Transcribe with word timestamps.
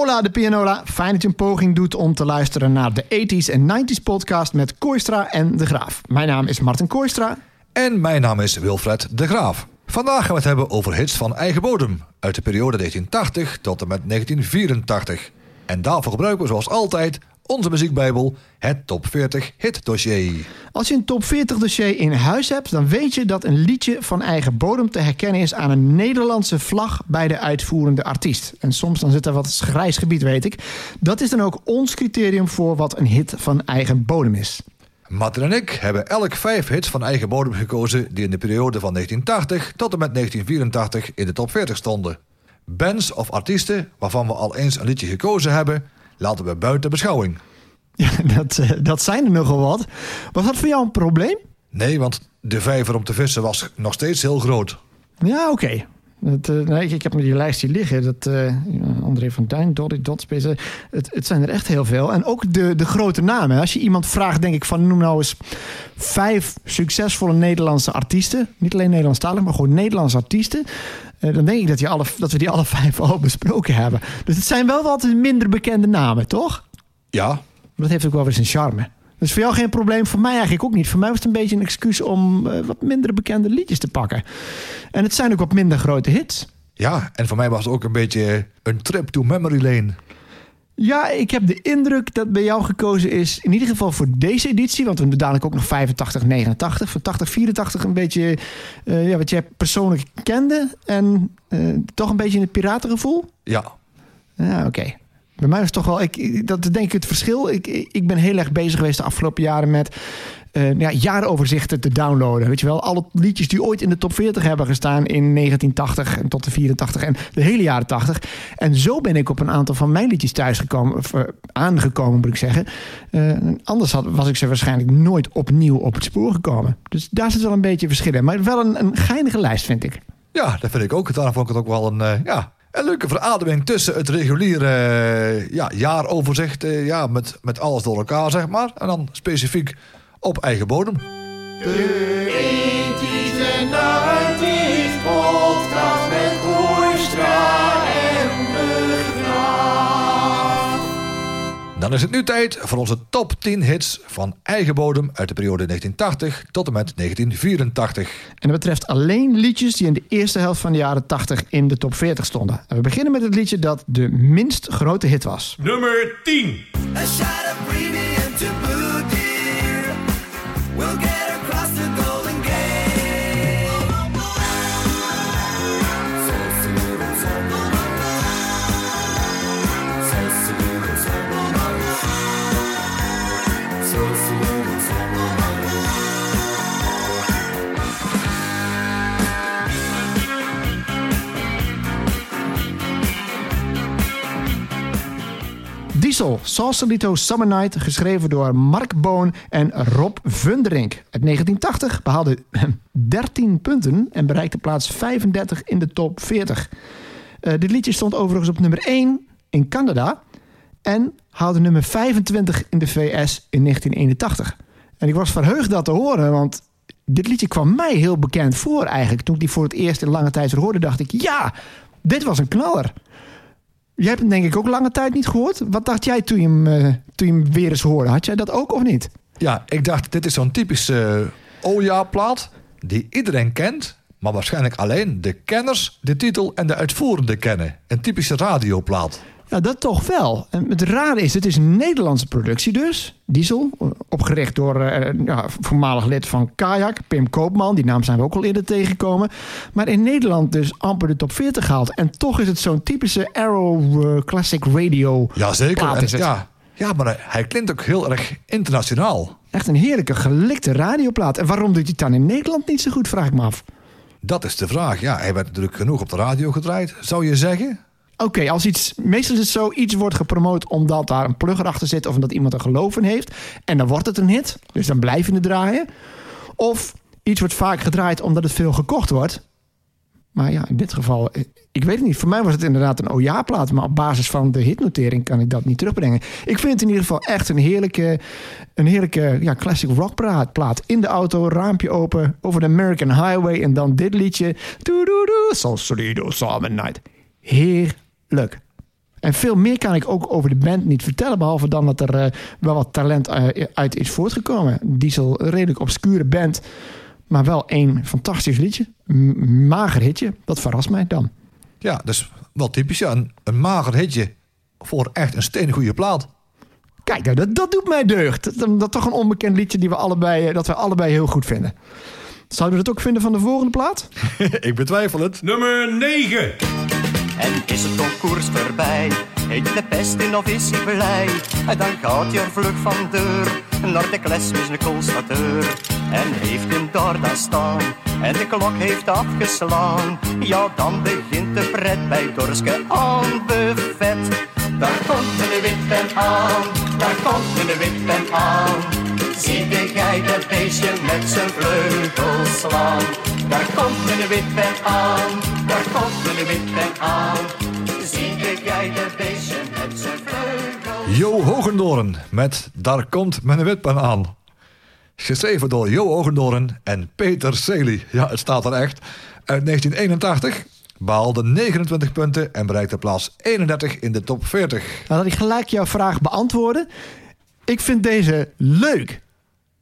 Hola 0.00 0.22
de 0.22 0.30
Pianola, 0.30 0.82
fijn 0.84 1.12
dat 1.12 1.22
je 1.22 1.28
een 1.28 1.34
poging 1.34 1.74
doet 1.74 1.94
om 1.94 2.14
te 2.14 2.24
luisteren 2.24 2.72
naar 2.72 2.94
de 2.94 3.04
80s 3.04 3.52
en 3.52 3.70
90s 3.70 4.02
podcast 4.02 4.52
met 4.52 4.78
Koistra 4.78 5.30
en 5.30 5.56
De 5.56 5.66
Graaf. 5.66 6.00
Mijn 6.08 6.28
naam 6.28 6.46
is 6.46 6.60
Martin 6.60 6.86
Koistra. 6.86 7.38
En 7.72 8.00
mijn 8.00 8.20
naam 8.20 8.40
is 8.40 8.56
Wilfred 8.56 9.06
De 9.10 9.26
Graaf. 9.26 9.66
Vandaag 9.86 10.20
gaan 10.20 10.28
we 10.28 10.34
het 10.34 10.44
hebben 10.44 10.70
over 10.70 10.94
hits 10.94 11.16
van 11.16 11.36
eigen 11.36 11.62
bodem 11.62 12.02
uit 12.20 12.34
de 12.34 12.42
periode 12.42 12.76
1980 12.76 13.58
tot 13.62 13.82
en 13.82 13.88
met 13.88 14.00
1984. 14.08 15.30
En 15.66 15.82
daarvoor 15.82 16.12
gebruiken 16.12 16.42
we 16.42 16.48
zoals 16.48 16.68
altijd 16.68 17.18
onze 17.50 17.70
muziekbijbel, 17.70 18.34
het 18.58 18.86
Top 18.86 19.06
40 19.06 19.52
Hit 19.56 19.84
Dossier. 19.84 20.46
Als 20.72 20.88
je 20.88 20.94
een 20.94 21.04
Top 21.04 21.24
40 21.24 21.58
dossier 21.58 21.98
in 21.98 22.12
huis 22.12 22.48
hebt, 22.48 22.70
dan 22.70 22.88
weet 22.88 23.14
je 23.14 23.24
dat 23.24 23.44
een 23.44 23.58
liedje 23.58 23.96
van 24.00 24.22
eigen 24.22 24.56
bodem 24.56 24.90
te 24.90 24.98
herkennen 24.98 25.40
is 25.40 25.54
aan 25.54 25.70
een 25.70 25.96
Nederlandse 25.96 26.58
vlag 26.58 27.02
bij 27.06 27.28
de 27.28 27.38
uitvoerende 27.38 28.04
artiest. 28.04 28.52
En 28.58 28.72
soms 28.72 29.00
dan 29.00 29.10
zit 29.10 29.26
er 29.26 29.32
wat 29.32 29.56
grijs 29.56 29.96
gebied, 29.96 30.22
weet 30.22 30.44
ik. 30.44 30.54
Dat 31.00 31.20
is 31.20 31.30
dan 31.30 31.42
ook 31.42 31.60
ons 31.64 31.94
criterium 31.94 32.48
voor 32.48 32.76
wat 32.76 32.98
een 32.98 33.06
hit 33.06 33.34
van 33.36 33.64
eigen 33.64 34.04
bodem 34.04 34.34
is. 34.34 34.60
Martin 35.08 35.42
en 35.42 35.52
ik 35.52 35.70
hebben 35.70 36.06
elk 36.06 36.34
vijf 36.34 36.68
hits 36.68 36.88
van 36.88 37.04
eigen 37.04 37.28
bodem 37.28 37.52
gekozen 37.52 38.14
die 38.14 38.24
in 38.24 38.30
de 38.30 38.38
periode 38.38 38.80
van 38.80 38.92
1980 38.92 39.72
tot 39.76 39.92
en 39.92 39.98
met 39.98 40.14
1984 40.14 41.14
in 41.14 41.26
de 41.26 41.32
top 41.32 41.50
40 41.50 41.76
stonden. 41.76 42.18
Bands 42.64 43.12
of 43.12 43.30
artiesten 43.30 43.88
waarvan 43.98 44.26
we 44.26 44.32
al 44.32 44.56
eens 44.56 44.78
een 44.78 44.86
liedje 44.86 45.06
gekozen 45.06 45.52
hebben, 45.52 45.84
laten 46.20 46.44
we 46.44 46.56
buiten 46.56 46.90
beschouwing. 46.90 47.38
Ja, 47.94 48.10
dat, 48.34 48.58
eh, 48.58 48.70
dat 48.82 49.02
zijn 49.02 49.24
er 49.24 49.30
nogal 49.30 49.58
wat. 49.58 49.84
Was 50.32 50.44
dat 50.44 50.56
voor 50.56 50.68
jou 50.68 50.84
een 50.84 50.90
probleem? 50.90 51.38
Nee, 51.70 51.98
want 51.98 52.30
de 52.40 52.60
vijver 52.60 52.94
om 52.94 53.04
te 53.04 53.12
vissen 53.12 53.42
was 53.42 53.70
nog 53.74 53.92
steeds 53.92 54.22
heel 54.22 54.38
groot. 54.38 54.78
Ja, 55.18 55.50
oké. 55.50 55.86
Het, 56.24 56.48
uh, 56.48 56.66
nee, 56.66 56.84
ik, 56.84 56.90
ik 56.90 57.02
heb 57.02 57.14
met 57.14 57.24
die 57.24 57.34
lijst 57.34 57.60
hier 57.60 57.70
liggen. 57.70 58.02
Dat, 58.02 58.26
uh, 58.26 58.54
André 59.02 59.30
van 59.30 59.46
Duin, 59.46 59.74
Dottie 59.74 60.00
Dotspace. 60.00 60.56
Het, 60.90 61.10
het 61.12 61.26
zijn 61.26 61.42
er 61.42 61.48
echt 61.48 61.66
heel 61.66 61.84
veel. 61.84 62.12
En 62.12 62.24
ook 62.24 62.52
de, 62.52 62.74
de 62.74 62.84
grote 62.84 63.22
namen. 63.22 63.60
Als 63.60 63.72
je 63.72 63.78
iemand 63.78 64.06
vraagt, 64.06 64.42
denk 64.42 64.54
ik 64.54 64.64
van 64.64 64.86
noem 64.86 64.98
nou 64.98 65.16
eens 65.16 65.36
vijf 65.96 66.54
succesvolle 66.64 67.32
Nederlandse 67.32 67.92
artiesten. 67.92 68.48
Niet 68.58 68.74
alleen 68.74 68.90
Nederlandstalig, 68.90 69.42
maar 69.42 69.54
gewoon 69.54 69.74
Nederlandse 69.74 70.16
artiesten. 70.16 70.64
Uh, 71.20 71.34
dan 71.34 71.44
denk 71.44 71.60
ik 71.60 71.66
dat, 71.66 71.78
die 71.78 71.88
alle, 71.88 72.04
dat 72.18 72.32
we 72.32 72.38
die 72.38 72.50
alle 72.50 72.64
vijf 72.76 73.00
al 73.00 73.18
besproken 73.18 73.74
hebben. 73.74 74.00
Dus 74.24 74.36
het 74.36 74.44
zijn 74.44 74.66
wel 74.66 74.82
wat 74.82 75.02
minder 75.02 75.48
bekende 75.48 75.86
namen, 75.86 76.26
toch? 76.26 76.64
Ja. 77.10 77.28
Maar 77.28 77.88
dat 77.88 77.88
heeft 77.88 78.06
ook 78.06 78.12
wel 78.12 78.24
weer 78.24 78.32
zijn 78.32 78.46
charme. 78.46 78.88
Dus 79.20 79.32
voor 79.32 79.42
jou 79.42 79.54
geen 79.54 79.68
probleem, 79.68 80.06
voor 80.06 80.20
mij 80.20 80.32
eigenlijk 80.32 80.64
ook 80.64 80.74
niet. 80.74 80.88
Voor 80.88 80.98
mij 80.98 81.08
was 81.08 81.18
het 81.18 81.26
een 81.26 81.32
beetje 81.32 81.56
een 81.56 81.62
excuus 81.62 82.00
om 82.00 82.46
uh, 82.46 82.60
wat 82.60 82.82
minder 82.82 83.14
bekende 83.14 83.48
liedjes 83.48 83.78
te 83.78 83.88
pakken. 83.88 84.22
En 84.90 85.02
het 85.02 85.14
zijn 85.14 85.32
ook 85.32 85.38
wat 85.38 85.52
minder 85.52 85.78
grote 85.78 86.10
hits. 86.10 86.48
Ja, 86.74 87.10
en 87.14 87.26
voor 87.26 87.36
mij 87.36 87.50
was 87.50 87.64
het 87.64 87.74
ook 87.74 87.84
een 87.84 87.92
beetje 87.92 88.46
een 88.62 88.82
trip 88.82 89.08
to 89.08 89.22
memory 89.22 89.62
lane. 89.62 89.94
Ja, 90.74 91.08
ik 91.08 91.30
heb 91.30 91.46
de 91.46 91.62
indruk 91.62 92.14
dat 92.14 92.32
bij 92.32 92.44
jou 92.44 92.62
gekozen 92.62 93.10
is, 93.10 93.38
in 93.38 93.52
ieder 93.52 93.68
geval 93.68 93.92
voor 93.92 94.06
deze 94.16 94.48
editie, 94.48 94.84
want 94.84 94.96
we 94.96 95.00
hebben 95.00 95.18
dadelijk 95.18 95.44
ook 95.44 95.54
nog 95.54 95.66
85, 95.66 96.24
89, 96.24 96.90
van 96.90 97.02
80, 97.02 97.30
84 97.30 97.84
een 97.84 97.92
beetje 97.92 98.38
uh, 98.84 99.08
ja, 99.08 99.16
wat 99.16 99.30
jij 99.30 99.42
persoonlijk 99.42 100.02
kende 100.22 100.76
en 100.84 101.36
uh, 101.48 101.76
toch 101.94 102.10
een 102.10 102.16
beetje 102.16 102.36
in 102.36 102.42
het 102.42 102.52
piratengevoel. 102.52 103.24
Ja. 103.42 103.72
Ja, 104.34 104.58
oké. 104.58 104.66
Okay. 104.66 104.96
Bij 105.40 105.48
mij 105.48 105.62
is 105.62 105.70
toch 105.70 105.84
wel, 105.84 106.02
ik, 106.02 106.46
dat 106.46 106.62
denk 106.62 106.86
ik 106.86 106.92
het 106.92 107.06
verschil. 107.06 107.48
Ik, 107.48 107.66
ik 107.92 108.06
ben 108.06 108.16
heel 108.16 108.38
erg 108.38 108.52
bezig 108.52 108.78
geweest 108.78 108.98
de 108.98 109.04
afgelopen 109.04 109.42
jaren 109.42 109.70
met 109.70 109.96
uh, 110.52 110.78
ja, 110.78 110.90
jaaroverzichten 110.90 111.80
te 111.80 111.88
downloaden. 111.88 112.48
Weet 112.48 112.60
je 112.60 112.66
wel, 112.66 112.82
alle 112.82 113.04
liedjes 113.12 113.48
die 113.48 113.62
ooit 113.62 113.82
in 113.82 113.88
de 113.88 113.98
top 113.98 114.14
40 114.14 114.42
hebben 114.42 114.66
gestaan 114.66 115.06
in 115.06 115.34
1980 115.34 116.18
en 116.18 116.28
tot 116.28 116.44
de 116.44 116.50
84 116.50 117.02
en 117.02 117.16
de 117.32 117.42
hele 117.42 117.62
jaren 117.62 117.86
80. 117.86 118.22
En 118.56 118.74
zo 118.74 119.00
ben 119.00 119.16
ik 119.16 119.28
op 119.28 119.40
een 119.40 119.50
aantal 119.50 119.74
van 119.74 119.92
mijn 119.92 120.08
liedjes 120.08 120.32
thuisgekomen, 120.32 121.02
uh, 121.14 121.22
aangekomen 121.52 122.16
moet 122.16 122.26
ik 122.26 122.36
zeggen. 122.36 122.66
Uh, 123.10 123.36
anders 123.64 123.92
had, 123.92 124.04
was 124.08 124.28
ik 124.28 124.36
ze 124.36 124.46
waarschijnlijk 124.46 124.90
nooit 124.90 125.28
opnieuw 125.28 125.76
op 125.76 125.94
het 125.94 126.04
spoor 126.04 126.32
gekomen. 126.32 126.76
Dus 126.88 127.08
daar 127.10 127.30
zit 127.30 127.42
wel 127.42 127.52
een 127.52 127.60
beetje 127.60 127.86
verschil 127.86 128.14
in. 128.14 128.24
Maar 128.24 128.42
wel 128.42 128.60
een, 128.60 128.80
een 128.80 128.96
geinige 128.96 129.38
lijst, 129.38 129.64
vind 129.64 129.84
ik. 129.84 129.98
Ja, 130.32 130.56
dat 130.60 130.70
vind 130.70 130.82
ik 130.82 130.92
ook. 130.92 131.14
Daarom 131.14 131.32
vond 131.32 131.48
ik 131.48 131.54
het 131.54 131.64
ook 131.64 131.70
wel 131.70 131.86
een, 131.86 132.20
ja, 132.24 132.52
een 132.70 132.84
leuke 132.84 133.08
verademing 133.08 133.66
tussen 133.66 133.94
het 133.94 134.08
reguliere 134.08 135.46
ja, 135.50 135.70
jaaroverzicht, 135.74 136.62
ja, 136.62 137.06
met, 137.06 137.38
met 137.42 137.60
alles 137.60 137.82
door 137.82 137.96
elkaar, 137.96 138.30
zeg 138.30 138.48
maar. 138.48 138.70
En 138.76 138.86
dan 138.86 139.08
specifiek 139.12 139.74
op 140.18 140.38
eigen 140.38 140.66
bodem. 140.66 140.94
De 140.94 142.26
ethisch 142.26 143.46
en 143.58 143.68
90's 143.68 144.59
Dan 151.80 151.92
is 151.92 152.02
het 152.02 152.10
nu 152.10 152.24
tijd 152.24 152.58
voor 152.60 152.78
onze 152.78 152.96
top 153.10 153.32
10 153.38 153.62
hits 153.62 154.00
van 154.06 154.36
eigen 154.42 154.74
bodem 154.74 155.10
uit 155.12 155.28
de 155.28 155.34
periode 155.34 155.66
1980 155.66 156.50
tot 156.50 156.66
en 156.66 156.72
met 156.72 156.92
1984. 156.96 158.08
En 158.28 158.48
dat 158.48 158.50
betreft 158.50 158.86
alleen 158.86 159.36
liedjes 159.36 159.74
die 159.74 159.86
in 159.86 159.92
de 159.92 160.02
eerste 160.08 160.38
helft 160.38 160.60
van 160.60 160.72
de 160.72 160.78
jaren 160.78 161.06
80 161.06 161.44
in 161.48 161.68
de 161.68 161.76
top 161.76 161.94
40 161.94 162.24
stonden. 162.24 162.60
En 162.68 162.76
we 162.76 162.82
beginnen 162.82 163.12
met 163.12 163.22
het 163.22 163.34
liedje 163.34 163.58
dat 163.58 163.84
de 163.86 164.08
minst 164.08 164.66
grote 164.70 165.06
hit 165.06 165.24
was. 165.24 165.56
Nummer 165.62 166.20
10. 166.22 166.60
A 166.96 167.06
shot 167.06 167.26
of 167.26 167.56
premium 167.68 168.36
to 168.38 168.46
boot 168.60 169.10
dear. 169.10 169.94
We'll 170.76 170.96
get 171.00 171.09
Diesel, 196.20 196.40
Sausalito 196.42 197.14
Summer 197.14 197.46
Night, 197.46 197.80
geschreven 197.80 198.28
door 198.28 198.54
Mark 198.54 199.00
Boon 199.00 199.34
en 199.48 199.72
Rob 199.72 200.16
Vunderink. 200.24 200.92
Uit 201.10 201.22
1980 201.22 202.02
behaalde 202.02 202.38
13 202.92 203.60
punten 203.60 204.08
en 204.12 204.26
bereikte 204.26 204.58
plaats 204.58 204.86
35 204.86 205.62
in 205.64 205.78
de 205.78 205.86
top 205.88 206.20
40. 206.20 206.70
Uh, 207.40 207.52
dit 207.58 207.70
liedje 207.70 207.92
stond 207.92 208.14
overigens 208.14 208.48
op 208.48 208.60
nummer 208.60 208.78
1 208.78 209.26
in 209.50 209.68
Canada 209.68 210.22
en 210.82 211.12
haalde 211.30 211.60
nummer 211.60 211.82
25 211.82 212.64
in 212.68 212.78
de 212.78 212.86
VS 212.86 213.46
in 213.50 213.62
1981. 213.62 214.56
En 214.98 215.08
ik 215.08 215.14
was 215.14 215.30
verheugd 215.30 215.70
dat 215.70 215.84
te 215.84 215.90
horen, 215.90 216.32
want 216.32 216.62
dit 217.04 217.28
liedje 217.28 217.48
kwam 217.48 217.74
mij 217.74 217.94
heel 217.94 218.18
bekend 218.18 218.56
voor 218.56 218.84
eigenlijk. 218.84 219.22
Toen 219.22 219.34
ik 219.34 219.40
die 219.40 219.50
voor 219.50 219.62
het 219.62 219.72
eerst 219.72 220.02
in 220.02 220.10
lange 220.10 220.30
tijd 220.30 220.52
hoorde, 220.52 220.78
dacht 220.78 221.00
ik, 221.00 221.10
ja, 221.22 221.54
dit 222.02 222.22
was 222.22 222.38
een 222.38 222.48
knaller. 222.48 222.92
Jij 224.00 224.08
hebt 224.08 224.20
hem 224.20 224.30
denk 224.30 224.44
ik 224.44 224.56
ook 224.56 224.68
lange 224.68 224.90
tijd 224.90 225.14
niet 225.14 225.26
gehoord. 225.26 225.60
Wat 225.70 225.84
dacht 225.84 226.04
jij 226.04 226.22
toen 226.22 226.40
je 226.40 226.48
hem, 226.48 226.66
uh, 226.66 226.94
toen 227.14 227.26
je 227.26 227.32
hem 227.32 227.52
weer 227.52 227.70
eens 227.70 227.82
hoorde? 227.82 228.10
Had 228.10 228.26
jij 228.26 228.34
dat 228.34 228.50
ook 228.50 228.72
of 228.72 228.82
niet? 228.82 229.10
Ja, 229.36 229.62
ik 229.66 229.84
dacht, 229.84 230.12
dit 230.12 230.26
is 230.26 230.34
zo'n 230.34 230.50
typische 230.50 231.30
uh, 231.62 231.70
Oja-plaat 231.70 232.50
die 232.78 233.06
iedereen 233.10 233.52
kent, 233.52 233.98
maar 234.18 234.32
waarschijnlijk 234.32 234.74
alleen 234.74 235.20
de 235.20 235.32
kenners 235.32 235.98
de 236.02 236.16
titel 236.16 236.52
en 236.54 236.66
de 236.66 236.74
uitvoerende 236.74 237.36
kennen. 237.36 237.76
Een 237.86 238.00
typische 238.00 238.36
radioplaat. 238.36 239.20
Ja, 239.50 239.60
dat 239.60 239.80
toch 239.80 240.06
wel. 240.06 240.46
En 240.50 240.66
het 240.68 240.82
rare 240.82 241.20
is, 241.20 241.34
het 241.34 241.46
is 241.46 241.56
een 241.56 241.76
Nederlandse 241.76 242.26
productie 242.26 242.72
dus. 242.72 243.20
Diesel, 243.24 243.70
opgericht 244.08 244.54
door 244.54 244.80
uh, 244.80 245.08
ja, 245.24 245.44
voormalig 245.60 246.06
lid 246.06 246.28
van 246.28 246.50
Kajak, 246.54 246.98
Pim 247.08 247.30
Koopman. 247.30 247.74
Die 247.74 247.84
naam 247.84 248.02
zijn 248.02 248.18
we 248.18 248.24
ook 248.24 248.34
al 248.34 248.44
eerder 248.44 248.64
tegengekomen. 248.64 249.28
Maar 249.72 249.88
in 249.88 250.02
Nederland 250.02 250.52
dus 250.52 250.78
amper 250.78 251.08
de 251.08 251.16
top 251.16 251.32
40 251.32 251.66
gehaald. 251.66 251.94
En 251.94 252.10
toch 252.10 252.40
is 252.40 252.46
het 252.46 252.58
zo'n 252.58 252.82
typische 252.82 253.28
Arrow 253.32 254.04
uh, 254.04 254.20
Classic 254.22 254.64
Radio 254.64 255.28
Ja, 255.34 255.52
zeker. 255.52 256.18
Ja, 256.18 256.48
ja, 256.74 256.92
maar 256.92 257.16
hij 257.18 257.44
klinkt 257.44 257.70
ook 257.70 257.82
heel 257.82 258.10
erg 258.10 258.36
internationaal. 258.46 259.38
Echt 259.50 259.66
een 259.66 259.74
heerlijke, 259.74 260.14
gelikte 260.14 260.72
radioplaat. 260.72 261.38
En 261.38 261.46
waarom 261.46 261.66
doet 261.72 261.74
hij 261.74 261.84
het 261.86 261.98
dan 261.98 262.14
in 262.14 262.26
Nederland 262.26 262.66
niet 262.66 262.80
zo 262.80 262.90
goed, 262.90 263.08
vraag 263.08 263.26
ik 263.26 263.32
me 263.32 263.42
af. 263.42 263.64
Dat 264.20 264.44
is 264.44 264.56
de 264.56 264.66
vraag. 264.66 265.00
Ja, 265.00 265.16
hij 265.16 265.34
werd 265.34 265.46
natuurlijk 265.46 265.76
genoeg 265.76 266.00
op 266.00 266.08
de 266.08 266.16
radio 266.16 266.52
gedraaid, 266.52 266.94
zou 267.00 267.26
je 267.26 267.36
zeggen? 267.36 267.78
Oké, 268.22 268.50
als 268.50 268.66
iets, 268.66 268.94
meestal 268.96 269.34
is 269.34 269.40
het 269.40 269.50
zo, 269.50 269.72
iets 269.72 269.94
wordt 269.94 270.14
gepromoot 270.14 270.68
omdat 270.68 271.06
daar 271.06 271.24
een 271.24 271.36
plugger 271.36 271.66
achter 271.66 271.86
zit 271.86 272.06
of 272.06 272.14
omdat 272.14 272.32
iemand 272.32 272.54
er 272.54 272.60
geloof 272.60 272.96
in 272.96 273.02
heeft. 273.02 273.34
En 273.64 273.78
dan 273.78 273.86
wordt 273.86 274.06
het 274.06 274.18
een 274.18 274.28
hit, 274.28 274.58
dus 274.72 274.86
dan 274.86 274.98
blijf 274.98 275.26
je 275.26 275.32
het 275.32 275.42
draaien. 275.42 275.86
Of 276.56 276.94
iets 277.22 277.40
wordt 277.40 277.54
vaak 277.54 277.80
gedraaid 277.80 278.20
omdat 278.20 278.42
het 278.42 278.52
veel 278.52 278.72
gekocht 278.72 279.10
wordt. 279.10 279.48
Maar 280.30 280.52
ja, 280.52 280.68
in 280.68 280.76
dit 280.76 280.92
geval, 280.92 281.30
ik 281.72 281.84
weet 281.84 281.96
het 281.96 282.06
niet. 282.06 282.16
Voor 282.16 282.28
mij 282.28 282.42
was 282.42 282.52
het 282.52 282.62
inderdaad 282.62 283.00
een 283.00 283.10
OJA-plaat, 283.10 283.72
maar 283.72 283.84
op 283.84 283.94
basis 283.94 284.30
van 284.30 284.52
de 284.52 284.60
hitnotering 284.60 285.24
kan 285.24 285.40
ik 285.40 285.50
dat 285.50 285.64
niet 285.64 285.78
terugbrengen. 285.78 286.20
Ik 286.44 286.58
vind 286.58 286.72
het 286.72 286.82
in 286.82 286.88
ieder 286.88 287.02
geval 287.02 287.20
echt 287.20 287.48
een 287.48 287.58
heerlijke, 287.58 288.20
een 288.74 288.86
heerlijke 288.86 289.38
ja, 289.40 289.54
classic 289.54 289.90
rock 289.90 290.14
plaat. 290.52 290.82
In 290.86 291.00
de 291.00 291.06
auto, 291.06 291.48
raampje 291.48 291.90
open, 291.90 292.36
over 292.40 292.60
de 292.60 292.66
American 292.66 293.08
Highway 293.08 293.62
en 293.62 293.74
dan 293.74 293.94
dit 293.94 294.14
liedje. 294.14 294.56
Doe 294.78 295.04
doe 295.04 295.26
doe, 295.26 296.70
Night. 296.70 297.00
Heerlijk. 298.30 298.58
En 299.20 299.34
veel 299.34 299.54
meer 299.54 299.78
kan 299.78 299.94
ik 299.94 300.08
ook 300.08 300.32
over 300.32 300.48
de 300.48 300.56
band 300.56 300.84
niet 300.84 301.02
vertellen. 301.02 301.38
Behalve 301.38 301.68
dan 301.68 301.86
dat 301.86 302.00
er 302.00 302.14
eh, 302.14 302.30
wel 302.60 302.74
wat 302.74 302.92
talent 302.92 303.28
eh, 303.28 303.64
uit 303.74 303.96
is 303.96 304.10
voortgekomen. 304.10 304.78
Diesel, 304.82 305.40
een 305.42 305.50
redelijk 305.50 305.80
obscure 305.80 306.24
band. 306.24 306.60
Maar 307.26 307.44
wel 307.44 307.66
één 307.66 308.04
fantastisch 308.04 308.58
liedje. 308.58 308.88
M- 309.06 309.66
mager 309.68 310.00
hitje. 310.00 310.34
Dat 310.44 310.60
verrast 310.60 310.90
mij 310.90 311.06
dan. 311.06 311.30
Ja, 311.78 312.00
dus 312.04 312.30
wel 312.52 312.70
typisch. 312.70 312.98
Ja, 312.98 313.10
een, 313.10 313.32
een 313.44 313.60
mager 313.60 313.94
hitje 313.94 314.32
voor 314.78 315.10
echt 315.12 315.34
een 315.34 315.42
steengoede 315.42 315.94
plaat. 315.94 316.28
Kijk, 317.04 317.24
nou, 317.24 317.36
dat, 317.36 317.54
dat 317.54 317.70
doet 317.70 317.88
mij 317.88 318.04
deugd. 318.04 318.58
Dat, 318.58 318.80
dat 318.80 318.92
toch 318.92 319.06
een 319.06 319.12
onbekend 319.12 319.56
liedje 319.56 319.78
die 319.78 319.88
we 319.88 319.96
allebei, 319.96 320.46
eh, 320.46 320.54
dat 320.54 320.66
we 320.66 320.74
allebei 320.74 321.12
heel 321.12 321.26
goed 321.26 321.46
vinden. 321.46 321.74
Zouden 322.48 322.78
we 322.78 322.84
dat 322.84 322.94
ook 322.94 323.00
vinden 323.02 323.22
van 323.22 323.32
de 323.32 323.38
volgende 323.40 323.70
plaat? 323.70 324.08
ik 324.60 324.74
betwijfel 324.74 325.20
het. 325.20 325.42
Nummer 325.42 325.96
9. 325.98 326.52
En 327.40 327.52
is 327.66 327.82
het 327.82 327.96
concours 327.96 328.46
voorbij? 328.52 329.10
Heet 329.48 329.74
de 329.74 329.82
pest 329.88 330.14
in 330.14 330.36
of 330.36 330.46
is 330.46 330.70
hij 330.70 330.94
blij? 330.94 331.28
En 331.68 331.78
dan 331.78 331.94
gaat 332.02 332.32
je 332.32 332.44
vlug 332.52 332.76
van 332.82 333.08
deur 333.10 333.62
naar 333.92 334.10
de 334.10 334.18
kles 334.18 334.50
met 334.50 334.68
een 334.70 334.84
constateur. 334.84 335.64
En 336.12 336.32
heeft 336.32 336.72
hem 336.74 336.88
daar 336.92 337.20
dan 337.20 337.36
staan 337.36 337.80
en 338.22 338.32
de 338.32 338.46
klok 338.46 338.76
heeft 338.78 339.08
afgeslaan. 339.08 340.18
Ja, 340.40 340.68
dan 340.76 341.02
begint 341.02 341.54
de 341.56 341.62
pret 341.72 342.08
bij 342.08 342.32
Dorske 342.34 342.84
aan 342.88 343.42
buffet. 343.46 344.46
Daar 344.78 344.98
komt 345.06 345.40
een 345.40 345.62
witpen 345.62 346.16
aan, 346.16 346.62
daar 346.98 347.16
komt 347.22 347.58
een 347.58 347.78
witpen 347.78 348.34
aan. 348.34 348.76
Zie 349.36 349.68
de 349.68 349.90
gij 349.94 350.22
dat 350.22 350.48
beestje 350.48 350.92
met 351.02 351.28
zijn 351.28 351.48
vleugels 351.48 352.58
slaan. 352.60 353.29
Daar 353.50 353.66
komt 353.74 354.10
een 354.10 354.28
witpen 354.28 354.84
aan, 354.84 355.30
daar 355.66 355.84
komt 355.92 356.38
een 356.38 356.46
witpen 356.46 357.00
aan. 357.00 357.36
Zie 358.02 358.36
de 358.36 359.06
beestje 359.16 359.56
met 359.70 359.98
zijn 359.98 360.18
vleugels 360.24 361.16
Jo 361.16 361.42
Hogendoren 361.42 362.14
met 362.28 362.70
Daar 362.74 363.06
komt 363.06 363.42
mijn 363.42 363.64
witpen 363.64 364.00
aan. 364.00 364.36
Geschreven 365.16 365.68
door 365.68 365.90
Jo 365.90 366.06
Hogendoren 366.06 366.80
en 366.84 367.10
Peter 367.16 367.56
Celi. 367.56 368.04
Ja, 368.10 368.28
het 368.28 368.38
staat 368.38 368.64
er 368.64 368.72
echt. 368.72 368.98
Uit 369.44 369.66
1981 369.66 370.64
behaalde 370.98 371.42
29 371.44 372.12
punten 372.12 372.54
en 372.54 372.66
bereikte 372.66 372.98
plaats 372.98 373.34
31 373.36 373.98
in 373.98 374.12
de 374.12 374.22
top 374.22 374.46
40. 374.46 374.84
Nou, 375.08 375.22
dat 375.22 375.32
ik 375.32 375.38
gelijk 375.38 375.68
jouw 375.68 375.86
vraag 375.86 376.20
beantwoorden. 376.20 376.88
Ik 377.64 377.80
vind 377.80 378.02
deze 378.02 378.52
leuk. 378.56 379.20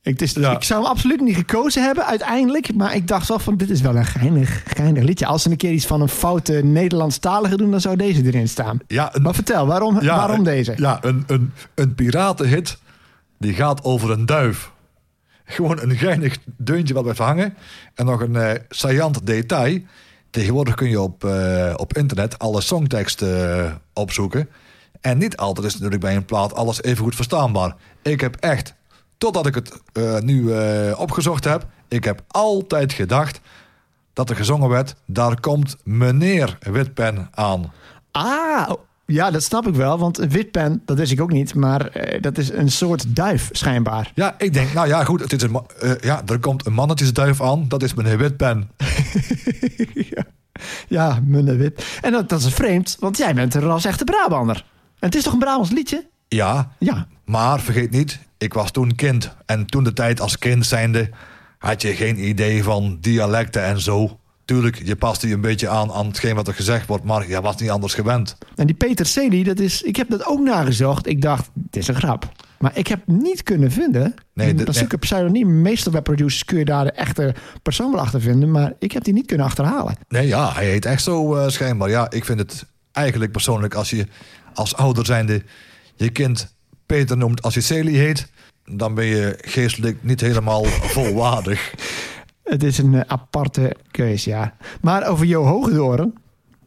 Ik, 0.08 0.20
Ja. 0.20 0.52
ik 0.52 0.62
zou 0.62 0.82
hem 0.82 0.90
absoluut 0.90 1.20
niet 1.20 1.36
gekozen 1.36 1.82
hebben 1.82 2.06
uiteindelijk. 2.06 2.74
Maar 2.74 2.94
ik 2.94 3.08
dacht 3.08 3.28
wel 3.28 3.38
van, 3.38 3.56
dit 3.56 3.70
is 3.70 3.80
wel 3.80 3.96
een 3.96 4.04
geinig, 4.04 4.62
geinig 4.66 5.02
liedje. 5.02 5.26
Als 5.26 5.42
ze 5.42 5.50
een 5.50 5.56
keer 5.56 5.72
iets 5.72 5.86
van 5.86 6.00
een 6.00 6.08
foute 6.08 6.52
Nederlandstalige 6.52 7.56
doen, 7.56 7.70
dan 7.70 7.80
zou 7.80 7.96
deze 7.96 8.24
erin 8.24 8.48
staan. 8.48 8.78
Ja, 8.86 9.14
een- 9.14 9.22
Maar 9.22 9.34
vertel, 9.34 9.66
waarom, 9.66 10.00
Ja, 10.00 10.16
waarom 10.16 10.44
deze? 10.44 10.72
Ja, 10.76 10.98
een, 11.00 11.24
een, 11.26 11.52
een 11.74 11.94
piratenhit 11.94 12.78
die 13.38 13.54
gaat 13.54 13.84
over 13.84 14.10
een 14.10 14.26
duif. 14.26 14.70
Gewoon 15.44 15.80
een 15.80 15.96
geinig 15.96 16.36
deuntje 16.56 16.94
wat 16.94 17.02
blijft 17.02 17.20
hangen. 17.20 17.54
En 17.94 18.06
nog 18.06 18.20
een 18.20 18.36
eh 18.36 18.50
saillant 18.68 19.26
detail. 19.26 19.80
Tegenwoordig 20.30 20.74
kun 20.74 20.88
je 20.88 21.00
op, 21.00 21.24
eh, 21.24 21.72
op 21.76 21.96
internet 21.96 22.38
alle 22.38 22.60
songteksten 22.60 23.64
eh, 23.64 23.72
opzoeken. 23.92 24.48
En 25.00 25.18
niet 25.18 25.36
altijd 25.36 25.66
is 25.66 25.72
natuurlijk 25.72 26.00
bij 26.00 26.16
een 26.16 26.24
plaat 26.24 26.54
alles 26.54 26.82
even 26.82 27.04
goed 27.04 27.14
verstaanbaar. 27.14 27.74
Ik 28.02 28.20
heb 28.20 28.36
echt, 28.36 28.74
totdat 29.18 29.46
ik 29.46 29.54
het 29.54 29.80
eh, 29.92 30.18
nu 30.18 30.52
eh, 30.52 31.00
opgezocht 31.00 31.44
heb... 31.44 31.66
ik 31.88 32.04
heb 32.04 32.22
altijd 32.28 32.92
gedacht 32.92 33.40
dat 34.12 34.30
er 34.30 34.36
gezongen 34.36 34.68
werd... 34.68 34.94
daar 35.06 35.40
komt 35.40 35.76
meneer 35.84 36.58
Witpen 36.60 37.28
aan. 37.30 37.72
Ah, 38.10 38.70
ja, 39.06 39.30
dat 39.30 39.42
snap 39.42 39.66
ik 39.66 39.74
wel. 39.74 39.98
Want 39.98 40.18
een 40.18 40.30
witpen, 40.30 40.82
dat 40.84 40.96
wist 40.96 41.12
ik 41.12 41.20
ook 41.20 41.32
niet. 41.32 41.54
Maar 41.54 41.86
eh, 41.86 42.22
dat 42.22 42.38
is 42.38 42.52
een 42.52 42.70
soort 42.70 43.16
duif, 43.16 43.48
schijnbaar. 43.52 44.12
Ja, 44.14 44.34
ik 44.38 44.52
denk, 44.52 44.72
nou 44.72 44.88
ja, 44.88 45.04
goed, 45.04 45.20
het 45.20 45.32
is 45.32 45.42
een, 45.42 45.60
ja, 46.00 46.22
er 46.26 46.38
komt 46.38 46.66
een 46.66 46.72
mannetjesduif 46.72 47.42
aan. 47.42 47.64
Dat 47.68 47.82
is 47.82 47.94
meneer 47.94 48.18
Witpen. 48.18 48.70
Ja, 50.88 51.18
munne 51.24 51.56
wit. 51.56 51.98
En 52.00 52.12
dat, 52.12 52.28
dat 52.28 52.40
is 52.40 52.54
vreemd, 52.54 52.96
want 53.00 53.16
jij 53.16 53.34
bent 53.34 53.54
er 53.54 53.68
als 53.68 53.84
echte 53.84 54.04
Brabander. 54.04 54.56
En 54.98 55.06
het 55.06 55.14
is 55.14 55.22
toch 55.22 55.32
een 55.32 55.38
Brabants 55.38 55.70
liedje? 55.70 56.06
Ja, 56.28 56.72
Ja. 56.78 57.06
Maar 57.28 57.60
vergeet 57.60 57.90
niet, 57.90 58.18
ik 58.38 58.54
was 58.54 58.70
toen 58.70 58.94
kind. 58.94 59.34
En 59.46 59.66
toen 59.66 59.84
de 59.84 59.92
tijd 59.92 60.20
als 60.20 60.38
kind 60.38 60.66
zijnde 60.66 61.10
had 61.58 61.82
je 61.82 61.94
geen 61.94 62.28
idee 62.28 62.62
van 62.62 62.98
dialecten 63.00 63.64
en 63.64 63.80
zo. 63.80 64.18
Tuurlijk, 64.44 64.80
je 64.84 64.96
paste 64.96 65.28
je 65.28 65.34
een 65.34 65.40
beetje 65.40 65.68
aan 65.68 65.92
aan 65.92 66.06
hetgeen 66.06 66.34
wat 66.34 66.48
er 66.48 66.54
gezegd 66.54 66.86
wordt, 66.86 67.04
maar 67.04 67.28
je 67.28 67.40
was 67.40 67.56
niet 67.56 67.70
anders 67.70 67.94
gewend. 67.94 68.36
En 68.54 68.66
die 68.66 68.76
Peter 68.76 69.06
Celi, 69.06 69.44
dat 69.44 69.58
is, 69.58 69.82
ik 69.82 69.96
heb 69.96 70.10
dat 70.10 70.26
ook 70.26 70.40
nagezocht. 70.40 71.06
Ik 71.06 71.22
dacht, 71.22 71.50
het 71.64 71.76
is 71.76 71.88
een 71.88 71.94
grap. 71.94 72.32
Maar 72.58 72.76
ik 72.76 72.86
heb 72.86 73.00
niet 73.06 73.42
kunnen 73.42 73.70
vinden. 73.70 74.14
Nee, 74.34 74.50
dat 74.50 74.60
is 74.60 74.66
natuurlijk 74.66 74.92
een 74.92 74.98
pseudoniem. 74.98 75.62
Meestal 75.62 75.92
bij 75.92 76.02
producers 76.02 76.44
kun 76.44 76.58
je 76.58 76.64
daar 76.64 76.84
de 76.84 76.92
echte 76.92 77.34
persoon 77.62 77.90
wel 77.90 78.00
achter 78.00 78.20
vinden. 78.20 78.50
Maar 78.50 78.72
ik 78.78 78.92
heb 78.92 79.04
die 79.04 79.14
niet 79.14 79.26
kunnen 79.26 79.46
achterhalen. 79.46 79.96
Nee, 80.08 80.26
ja, 80.26 80.52
hij 80.52 80.66
heet 80.66 80.84
echt 80.84 81.02
zo 81.02 81.34
eh, 81.34 81.48
schijnbaar. 81.48 81.88
Ja, 81.88 82.10
ik 82.10 82.24
vind 82.24 82.38
het 82.38 82.66
eigenlijk 82.92 83.32
persoonlijk 83.32 83.74
als 83.74 83.90
je 83.90 84.06
als 84.54 84.76
ouder 84.76 85.06
zijnde 85.06 85.42
je 85.96 86.10
kind 86.10 86.56
Peter 86.88 87.16
noemt 87.16 87.42
als 87.42 87.54
je 87.54 87.60
Celi 87.60 87.96
heet, 87.96 88.30
dan 88.64 88.94
ben 88.94 89.04
je 89.04 89.38
geestelijk 89.40 89.96
niet 90.00 90.20
helemaal 90.20 90.64
volwaardig. 90.96 91.74
Het 92.44 92.62
is 92.62 92.78
een 92.78 93.10
aparte 93.10 93.76
keus, 93.90 94.24
ja. 94.24 94.56
Maar 94.80 95.06
over 95.06 95.26
Jo 95.26 95.44
Hoogdoren, 95.44 96.14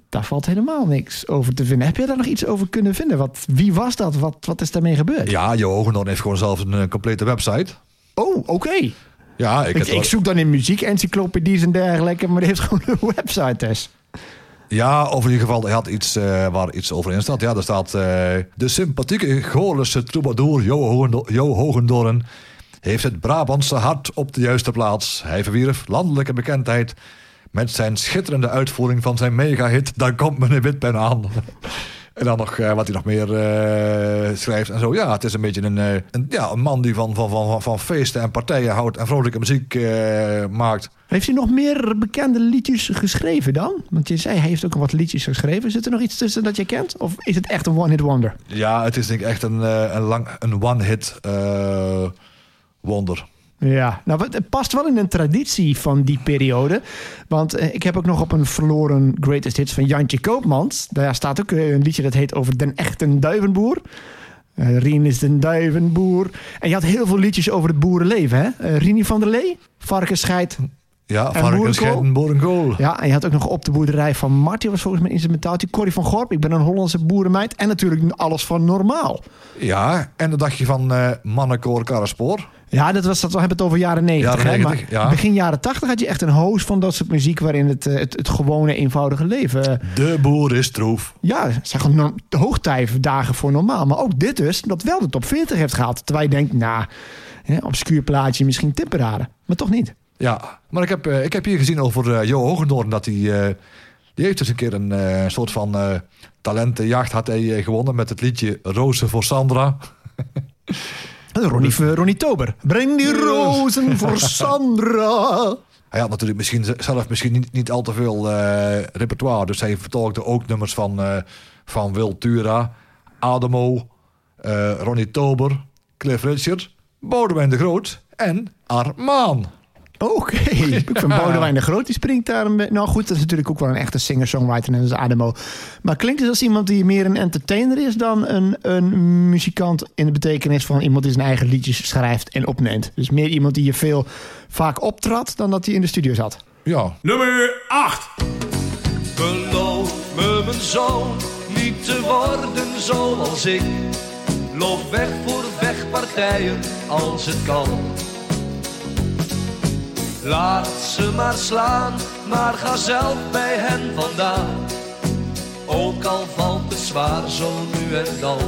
daar 0.09 0.25
valt 0.25 0.45
helemaal 0.45 0.85
niks 0.85 1.27
over 1.27 1.53
te 1.53 1.65
vinden. 1.65 1.87
Heb 1.87 1.97
je 1.97 2.05
daar 2.05 2.17
nog 2.17 2.25
iets 2.25 2.45
over 2.45 2.69
kunnen 2.69 2.95
vinden? 2.95 3.17
Wat, 3.17 3.45
wie 3.53 3.73
was 3.73 3.95
dat? 3.95 4.15
Wat, 4.15 4.37
wat 4.45 4.61
is 4.61 4.71
daarmee 4.71 4.95
gebeurd? 4.95 5.29
Ja, 5.29 5.55
Jo 5.55 5.71
Hogendoorn 5.73 6.07
heeft 6.07 6.21
gewoon 6.21 6.37
zelf 6.37 6.59
een 6.59 6.73
eh, 6.73 6.87
complete 6.87 7.25
website. 7.25 7.73
Oh, 8.13 8.47
oké. 8.47 8.91
Ja, 9.37 9.65
ik, 9.65 9.77
Ik, 9.77 10.03
zoek 10.03 10.23
dan 10.23 10.37
in 10.37 10.49
muziek, 10.49 10.81
encyclopedies 10.81 11.61
en 11.61 11.71
dergelijke. 11.71 12.27
Maar 12.27 12.39
die 12.39 12.47
heeft 12.47 12.61
gewoon 12.67 12.81
een 12.85 13.13
website 13.15 13.67
dus. 13.67 13.89
Ja, 14.71 15.05
of 15.05 15.23
in 15.25 15.31
ieder 15.31 15.45
geval, 15.45 15.61
hij 15.63 15.71
had 15.71 15.87
iets 15.87 16.15
eh, 16.15 16.47
waar 16.47 16.73
iets 16.73 16.91
over 16.91 17.11
in 17.11 17.21
staat. 17.21 17.41
Ja, 17.41 17.55
er 17.55 17.63
staat 17.63 17.85
eh, 17.85 18.01
de 18.55 18.67
sympathieke 18.67 19.41
Goorlense 19.41 20.03
troubadour 20.03 20.63
Jo, 20.63 20.79
Hogendor- 20.79 21.33
Jo 21.33 21.53
Hogendoorn 21.55 22.23
heeft 22.79 23.03
het 23.03 23.19
Brabantse 23.19 23.75
hart 23.75 24.13
op 24.13 24.33
de 24.33 24.41
juiste 24.41 24.71
plaats. 24.71 25.21
Hij 25.25 25.43
verwierf 25.43 25.87
landelijke 25.87 26.33
bekendheid 26.33 26.93
met 27.51 27.71
zijn 27.71 27.97
schitterende 27.97 28.49
uitvoering 28.49 29.03
van 29.03 29.17
zijn 29.17 29.35
mega-hit 29.35 29.91
Daar 29.95 30.15
komt 30.15 30.37
meneer 30.37 30.61
Witpen 30.61 30.97
aan. 30.97 31.21
En 32.13 32.25
dan 32.25 32.37
nog 32.37 32.57
eh, 32.57 32.73
wat 32.73 32.87
hij 32.87 32.95
nog 32.95 33.05
meer 33.05 33.33
eh, 33.33 34.35
schrijft 34.35 34.69
en 34.69 34.79
zo. 34.79 34.93
Ja, 34.93 35.11
het 35.11 35.23
is 35.23 35.33
een 35.33 35.41
beetje 35.41 35.61
een, 35.61 35.77
eh, 35.77 35.93
een, 36.11 36.25
ja, 36.29 36.51
een 36.51 36.59
man 36.59 36.81
die 36.81 36.93
van, 36.93 37.15
van, 37.15 37.29
van, 37.29 37.61
van, 37.61 37.79
feesten 37.79 38.21
en 38.21 38.31
partijen 38.31 38.73
houdt 38.73 38.97
en 38.97 39.07
vrolijke 39.07 39.39
muziek 39.39 39.79
maakt. 40.49 40.89
Heeft 41.07 41.25
hij 41.25 41.35
nog 41.35 41.49
meer 41.49 41.97
bekende 41.97 42.39
liedjes 42.39 42.89
geschreven 42.93 43.53
dan? 43.53 43.83
Want 43.89 44.07
je 44.07 44.17
zei, 44.17 44.37
hij 44.37 44.49
heeft 44.49 44.65
ook 44.65 44.75
wat 44.75 44.91
liedjes 44.91 45.23
geschreven. 45.23 45.71
Zit 45.71 45.85
er 45.85 45.91
nog 45.91 46.01
iets 46.01 46.17
tussen 46.17 46.43
dat 46.43 46.55
je 46.55 46.65
kent? 46.65 46.97
Of 46.97 47.13
is 47.17 47.35
het 47.35 47.49
echt 47.49 47.65
een 47.65 47.77
one-hit 47.77 47.99
wonder? 47.99 48.35
Ja, 48.47 48.83
het 48.83 48.97
is 48.97 49.07
denk 49.07 49.19
ik 49.19 49.27
echt 49.27 49.43
een, 49.43 49.59
een, 49.95 50.01
lang, 50.01 50.27
een 50.39 50.63
one-hit 50.63 51.17
eh, 51.21 52.09
wonder. 52.79 53.25
Ja, 53.65 54.01
nou, 54.05 54.23
het 54.29 54.49
past 54.49 54.73
wel 54.73 54.87
in 54.87 54.97
een 54.97 55.07
traditie 55.07 55.77
van 55.77 56.01
die 56.01 56.19
periode. 56.23 56.81
Want 57.27 57.53
eh, 57.53 57.73
ik 57.73 57.83
heb 57.83 57.97
ook 57.97 58.05
nog 58.05 58.21
op 58.21 58.31
een 58.31 58.45
verloren 58.45 59.15
greatest 59.19 59.57
hits 59.57 59.73
van 59.73 59.85
Jantje 59.85 60.19
Koopmans. 60.19 60.87
Daar 60.89 61.15
staat 61.15 61.41
ook 61.41 61.51
eh, 61.51 61.71
een 61.71 61.81
liedje 61.81 62.01
dat 62.01 62.13
heet 62.13 62.35
over 62.35 62.57
den 62.57 62.75
echte 62.75 63.19
duivenboer. 63.19 63.81
Eh 64.55 64.77
Rien 64.77 65.05
is 65.05 65.19
de 65.19 65.39
duivenboer. 65.39 66.29
En 66.59 66.67
je 66.67 66.73
had 66.73 66.83
heel 66.83 67.05
veel 67.05 67.17
liedjes 67.17 67.49
over 67.49 67.69
het 67.69 67.79
boerenleven, 67.79 68.37
hè? 68.39 68.67
Eh 68.67 68.77
Rini 68.77 69.05
van 69.05 69.19
der 69.19 69.29
Lee, 69.29 69.57
Varkenscheid. 69.77 70.57
Ja, 71.05 71.33
En 71.33 71.41
varkens, 71.41 71.77
boerenkool? 71.77 72.03
en 72.03 72.13
boerenkool. 72.13 72.73
Ja, 72.77 72.99
en 73.01 73.07
je 73.07 73.13
had 73.13 73.25
ook 73.25 73.31
nog 73.31 73.47
op 73.47 73.65
de 73.65 73.71
boerderij 73.71 74.15
van 74.15 74.31
Marty, 74.31 74.69
was 74.69 74.81
volgens 74.81 75.03
mij 75.03 75.11
instrumentaaltje. 75.11 75.69
Corrie 75.69 75.93
van 75.93 76.03
Gorp, 76.03 76.31
ik 76.31 76.39
ben 76.39 76.51
een 76.51 76.61
Hollandse 76.61 77.05
boerenmeid. 77.05 77.55
En 77.55 77.67
natuurlijk 77.67 78.11
alles 78.15 78.45
van 78.45 78.65
normaal. 78.65 79.23
Ja, 79.57 80.11
en 80.15 80.29
dan 80.29 80.39
dacht 80.39 80.57
je 80.57 80.65
van 80.65 80.93
eh 80.93 81.11
mannenkoor 81.23 81.83
Karrespoor. 81.83 82.47
Ja, 82.71 82.91
dat 82.91 83.05
was 83.05 83.19
dat. 83.21 83.31
We 83.31 83.39
hebben 83.39 83.57
het 83.57 83.65
over 83.65 83.77
jaren 83.77 84.03
90. 84.03 84.33
Jaren 84.43 84.51
hè, 84.51 84.57
90, 84.57 84.89
maar 84.91 85.01
ja. 85.01 85.09
begin 85.09 85.33
jaren 85.33 85.59
80 85.59 85.87
had 85.87 85.99
je 85.99 86.07
echt 86.07 86.21
een 86.21 86.29
hoos 86.29 86.63
van 86.63 86.79
dat 86.79 86.93
soort 86.93 87.09
muziek 87.09 87.39
waarin 87.39 87.67
het, 87.67 87.85
eh, 87.85 87.99
het, 87.99 88.13
het 88.17 88.29
gewone, 88.29 88.73
eenvoudige 88.75 89.25
leven. 89.25 89.81
eh, 89.81 89.95
De 89.95 90.17
boer 90.21 90.55
is 90.55 90.71
troef. 90.71 91.13
ja, 91.21 91.49
zeg 91.63 91.81
gewoon 91.81 91.95
no- 91.95 92.39
hoogtijdagen 92.39 93.33
voor 93.35 93.51
normaal. 93.51 93.85
Maar 93.85 93.97
ook 93.97 94.19
dit 94.19 94.37
dus, 94.37 94.61
dat 94.61 94.83
wel 94.83 94.99
de 94.99 95.09
top 95.09 95.25
40 95.25 95.57
heeft 95.57 95.73
gehaald. 95.73 96.05
Terwijl 96.05 96.29
je 96.29 96.35
denkt, 96.35 96.53
nou, 96.53 96.85
hè, 97.43 97.57
obscuur 97.57 98.01
plaatje, 98.01 98.45
misschien 98.45 98.73
tipperaden. 98.73 99.29
Maar 99.45 99.55
toch 99.55 99.69
niet. 99.69 99.93
Ja, 100.17 100.59
maar 100.69 100.83
ik 100.83 100.89
heb, 100.89 101.07
eh, 101.07 101.23
ik 101.23 101.33
heb 101.33 101.45
hier 101.45 101.57
gezien 101.57 101.79
over 101.81 102.25
Jo 102.25 102.39
Hogendoorn 102.39 102.89
dat 102.89 103.05
hij... 103.05 103.55
die 104.13 104.25
heeft 104.25 104.37
dus 104.37 104.47
een 104.47 104.55
keer 104.55 104.73
een 104.73 105.31
soort 105.31 105.51
van 105.51 106.01
talentenjacht 106.41 107.11
had 107.11 107.27
hij 107.27 107.63
gewonnen 107.63 107.95
met 107.95 108.09
het 108.09 108.21
liedje 108.21 108.59
Rozen 108.63 109.09
voor 109.09 109.23
Sandra. 109.23 109.77
Ronnie, 111.33 111.75
eh, 111.79 111.93
Ronnie 111.93 112.17
Tober. 112.17 112.55
Breng 112.61 112.97
die 112.97 113.13
rozen 113.13 113.97
voor 113.97 114.17
Sandra. 114.37 115.55
Hij 115.89 115.99
had 115.99 116.09
natuurlijk 116.09 116.37
misschien 116.37 116.65
zelf 116.77 117.09
misschien 117.09 117.31
niet, 117.31 117.51
niet 117.51 117.71
al 117.71 117.81
te 117.81 117.93
veel 117.93 118.31
eh, 118.31 118.83
repertoire. 118.93 119.45
Dus 119.45 119.61
hij 119.61 119.77
vertolkte 119.77 120.25
ook 120.25 120.47
nummers 120.47 120.73
van, 120.73 121.01
eh, 121.01 121.17
van 121.65 121.93
Wil 121.93 122.17
Tura, 122.17 122.73
Ademo, 123.19 123.87
Ronnie 124.79 125.11
Tober, 125.11 125.65
Cliff 125.97 126.23
Richard, 126.23 126.75
Boudewijn 126.99 127.49
de 127.49 127.57
Groot 127.57 128.03
en 128.15 128.53
Armaan. 128.65 129.45
Oké, 130.01 130.35
ik 130.81 130.89
vind 130.93 131.07
Boudewijn 131.07 131.53
de 131.53 131.61
Groot, 131.61 131.85
die 131.85 131.95
springt 131.95 132.25
daar 132.25 132.45
een 132.45 132.57
beetje... 132.57 132.73
Nou 132.73 132.87
goed, 132.87 133.07
dat 133.07 133.15
is 133.15 133.21
natuurlijk 133.21 133.49
ook 133.49 133.59
wel 133.59 133.69
een 133.69 133.75
echte 133.75 133.97
singer-songwriter, 133.97 134.71
net 134.71 134.81
als 134.81 134.93
Ademo. 134.93 135.33
Maar 135.81 135.95
klinkt 135.95 136.19
het 136.19 136.29
als 136.29 136.41
iemand 136.41 136.67
die 136.67 136.85
meer 136.85 137.05
een 137.05 137.17
entertainer 137.17 137.77
is... 137.77 137.95
dan 137.95 138.27
een, 138.27 138.57
een 138.61 139.29
muzikant 139.29 139.83
in 139.95 140.05
de 140.05 140.11
betekenis 140.11 140.65
van 140.65 140.81
iemand 140.81 141.03
die 141.03 141.13
zijn 141.13 141.25
eigen 141.25 141.47
liedjes 141.47 141.87
schrijft 141.87 142.29
en 142.29 142.47
opneemt. 142.47 142.91
Dus 142.95 143.09
meer 143.09 143.27
iemand 143.27 143.53
die 143.53 143.63
je 143.63 143.73
veel 143.73 144.05
vaak 144.47 144.81
optrad 144.81 145.33
dan 145.35 145.51
dat 145.51 145.65
hij 145.65 145.73
in 145.73 145.81
de 145.81 145.87
studio 145.87 146.13
zat. 146.13 146.43
Ja, 146.63 146.93
Nummer 147.01 147.53
8. 147.67 148.09
Beloof 149.15 150.15
me, 150.15 150.41
mijn 150.45 150.61
zoon, 150.61 151.15
niet 151.55 151.85
te 151.85 152.01
worden 152.01 152.81
zoals 152.81 153.45
ik. 153.45 153.61
Loop 154.57 154.91
weg 154.91 155.09
voor 155.25 155.43
vechtpartijen 155.57 156.59
als 156.87 157.25
het 157.25 157.43
kan. 157.45 157.67
Laat 160.23 160.67
ze 160.67 161.11
maar 161.15 161.33
slaan, 161.33 161.93
maar 162.29 162.53
ga 162.53 162.75
zelf 162.75 163.31
bij 163.31 163.55
hen 163.57 163.93
vandaan. 163.95 164.65
Ook 165.67 166.03
al 166.03 166.25
valt 166.25 166.69
het 166.69 166.79
zwaar 166.79 167.29
zo 167.29 167.51
nu 167.63 167.95
en 167.95 168.19
dan. 168.19 168.39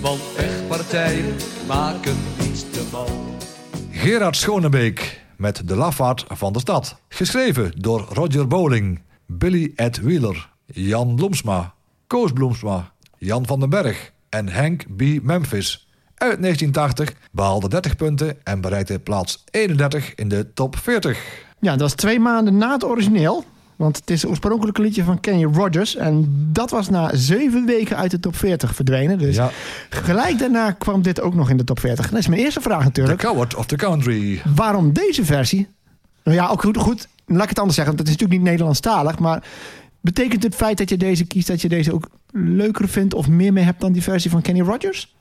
Want 0.00 0.20
vechtpartijen 0.34 1.36
maken 1.66 2.16
niet 2.38 2.72
te 2.72 2.88
man. 2.92 3.08
Gerard 3.90 4.36
Schonebeek 4.36 5.20
met 5.36 5.68
De 5.68 5.76
Lafaard 5.76 6.24
van 6.28 6.52
de 6.52 6.58
Stad. 6.58 6.96
Geschreven 7.08 7.72
door 7.76 8.00
Roger 8.12 8.48
Bowling, 8.48 9.02
Billy 9.26 9.72
Ed 9.76 10.00
Wheeler, 10.00 10.50
Jan 10.66 11.14
Bloemsma, 11.14 11.74
Koos 12.06 12.32
Bloemsma, 12.32 12.92
Jan 13.18 13.46
van 13.46 13.60
den 13.60 13.70
Berg 13.70 14.12
en 14.28 14.48
Henk 14.48 14.96
B. 14.96 15.02
Memphis. 15.22 15.86
Uit 16.22 16.40
1980 16.42 17.12
behaalde 17.30 17.68
30 17.68 17.96
punten 17.96 18.36
en 18.44 18.60
bereikte 18.60 18.98
plaats 18.98 19.44
31 19.50 20.14
in 20.14 20.28
de 20.28 20.46
top 20.54 20.76
40. 20.76 21.18
Ja, 21.60 21.70
dat 21.70 21.80
was 21.80 21.94
twee 21.94 22.20
maanden 22.20 22.56
na 22.56 22.72
het 22.72 22.84
origineel. 22.84 23.44
Want 23.76 23.96
het 23.96 24.10
is 24.10 24.22
het 24.22 24.30
oorspronkelijke 24.30 24.82
liedje 24.82 25.04
van 25.04 25.20
Kenny 25.20 25.44
Rogers. 25.44 25.96
En 25.96 26.26
dat 26.52 26.70
was 26.70 26.88
na 26.88 27.10
zeven 27.16 27.66
weken 27.66 27.96
uit 27.96 28.10
de 28.10 28.20
top 28.20 28.36
40 28.36 28.74
verdwenen. 28.74 29.18
Dus 29.18 29.36
Ja. 29.36 29.50
gelijk 29.90 30.38
daarna 30.38 30.70
kwam 30.70 31.02
dit 31.02 31.20
ook 31.20 31.34
nog 31.34 31.50
in 31.50 31.56
de 31.56 31.64
top 31.64 31.80
40. 31.80 32.10
Dat 32.10 32.18
is 32.18 32.26
mijn 32.26 32.40
eerste 32.40 32.60
vraag 32.60 32.78
The 32.78 32.84
natuurlijk. 32.84 33.20
Coward 33.22 33.54
of 33.54 33.66
the 33.66 33.76
Country. 33.76 34.42
Waarom 34.54 34.92
deze 34.92 35.24
versie? 35.24 35.68
Nou 36.24 36.36
ja, 36.36 36.48
ook 36.48 36.62
goed, 36.62 36.76
goed. 36.76 37.08
Laat 37.26 37.42
ik 37.42 37.48
het 37.48 37.58
anders 37.58 37.76
zeggen. 37.76 37.96
want 37.96 38.08
Het 38.08 38.08
is 38.08 38.14
natuurlijk 38.14 38.40
niet 38.40 38.50
Nederlandstalig. 38.50 39.18
Maar 39.18 39.42
betekent 40.00 40.42
het 40.42 40.54
feit 40.54 40.78
dat 40.78 40.88
je 40.88 40.96
deze 40.96 41.24
kiest... 41.24 41.46
dat 41.46 41.60
je 41.60 41.68
deze 41.68 41.94
ook 41.94 42.08
leuker 42.32 42.88
vindt 42.88 43.14
of 43.14 43.28
meer 43.28 43.52
mee 43.52 43.64
hebt 43.64 43.80
dan 43.80 43.92
die 43.92 44.02
versie 44.02 44.30
van 44.30 44.42
Kenny 44.42 44.60
Rogers? 44.60 45.14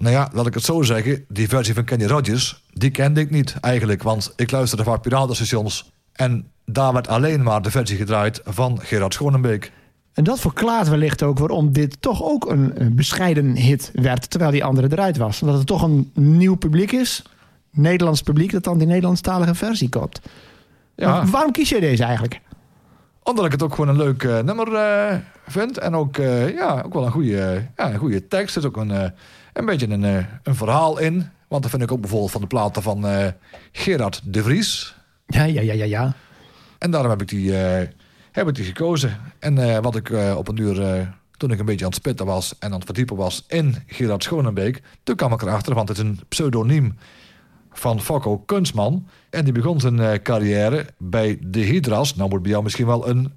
Nou 0.00 0.12
ja, 0.12 0.28
laat 0.32 0.46
ik 0.46 0.54
het 0.54 0.64
zo 0.64 0.82
zeggen. 0.82 1.24
Die 1.28 1.48
versie 1.48 1.74
van 1.74 1.84
Kenny 1.84 2.04
Rogers, 2.04 2.62
die 2.72 2.90
kende 2.90 3.20
ik 3.20 3.30
niet 3.30 3.56
eigenlijk. 3.60 4.02
Want 4.02 4.32
ik 4.36 4.50
luisterde 4.50 4.84
vaak 4.84 5.02
piratenstations. 5.02 5.92
En 6.12 6.50
daar 6.64 6.92
werd 6.92 7.08
alleen 7.08 7.42
maar 7.42 7.62
de 7.62 7.70
versie 7.70 7.96
gedraaid 7.96 8.40
van 8.44 8.78
Gerard 8.82 9.14
Schonebeek. 9.14 9.72
En 10.12 10.24
dat 10.24 10.40
verklaart 10.40 10.88
wellicht 10.88 11.22
ook 11.22 11.38
waarom 11.38 11.72
dit 11.72 12.02
toch 12.02 12.22
ook 12.22 12.50
een, 12.50 12.92
bescheiden 12.94 13.56
hit 13.56 13.90
werd, 13.94 14.30
terwijl 14.30 14.50
die 14.50 14.64
andere 14.64 14.88
eruit 14.90 15.16
was. 15.16 15.42
Omdat 15.42 15.56
het 15.58 15.66
toch 15.66 15.82
een 15.82 16.10
nieuw 16.14 16.54
publiek 16.54 16.92
is, 16.92 17.22
Nederlands 17.70 18.22
publiek, 18.22 18.52
dat 18.52 18.64
dan 18.64 18.78
die 18.78 18.86
Nederlandstalige 18.86 19.54
versie 19.54 19.88
koopt. 19.88 20.20
Ja. 20.96 21.26
Waarom 21.26 21.52
kies 21.52 21.68
jij 21.68 21.80
deze 21.80 22.04
eigenlijk? 22.04 22.40
Omdat 23.22 23.44
ik 23.44 23.52
het 23.52 23.62
ook 23.62 23.74
gewoon 23.74 23.88
een 23.88 24.04
leuk 24.04 24.22
eh, 24.22 24.38
nummer 24.38 24.74
eh, 24.74 25.16
vind. 25.46 25.78
En 25.78 25.94
ook, 25.94 26.18
eh, 26.18 26.54
ja, 26.54 26.82
ook 26.84 26.92
wel 26.92 27.04
een 27.04 27.12
goede, 27.12 27.66
ja, 27.76 27.92
een 27.92 27.98
goede 27.98 28.28
tekst. 28.28 28.56
Er 28.56 28.62
is 28.62 28.68
ook 28.68 28.76
een, 28.76 29.12
een 29.52 29.64
beetje 29.64 29.88
een, 29.88 30.04
eh, 30.04 30.24
een 30.42 30.54
verhaal 30.54 30.98
in. 30.98 31.28
Want 31.48 31.62
dat 31.62 31.70
vind 31.70 31.82
ik 31.82 31.92
ook 31.92 32.00
bijvoorbeeld 32.00 32.30
van 32.30 32.40
de 32.40 32.46
platen 32.46 32.82
van 32.82 33.06
eh, 33.06 33.26
Gerard 33.72 34.20
de 34.24 34.42
Vries. 34.42 34.94
Ja, 35.26 35.44
ja, 35.44 35.60
ja, 35.60 35.72
ja, 35.72 35.84
ja. 35.84 36.14
En 36.78 36.90
daarom 36.90 37.10
heb 37.10 37.22
ik 37.22 37.28
die, 37.28 37.56
eh, 37.56 37.88
heb 38.32 38.48
ik 38.48 38.54
die 38.54 38.64
gekozen. 38.64 39.16
En 39.38 39.82
wat 39.82 39.96
ik 39.96 40.12
op 40.36 40.48
een 40.48 40.56
uur, 40.56 41.08
toen 41.36 41.50
ik 41.50 41.58
een 41.58 41.64
beetje 41.64 41.84
aan 41.84 41.90
het 41.90 42.00
spitten 42.00 42.26
was 42.26 42.58
en 42.58 42.68
aan 42.68 42.76
het 42.76 42.84
verdiepen 42.84 43.16
was 43.16 43.44
in 43.48 43.76
Gerard 43.86 44.22
Schonebeek, 44.22 44.82
toen 45.02 45.16
kwam 45.16 45.32
ik 45.32 45.42
erachter, 45.42 45.74
want 45.74 45.88
het 45.88 45.98
is 45.98 46.04
een 46.04 46.20
pseudoniem 46.28 46.96
van 47.72 48.00
Fokko 48.00 48.38
Kunstman. 48.38 49.06
En 49.30 49.44
die 49.44 49.52
begon 49.52 49.80
zijn 49.80 50.22
carrière 50.22 50.86
bij 50.98 51.38
de 51.40 51.60
Hydras. 51.60 52.14
Nou 52.16 52.30
moet 52.30 52.42
bij 52.42 52.50
jou 52.50 52.62
misschien 52.62 52.86
wel 52.86 53.08
een, 53.08 53.32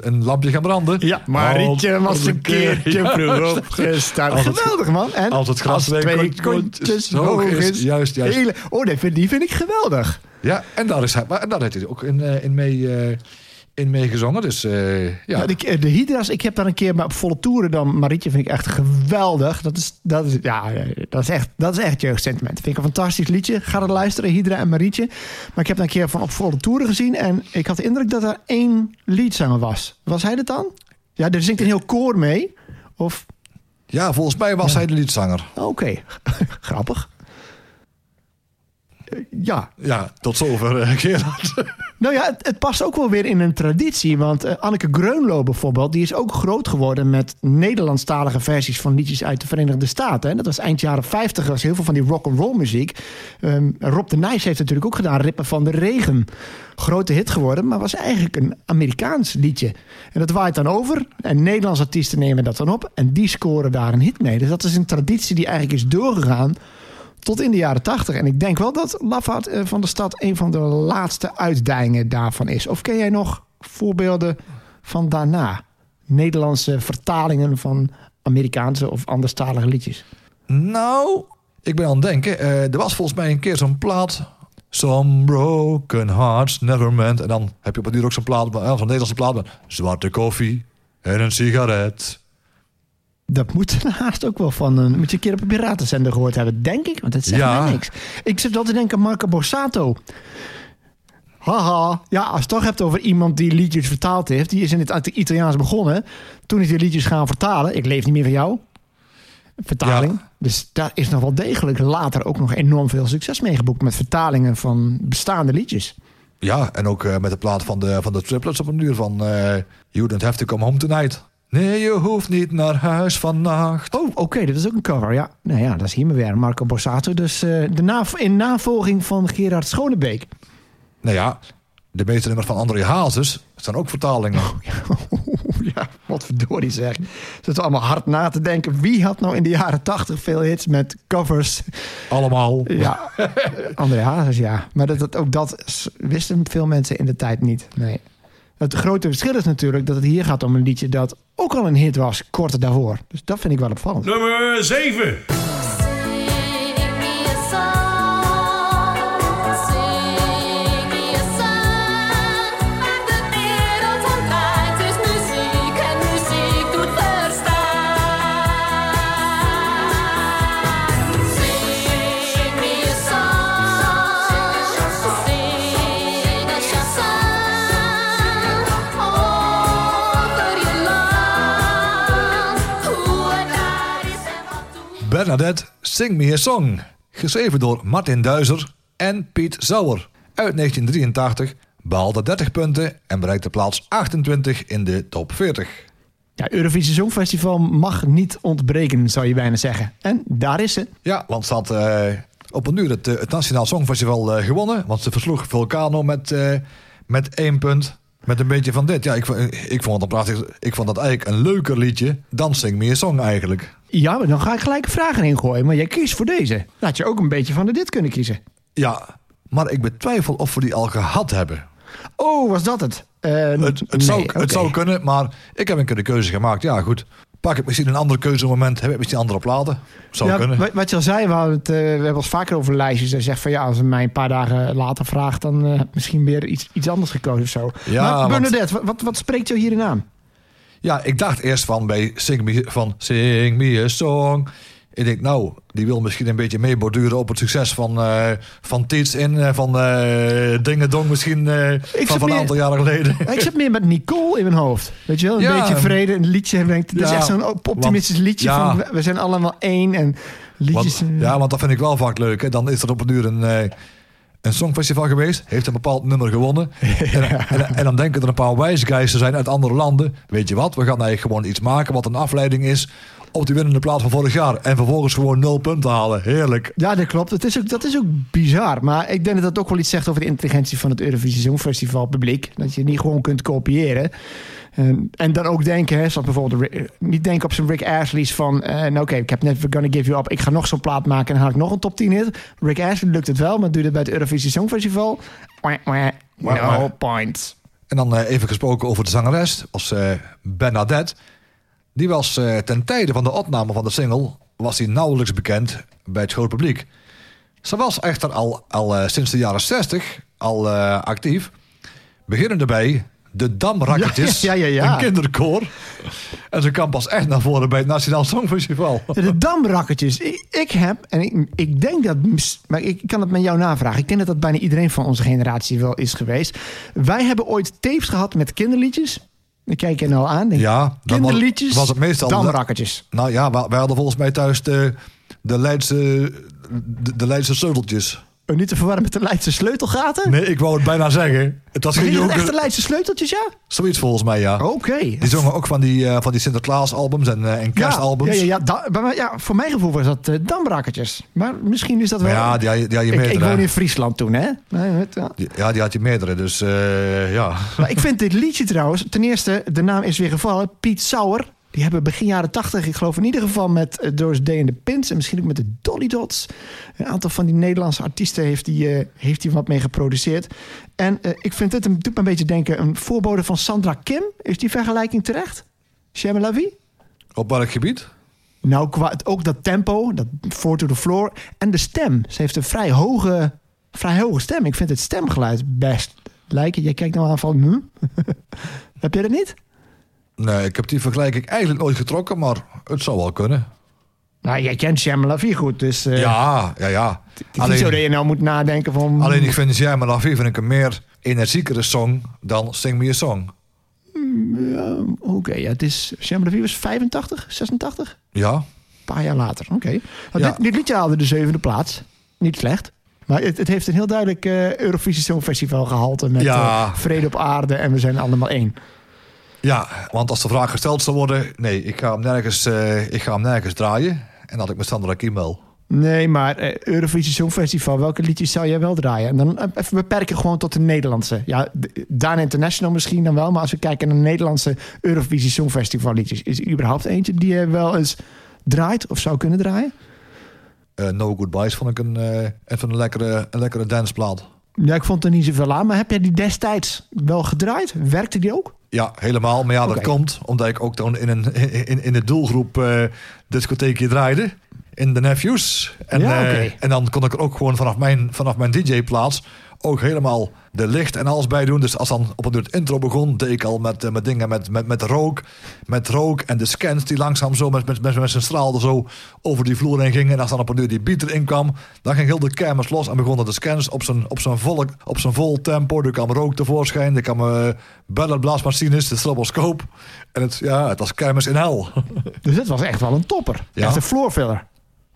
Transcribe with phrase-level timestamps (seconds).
[0.00, 0.96] een lampje gaan branden.
[1.06, 4.38] Ja, Marietje Als- was een keertje vroeg opgestaan.
[4.38, 5.12] Geweldig, man.
[5.14, 7.82] En als het gras twee kontjes hoog is.
[7.82, 8.34] Juist, juist.
[8.36, 10.20] Hele, oh, die vind, die vind ik geweldig.
[10.40, 12.96] Ja, en daar, is hij, maar- en daar heeft hij ook in, eh, in mee...
[12.96, 13.16] eh,
[13.74, 14.42] in meegezongen.
[14.42, 15.14] Dus eh, ja.
[15.26, 17.98] Ja, de, de Hydra's, ik heb daar een keer op volle toeren dan.
[17.98, 19.62] Marietje vind ik echt geweldig.
[19.62, 20.72] Dat is, dat is, ja,
[21.08, 22.54] dat is echt, dat is echt jeugdsentiment.
[22.60, 23.60] Vind ik een fantastisch liedje.
[23.60, 25.06] Ga er luisteren, Hydra en Marietje.
[25.54, 27.14] Maar ik heb daar een keer van op volle toeren gezien.
[27.16, 30.00] En ik had de indruk dat er één liedzanger was.
[30.04, 30.66] Was hij dat dan?
[31.14, 32.54] Ja, er zingt een heel koor mee.
[32.96, 33.26] Of,
[33.86, 35.46] ja, volgens mij was hij de liedzanger.
[35.54, 35.94] oké,
[36.60, 37.08] grappig.
[39.04, 41.54] Eh, Ja, Ja, tot zover eh, Gerard.
[42.00, 44.18] Nou ja, het, past ook wel weer in een traditie.
[44.18, 49.24] Want eh, Anneke Greunlo bijvoorbeeld, die is ook groot geworden met Nederlandstalige versies van liedjes
[49.24, 50.30] uit de Verenigde Staten.
[50.30, 50.36] hè.
[50.36, 52.98] Dat was eind jaren 50, was heel veel van die rock and roll muziek.
[53.40, 56.24] Ehm, Rob de Nijs heeft natuurlijk ook gedaan, Rippen van de Regen.
[56.76, 59.72] Grote hit geworden, maar was eigenlijk een Amerikaans liedje.
[60.12, 61.06] En dat waait dan over.
[61.20, 62.90] En Nederlandse artiesten nemen dat dan op.
[62.94, 64.38] En die scoren daar een hit mee.
[64.38, 66.54] Dus dat is een traditie die eigenlijk is doorgegaan
[67.20, 68.14] tot in de jaren tachtig.
[68.14, 72.08] En ik denk wel dat Lafaard eh, van de Stad een van de laatste uitdijingen
[72.08, 72.66] daarvan is.
[72.66, 74.36] Of ken jij nog voorbeelden
[74.82, 75.64] van daarna?
[76.06, 77.90] Nederlandse vertalingen van
[78.22, 80.04] Amerikaanse of anderstalige liedjes.
[80.46, 81.24] Nou,
[81.62, 82.38] ik ben aan het denken.
[82.38, 84.22] eh, er was volgens mij een keer zo'n plaat.
[84.68, 87.20] Some broken hearts never meant.
[87.20, 89.46] En dan heb je op het duur ook zo'n plaat, eh, zo'n Nederlandse plaat.
[89.66, 90.64] Zwarte koffie
[91.00, 92.20] en een sigaret.
[93.32, 94.98] Dat moet haast ook wel van een.
[94.98, 97.00] Moet je een keer op een piratenzender gehoord hebben, denk ik.
[97.00, 97.62] Want het zegt Ja.
[97.62, 97.88] mij niks.
[98.24, 99.94] Ik zit wel te denken aan Marco Borsato.
[101.38, 102.00] Haha.
[102.08, 104.50] Ja, als je het toch hebt over iemand die liedjes vertaald heeft.
[104.50, 106.04] Die is in het Italiaans begonnen.
[106.46, 107.76] Toen is hij liedjes gaan vertalen.
[107.76, 108.58] Ik leef niet meer van jou.
[109.56, 110.12] Vertaling.
[110.12, 110.30] Ja.
[110.38, 113.82] Dus daar is nog wel degelijk later ook nog enorm veel succes mee geboekt.
[113.82, 115.94] Met vertalingen van bestaande liedjes.
[116.38, 118.94] Ja, en ook eh, met de plaat van de, van de triplets op een uur
[118.94, 119.24] van...
[119.24, 119.56] eh
[119.90, 121.24] you don't have to come home tonight.
[121.50, 123.94] Nee, je hoeft niet naar huis vannacht.
[123.94, 125.12] Oh, oké, dat is ook een cover.
[125.12, 126.38] Ja, nou ja, dat is hier maar weer.
[126.38, 127.14] Marco Borsato.
[127.14, 130.26] Dus eh, de nav- in navolging van Gerard Schonebeek.
[131.00, 131.38] Nou ja,
[131.90, 134.40] de meeste nummers van André Hazes zijn ook vertalingen.
[135.74, 136.96] ja, wat verdorie zeg.
[137.40, 138.80] Zitten allemaal hard na te denken.
[138.80, 141.62] Wie had nou in de jaren tachtig veel hits met covers?
[142.08, 142.64] Allemaal.
[142.72, 143.10] Ja,
[143.74, 144.66] André Hazes, ja.
[144.72, 145.64] Maar dat, dat, ook dat
[145.96, 147.68] wisten veel mensen in de tijd niet.
[147.76, 148.00] Nee.
[148.60, 151.66] Het grote verschil is natuurlijk dat het hier gaat om een liedje dat ook al
[151.66, 152.98] een hit was, kort daarvoor.
[153.08, 154.04] Dus dat vind ik wel opvallend.
[154.04, 155.16] Nummer 7.
[185.20, 186.80] Bernadette, Sing Me A Song.
[187.10, 190.08] Geschreven door Martin Duizer en Piet Sauer.
[190.34, 195.68] Uit 1983 behaalde 30 punten en bereikte plaats 28 in de top 40.
[196.34, 199.92] Ja, Eurovisie Songfestival mag niet ontbreken, zou je bijna zeggen.
[200.00, 200.88] En daar is ze.
[201.02, 202.06] Ja, want ze had eh,
[202.50, 204.84] op een uur het, eh, het Nationaal Songfestival eh, gewonnen.
[204.86, 206.54] Want ze versloeg Vulcano met, eh,
[207.06, 207.98] met één punt.
[208.24, 209.04] Met een beetje van dit.
[209.04, 209.28] Ja, ik,
[209.68, 212.94] ik, vond het prachtig, ik vond dat eigenlijk een leuker liedje dan Sing Me A
[212.94, 213.74] Song eigenlijk.
[213.90, 215.66] Ja, maar dan ga ik gelijk vragen ingooien.
[215.66, 216.66] Maar jij kiest voor deze.
[216.78, 218.38] Laat je ook een beetje van de dit kunnen kiezen.
[218.72, 219.06] Ja,
[219.48, 221.66] maar ik betwijfel of we die al gehad hebben.
[222.16, 223.04] Oh, was dat het?
[223.20, 226.30] Eh, Het, het, nee, zou, het zou kunnen, maar ik heb een keer de keuze
[226.30, 226.62] gemaakt.
[226.62, 227.06] Ja, goed.
[227.40, 229.78] Pak ik misschien een andere keuzemoment, heb ik misschien andere platen.
[230.10, 230.72] Zou Ja, kunnen.
[230.74, 233.12] wat- je al zei, we, hadden het, eh, we hebben ons vaker over lijstjes.
[233.12, 235.86] En zegt van ja, als je mij een paar dagen later vraagt, dan eh, heb
[235.88, 237.70] ik misschien weer iets, iets anders gekozen of zo.
[237.84, 240.04] Ja, maar want- Bernadette, wat, wat, wat spreekt jou hierin aan?
[240.80, 244.48] Ja, ik dacht eerst van bij Sing Me, van Sing Me a Song.
[244.94, 248.86] Ik denk, nou, die wil misschien een beetje meeborduren op het succes van, eh van
[248.86, 251.46] Tiets in, eh, van eh Dingen Dong misschien
[251.82, 253.16] van, van een aantal jaren geleden.
[253.32, 254.92] Ik zit meer met Nicole in mijn hoofd.
[255.06, 255.60] Weet je wel, een Ja.
[255.60, 256.58] beetje vrede, een liedje.
[256.58, 258.74] En dat is echt zo'n op- optimistisch want- liedje ja.
[258.76, 259.94] van we- zijn allemaal één.
[259.94, 260.16] En
[260.56, 261.00] liedjes...
[261.00, 262.42] Want, ja, want dat vind ik wel vaak leuk.
[262.42, 262.48] Hè.
[262.48, 263.70] Dan is er op een uur een,
[264.40, 265.42] een songfestival geweest.
[265.46, 266.70] Heeft een bepaald nummer gewonnen.
[267.12, 270.14] En, en, en dan denken er een paar wijze zijn uit andere landen.
[270.26, 272.88] Weet je wat, we gaan eigenlijk gewoon iets maken wat een afleiding is
[273.32, 274.56] op die winnende plaat van vorig jaar.
[274.56, 276.22] En vervolgens gewoon nul punten halen.
[276.22, 276.72] Heerlijk.
[276.74, 277.30] Ja, dat klopt.
[277.30, 278.84] Dat is, ook, dat is ook bizar.
[278.84, 281.40] Maar ik denk dat dat ook wel iets zegt over de intelligentie van het Eurovisie
[281.40, 282.50] Songfestival publiek.
[282.56, 284.10] Dat je niet gewoon kunt kopiëren.
[284.70, 288.34] En, en dan ook denken, hè, zoals bijvoorbeeld Rick- niet denken op zijn Rick Astley's
[288.34, 290.66] van, eh, nou oké, ik heb net We're Gonna Give You Up, ik ga nog
[290.66, 292.38] zo'n plaat maken en dan haal ik nog een top 10 hit.
[292.60, 295.18] Rick Astley lukt het wel, maar doe het bij het Eurovisie Songfestival.
[295.62, 296.84] No wah.
[296.98, 297.58] points.
[297.88, 299.64] En dan eh, even gesproken over de zangeres.
[299.70, 300.10] was eh,
[300.42, 301.14] Bernadette.
[301.92, 304.30] Die was eh, ten tijde van de opname van de single...
[304.56, 306.86] was hij nauwelijks bekend bij het grote publiek.
[307.60, 311.50] Ze was echter al, al eh, sinds de jaren 60 al eh, actief.
[312.26, 314.40] Beginnende bij de Damrakketjes.
[314.40, 314.92] Ja, ja, ja.
[314.92, 315.62] Een kinderkoor.
[316.50, 319.02] En ze kwam pas echt naar voren bij het Nationaal Songfestival.
[319.12, 320.18] De damrakketjes.
[320.18, 322.16] Ik, ik heb, en ik, ik denk dat,
[322.66, 324.00] maar ik kan het met jou navragen.
[324.00, 326.58] Ik denk dat dat bijna iedereen van onze generatie wel is geweest.
[326.94, 329.29] Wij hebben ooit tapes gehad met kinderliedjes.
[329.64, 330.48] Dan kijk je nou aan.
[330.48, 333.06] Denk, Ja, was- kinderliedjes, was het meestal damrakketjes.
[333.10, 334.94] Nou ja, wij hadden volgens mij thuis de,
[335.40, 335.94] de, Leidse,
[336.84, 337.54] de, de Leidse.
[338.50, 340.30] Oh, niet te verwarren met de Leidse sleutelgaten.
[340.30, 341.62] Nee, ik wou het bijna zeggen.
[341.72, 343.48] Het was geen echte Leidse sleuteltjes, ja?
[343.66, 344.56] Zoiets volgens mij, ja.
[344.64, 344.98] Oké.
[344.98, 348.30] Die zongen ook van die, eh, van die Sinterklaas-albums en, eh, en kerstalbums.
[348.34, 351.22] Ja, ja, ja, da- maar ja, voor mijn gevoel was dat eh damrakketjes.
[351.32, 352.32] Maar misschien is dat wel...
[352.32, 353.40] Maar ja, die, had je- die had je ik, meerdere.
[353.44, 354.50] ik woon in Friesland toen, hè?
[354.68, 355.30] Nee, het, ja.
[355.36, 356.58] Die- Ja, die had je meerdere, dus
[357.32, 357.52] ja.
[357.78, 361.44] Maar ik vind dit liedje trouwens, ten eerste, de naam is weer gevallen, Piet Sauer.
[361.70, 364.66] Die hebben begin jaren tachtig, ik geloof in ieder geval met eh, Doris Day en
[364.66, 366.46] de Pins en misschien ook met de Dolly Dots.
[366.96, 370.54] Een aantal van die Nederlandse artiesten heeft hij eh, heeft hij wat mee geproduceerd.
[370.96, 373.94] En eh, ik vind het, een- doet me een beetje denken, een voorbode van Sandra
[373.94, 374.22] Kim.
[374.42, 375.64] Is die vergelijking terecht?
[376.12, 376.76] J'aime la vie?
[377.34, 378.08] Op welk gebied?
[378.60, 382.22] Nou, qua, ook dat tempo, dat four to the floor en de stem.
[382.28, 383.52] Ze heeft een vrij hoge,
[383.92, 384.64] vrij hoge stem.
[384.64, 386.14] Ik vind het stemgeluid best
[386.48, 386.82] lijken.
[386.82, 387.78] Jij kijkt nou aan van, hm?
[389.00, 389.54] heb je dat niet?
[390.44, 393.66] Nee, ik heb die vergelijking eigenlijk nooit getrokken, maar het zou wel kunnen.
[394.42, 397.22] Nou, jij kent Sham La Vie goed, dus eh Ja, ja, ja.
[397.34, 399.20] het is niet zo dat Alleen, je nou moet nadenken van...
[399.22, 402.98] alleen ik vind Jij maar La Vie vind ik een meer energiekere song dan Sing
[402.98, 403.50] Me A Song.
[405.20, 406.12] Oké, ja, het is...
[406.18, 408.18] Vie was 85, 86?
[408.32, 408.64] Ja, Een
[409.04, 409.88] paar jaar later, oké.
[409.88, 410.00] Nou,
[410.32, 410.38] Ja.
[410.50, 412.02] dit, dit liedje haalde de zevende plaats.
[412.38, 412.92] Niet slecht.
[413.26, 416.84] Maar het, het heeft een heel duidelijk eh, Eurovisie Songfestival gehalte met Ja.
[416.86, 418.74] eh, vrede op aarde en we zijn allemaal één.
[419.60, 421.46] Ja, want als de vraag gesteld zou worden...
[421.56, 424.28] Nee, ik ga hem nergens, eh, ik ga hem nergens draaien.
[424.46, 425.60] En had ik met Sandra Kim wel.
[425.92, 429.28] Nee, maar eh, Eurovisie Songfestival, welke liedjes zou jij wel draaien?
[429.28, 431.42] En dan eh, even beperken gewoon tot de Nederlandse.
[431.46, 431.68] Ja,
[432.08, 436.42] Daan International misschien dan wel, maar als we kijken naar de Nederlandse Eurovisie Songfestival liedjes,
[436.42, 438.16] is er überhaupt eentje die je wel eens
[438.64, 439.92] draait of zou kunnen draaien?
[440.94, 442.16] Eh, no Goodbyes vond ik een,
[442.64, 444.44] even een lekkere, een lekkere danceplaat.
[444.74, 445.86] Ja, ik vond er niet zoveel aan.
[445.86, 447.94] Maar heb jij die destijds wel gedraaid?
[448.10, 448.74] Werkte die ook?
[448.90, 449.64] Ja, helemaal.
[449.64, 451.54] Maar ja, dat komt omdat ik ook dan in, een,
[451.86, 453.04] in, in de doelgroep eh
[453.46, 454.50] discotheekje draaide.
[454.94, 455.96] In de Nephews.
[456.06, 459.42] En, Ja, eh, en dan kon ik er ook gewoon vanaf mijn, vanaf mijn DJ-plaats
[459.82, 461.80] ook helemaal de licht en alles bij doen.
[461.80, 464.70] Dus als dan op het intro begon, deed ik al met, eh, met dingen met,
[464.70, 465.42] met, met rook.
[465.84, 468.80] Met rook en de scans die langzaam zo met, met, met, met zijn straal er
[468.80, 469.06] zo
[469.42, 470.32] over die vloer heen gingen.
[470.32, 472.88] En als dan op een duur die beat erin kwam, dan ging heel de kermis
[472.88, 476.02] los en begonnen de scans op zijn, op zijn, vol, op zijn vol tempo.
[476.02, 477.68] Er kwam rook tevoorschijn, er kwam uh,
[478.06, 479.84] bellenblaasmachines, de stroboscoop.
[480.32, 481.88] En het, ja, het was kermis in hel.
[482.42, 483.66] Dus dit was echt wel een topper.
[483.72, 483.86] Ja.
[483.86, 484.66] Echt een floorfiller.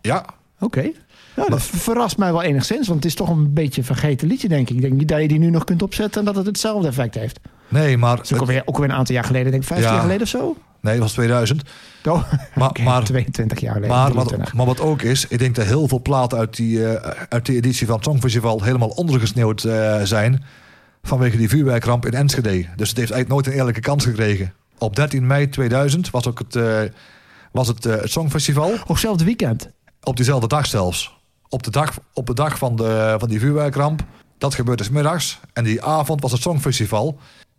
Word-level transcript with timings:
ja, 0.00 0.24
Oké. 0.60 0.92
Nou, 1.36 1.50
dat 1.50 1.62
verrast 1.62 2.18
mij 2.18 2.32
wel 2.32 2.42
enigszins, 2.42 2.86
want 2.88 3.02
het 3.02 3.12
is 3.12 3.18
toch 3.18 3.28
een 3.28 3.52
beetje 3.52 3.80
een 3.80 3.86
vergeten 3.86 4.28
liedje, 4.28 4.48
denk 4.48 4.68
ik. 4.68 4.74
Ik 4.76 4.80
denk 4.82 4.92
niet 4.94 5.08
dat 5.08 5.20
je 5.20 5.28
die 5.28 5.38
nu 5.38 5.50
nog 5.50 5.64
kunt 5.64 5.82
opzetten 5.82 6.20
en 6.20 6.26
dat 6.26 6.36
het 6.36 6.46
hetzelfde 6.46 6.88
effect 6.88 7.14
heeft. 7.14 7.40
nee, 7.68 7.96
maar... 7.98 8.16
Dat 8.16 8.24
is 8.24 8.32
ook 8.32 8.40
alweer, 8.40 8.62
ook 8.64 8.74
alweer 8.74 8.90
een 8.90 8.96
aantal 8.96 9.14
jaar 9.14 9.24
geleden, 9.24 9.50
denk 9.50 9.62
ik 9.62 9.68
15 9.68 9.88
Ja. 9.88 9.94
jaar 9.94 10.04
geleden 10.04 10.22
of 10.22 10.28
zo. 10.28 10.56
Nee, 10.80 10.92
het 10.92 11.02
was 11.02 11.12
2000. 11.12 11.62
Oh, 12.08 12.32
Maar- 12.54 12.80
maar- 12.84 13.04
22 13.04 13.60
jaar 13.60 13.72
geleden. 13.74 13.96
Maar 13.96 14.04
wat, 14.12 14.26
23. 14.28 14.54
maar 14.54 14.66
wat 14.66 14.80
ook 14.80 15.02
is, 15.02 15.26
ik 15.28 15.38
denk 15.38 15.54
dat 15.54 15.66
heel 15.66 15.88
veel 15.88 16.02
platen 16.02 16.38
uit 16.38 16.56
die, 16.56 16.86
eh, 16.92 17.10
uit 17.28 17.46
die 17.46 17.56
editie 17.56 17.86
van 17.86 17.94
het 17.96 18.04
Songfestival 18.04 18.62
helemaal 18.62 18.88
ondergesneeuwd 18.88 19.64
eh, 19.64 20.00
zijn. 20.02 20.44
Vanwege 21.02 21.36
die 21.36 21.48
vuurwerkramp 21.48 22.06
in 22.06 22.12
Enschede. 22.12 22.50
Dus 22.76 22.88
het 22.88 22.98
heeft 22.98 23.10
eigenlijk 23.10 23.28
nooit 23.28 23.46
een 23.46 23.52
eerlijke 23.52 23.80
kans 23.80 24.04
gekregen. 24.04 24.52
Op 24.78 24.96
13 24.96 25.26
mei 25.26 25.48
2000 25.48 26.10
was 26.10 26.26
ook 26.28 26.38
het, 26.38 26.56
eh, 26.56 26.80
was 27.52 27.68
het, 27.68 27.84
het 27.84 28.10
Songfestival. 28.10 28.72
Of 28.86 28.98
zelfde 28.98 29.24
weekend. 29.24 29.68
Op 30.02 30.16
diezelfde 30.16 30.48
dag 30.48 30.66
zelfs. 30.66 31.16
Op 31.54 31.62
de 31.62 31.70
dag, 31.70 31.98
op 32.12 32.26
de 32.26 32.34
dag 32.34 32.58
van, 32.58 32.76
de, 32.76 33.16
van 33.18 33.28
die 33.28 33.40
vuurwerkramp. 33.40 34.04
Dat 34.38 34.54
gebeurde 34.54 34.84
's 34.84 34.90
middags. 34.90 35.40
En 35.52 35.64
die 35.64 35.82
avond 35.82 36.22
was 36.22 36.32
het 36.32 36.40
Songfestival. 36.40 37.18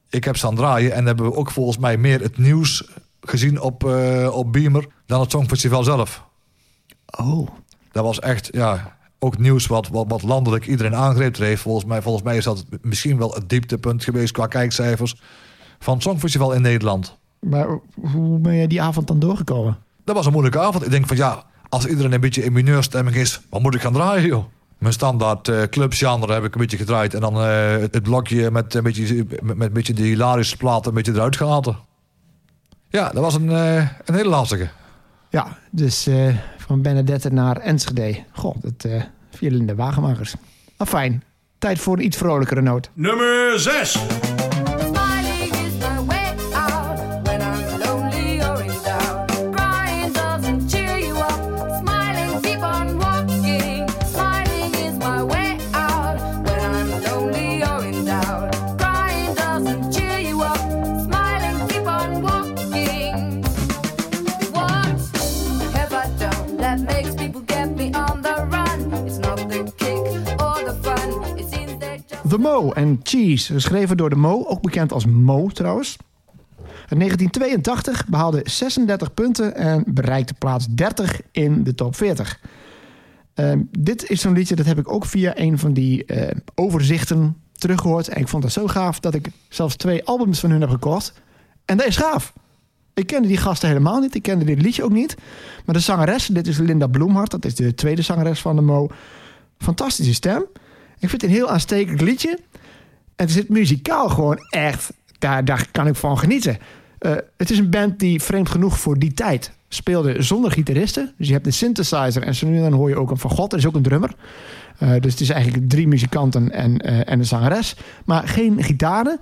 Ik 0.10 0.23
heb 0.23 0.36
staan 0.36 0.55
draaien 0.55 0.93
en 0.93 1.05
hebben 1.05 1.25
we 1.25 1.36
ook 1.36 1.51
volgens 1.51 1.77
mij 1.77 1.97
meer 1.97 2.21
het 2.21 2.38
nieuws 2.38 2.89
gezien 3.21 3.62
op, 3.62 3.84
eh, 3.84 4.29
op 4.31 4.53
Beamer 4.53 4.88
dan 5.05 5.19
het 5.19 5.31
Songfestival 5.31 5.84
zelf. 5.84 6.23
Oh. 7.19 7.47
Dat 7.91 8.03
was 8.03 8.19
echt, 8.19 8.49
ja, 8.51 8.97
ook 9.19 9.38
nieuws 9.38 9.67
wat, 9.67 9.88
wat, 9.88 10.05
wat 10.08 10.23
landelijk 10.23 10.67
iedereen 10.67 10.95
aangrepen 10.95 11.45
heeft. 11.45 11.62
Volgens 11.62 11.86
mij, 11.86 12.01
volgens 12.01 12.23
mij 12.23 12.38
is 12.38 12.43
dat 12.43 12.65
misschien 12.81 13.17
wel 13.17 13.34
het 13.34 13.49
dieptepunt 13.49 14.03
geweest 14.03 14.31
qua 14.31 14.47
kijkcijfers 14.47 15.21
van 15.79 15.93
het 15.93 16.03
Songfestival 16.03 16.53
in 16.53 16.62
Nederland. 16.62 17.17
Maar 17.39 17.79
hoe 18.01 18.39
ben 18.39 18.53
je 18.53 18.67
die 18.67 18.81
avond 18.81 19.08
dan 19.08 19.19
doorgekomen? 19.19 19.77
Dat 20.03 20.15
was 20.15 20.25
een 20.25 20.31
moeilijke 20.31 20.60
avond. 20.60 20.86
Ik 20.86 20.91
denk 20.91 21.08
van 21.08 21.17
ja, 21.17 21.43
als 21.75 21.85
iedereen 21.85 22.13
een 22.13 22.19
beetje 22.19 22.43
in 22.43 22.53
mineurstemming 22.53 23.15
is, 23.15 23.41
wat 23.49 23.61
moet 23.61 23.75
ik 23.75 23.81
gaan 23.81 23.93
draaien 23.93 24.27
joh? 24.27 24.45
Mijn 24.77 24.93
standaard 24.93 25.47
eh 25.47 25.61
clubgenre 25.63 26.33
heb 26.33 26.43
ik 26.43 26.53
een 26.53 26.61
beetje 26.61 26.77
gedraaid. 26.77 27.13
En 27.13 27.21
dan 27.21 27.41
eh, 27.41 27.77
het, 27.77 28.03
blokje 28.03 28.51
met 28.51 28.73
een 28.73 28.83
beetje, 28.83 29.25
met, 29.29 29.57
met 29.57 29.67
een 29.67 29.73
beetje 29.73 29.93
die 29.93 30.05
hilarische 30.05 30.57
platen 30.57 30.88
een 30.88 30.93
beetje 30.93 31.13
eruit 31.13 31.38
gelaten. 31.38 31.77
Ja, 32.89 33.09
dat 33.09 33.23
was 33.23 33.33
een, 33.33 33.49
eh, 33.49 33.75
een 34.05 34.15
hele 34.15 34.29
lastige. 34.29 34.69
Ja, 35.29 35.57
dus 35.71 36.07
eh, 36.07 36.35
van 36.57 36.81
Benedette 36.81 37.29
naar 37.29 37.57
Enschede. 37.57 38.23
Goh, 38.31 38.55
dat 38.61 38.91
eh 38.91 39.03
viel 39.31 39.53
in 39.53 39.65
de 39.65 39.75
wagenmakers. 39.75 40.35
Maar 40.77 40.88
fijn. 40.88 41.23
Tijd 41.57 41.79
voor 41.79 41.97
een 41.97 42.05
iets 42.05 42.17
vrolijkere 42.17 42.61
noot. 42.61 42.89
Nummer 42.93 43.59
6. 43.59 43.97
Mo 72.45 72.71
en 72.71 72.99
Cheese, 73.03 73.53
geschreven 73.53 73.97
door 73.97 74.10
de 74.10 74.15
Mo, 74.15 74.43
ook 74.45 74.62
bekend 74.62 74.91
als 74.91 75.05
Mo 75.05 75.47
trouwens. 75.47 75.97
In 76.89 76.97
1982 76.97 78.08
behaalde 78.08 78.41
36 78.43 79.13
punten 79.13 79.55
en 79.55 79.84
bereikte 79.88 80.34
plaats 80.34 80.67
30 80.69 81.21
in 81.31 81.63
de 81.63 81.75
top 81.75 81.95
40. 81.95 82.39
Ehm, 83.34 83.62
dit 83.79 84.10
is 84.10 84.21
zo'n 84.21 84.34
liedje, 84.34 84.55
dat 84.55 84.65
heb 84.65 84.77
ik 84.77 84.91
ook 84.91 85.05
via 85.05 85.38
een 85.38 85.60
van 85.60 85.73
die 85.73 86.05
eh, 86.05 86.36
overzichten 86.55 87.38
teruggehoord. 87.51 88.08
En 88.08 88.21
ik 88.21 88.27
vond 88.27 88.43
dat 88.43 88.51
zo 88.51 88.67
gaaf 88.67 88.99
dat 88.99 89.13
ik 89.13 89.29
zelfs 89.49 89.75
twee 89.75 90.03
albums 90.03 90.39
van 90.39 90.51
hun 90.51 90.62
heb 90.62 90.69
gekocht. 90.69 91.13
En 91.65 91.77
dat 91.77 91.88
is 91.88 91.97
gaaf. 91.97 92.34
Ik 92.93 93.08
kende 93.08 93.27
die 93.27 93.38
gasten 93.38 93.67
helemaal 93.67 93.99
niet. 93.99 94.15
Ik 94.15 94.21
kende 94.21 94.45
dit 94.45 94.62
liedje 94.62 94.84
ook 94.84 94.91
niet. 94.91 95.15
Maar 95.65 95.75
de 95.75 95.81
zangeres, 95.81 96.27
dit 96.27 96.47
is 96.47 96.58
Linda 96.58 96.88
Bloemhart. 96.88 97.31
Dat 97.31 97.45
is 97.45 97.55
de 97.55 97.73
tweede 97.73 98.01
zangeres 98.01 98.41
van 98.41 98.55
de 98.55 98.62
Mo. 98.62 98.89
Fantastische 99.58 100.13
stem. 100.13 100.45
Ik 101.05 101.11
vind 101.11 101.21
het 101.21 101.31
een 101.31 101.37
heel 101.37 101.49
aanstekelijk 101.49 102.01
liedje. 102.01 102.39
En 103.15 103.25
het 103.25 103.31
zit 103.31 103.49
muzikaal 103.49 104.09
gewoon 104.09 104.37
echt... 104.49 104.93
Daar, 105.19 105.45
daar 105.45 105.67
kan 105.71 105.87
ik 105.87 105.95
van 105.95 106.17
genieten. 106.17 106.57
Eh, 106.99 107.11
het 107.37 107.49
is 107.49 107.57
een 107.57 107.69
band 107.69 107.99
die 107.99 108.21
vreemd 108.21 108.49
genoeg 108.49 108.79
voor 108.79 108.99
die 108.99 109.13
tijd 109.13 109.51
speelde 109.69 110.21
zonder 110.21 110.51
gitaristen. 110.51 111.13
Dus 111.17 111.27
je 111.27 111.33
hebt 111.33 111.45
een 111.45 111.53
synthesizer 111.53 112.23
en 112.23 112.35
zo 112.35 112.47
nu 112.47 112.59
dan 112.59 112.73
hoor 112.73 112.89
je 112.89 112.95
ook 112.95 113.11
een 113.11 113.17
van 113.17 113.29
God. 113.29 113.51
Er 113.51 113.57
is 113.57 113.65
ook 113.65 113.75
een 113.75 113.81
drummer. 113.81 114.15
Eh, 114.77 114.89
dus 114.99 115.11
het 115.11 115.21
is 115.21 115.29
eigenlijk 115.29 115.69
drie 115.69 115.87
muzikanten 115.87 116.51
en, 116.51 116.77
eh, 116.77 116.99
en 116.99 117.19
een 117.19 117.25
zangeres. 117.25 117.75
Maar 118.05 118.27
geen 118.27 118.63
gitaren. 118.63 119.19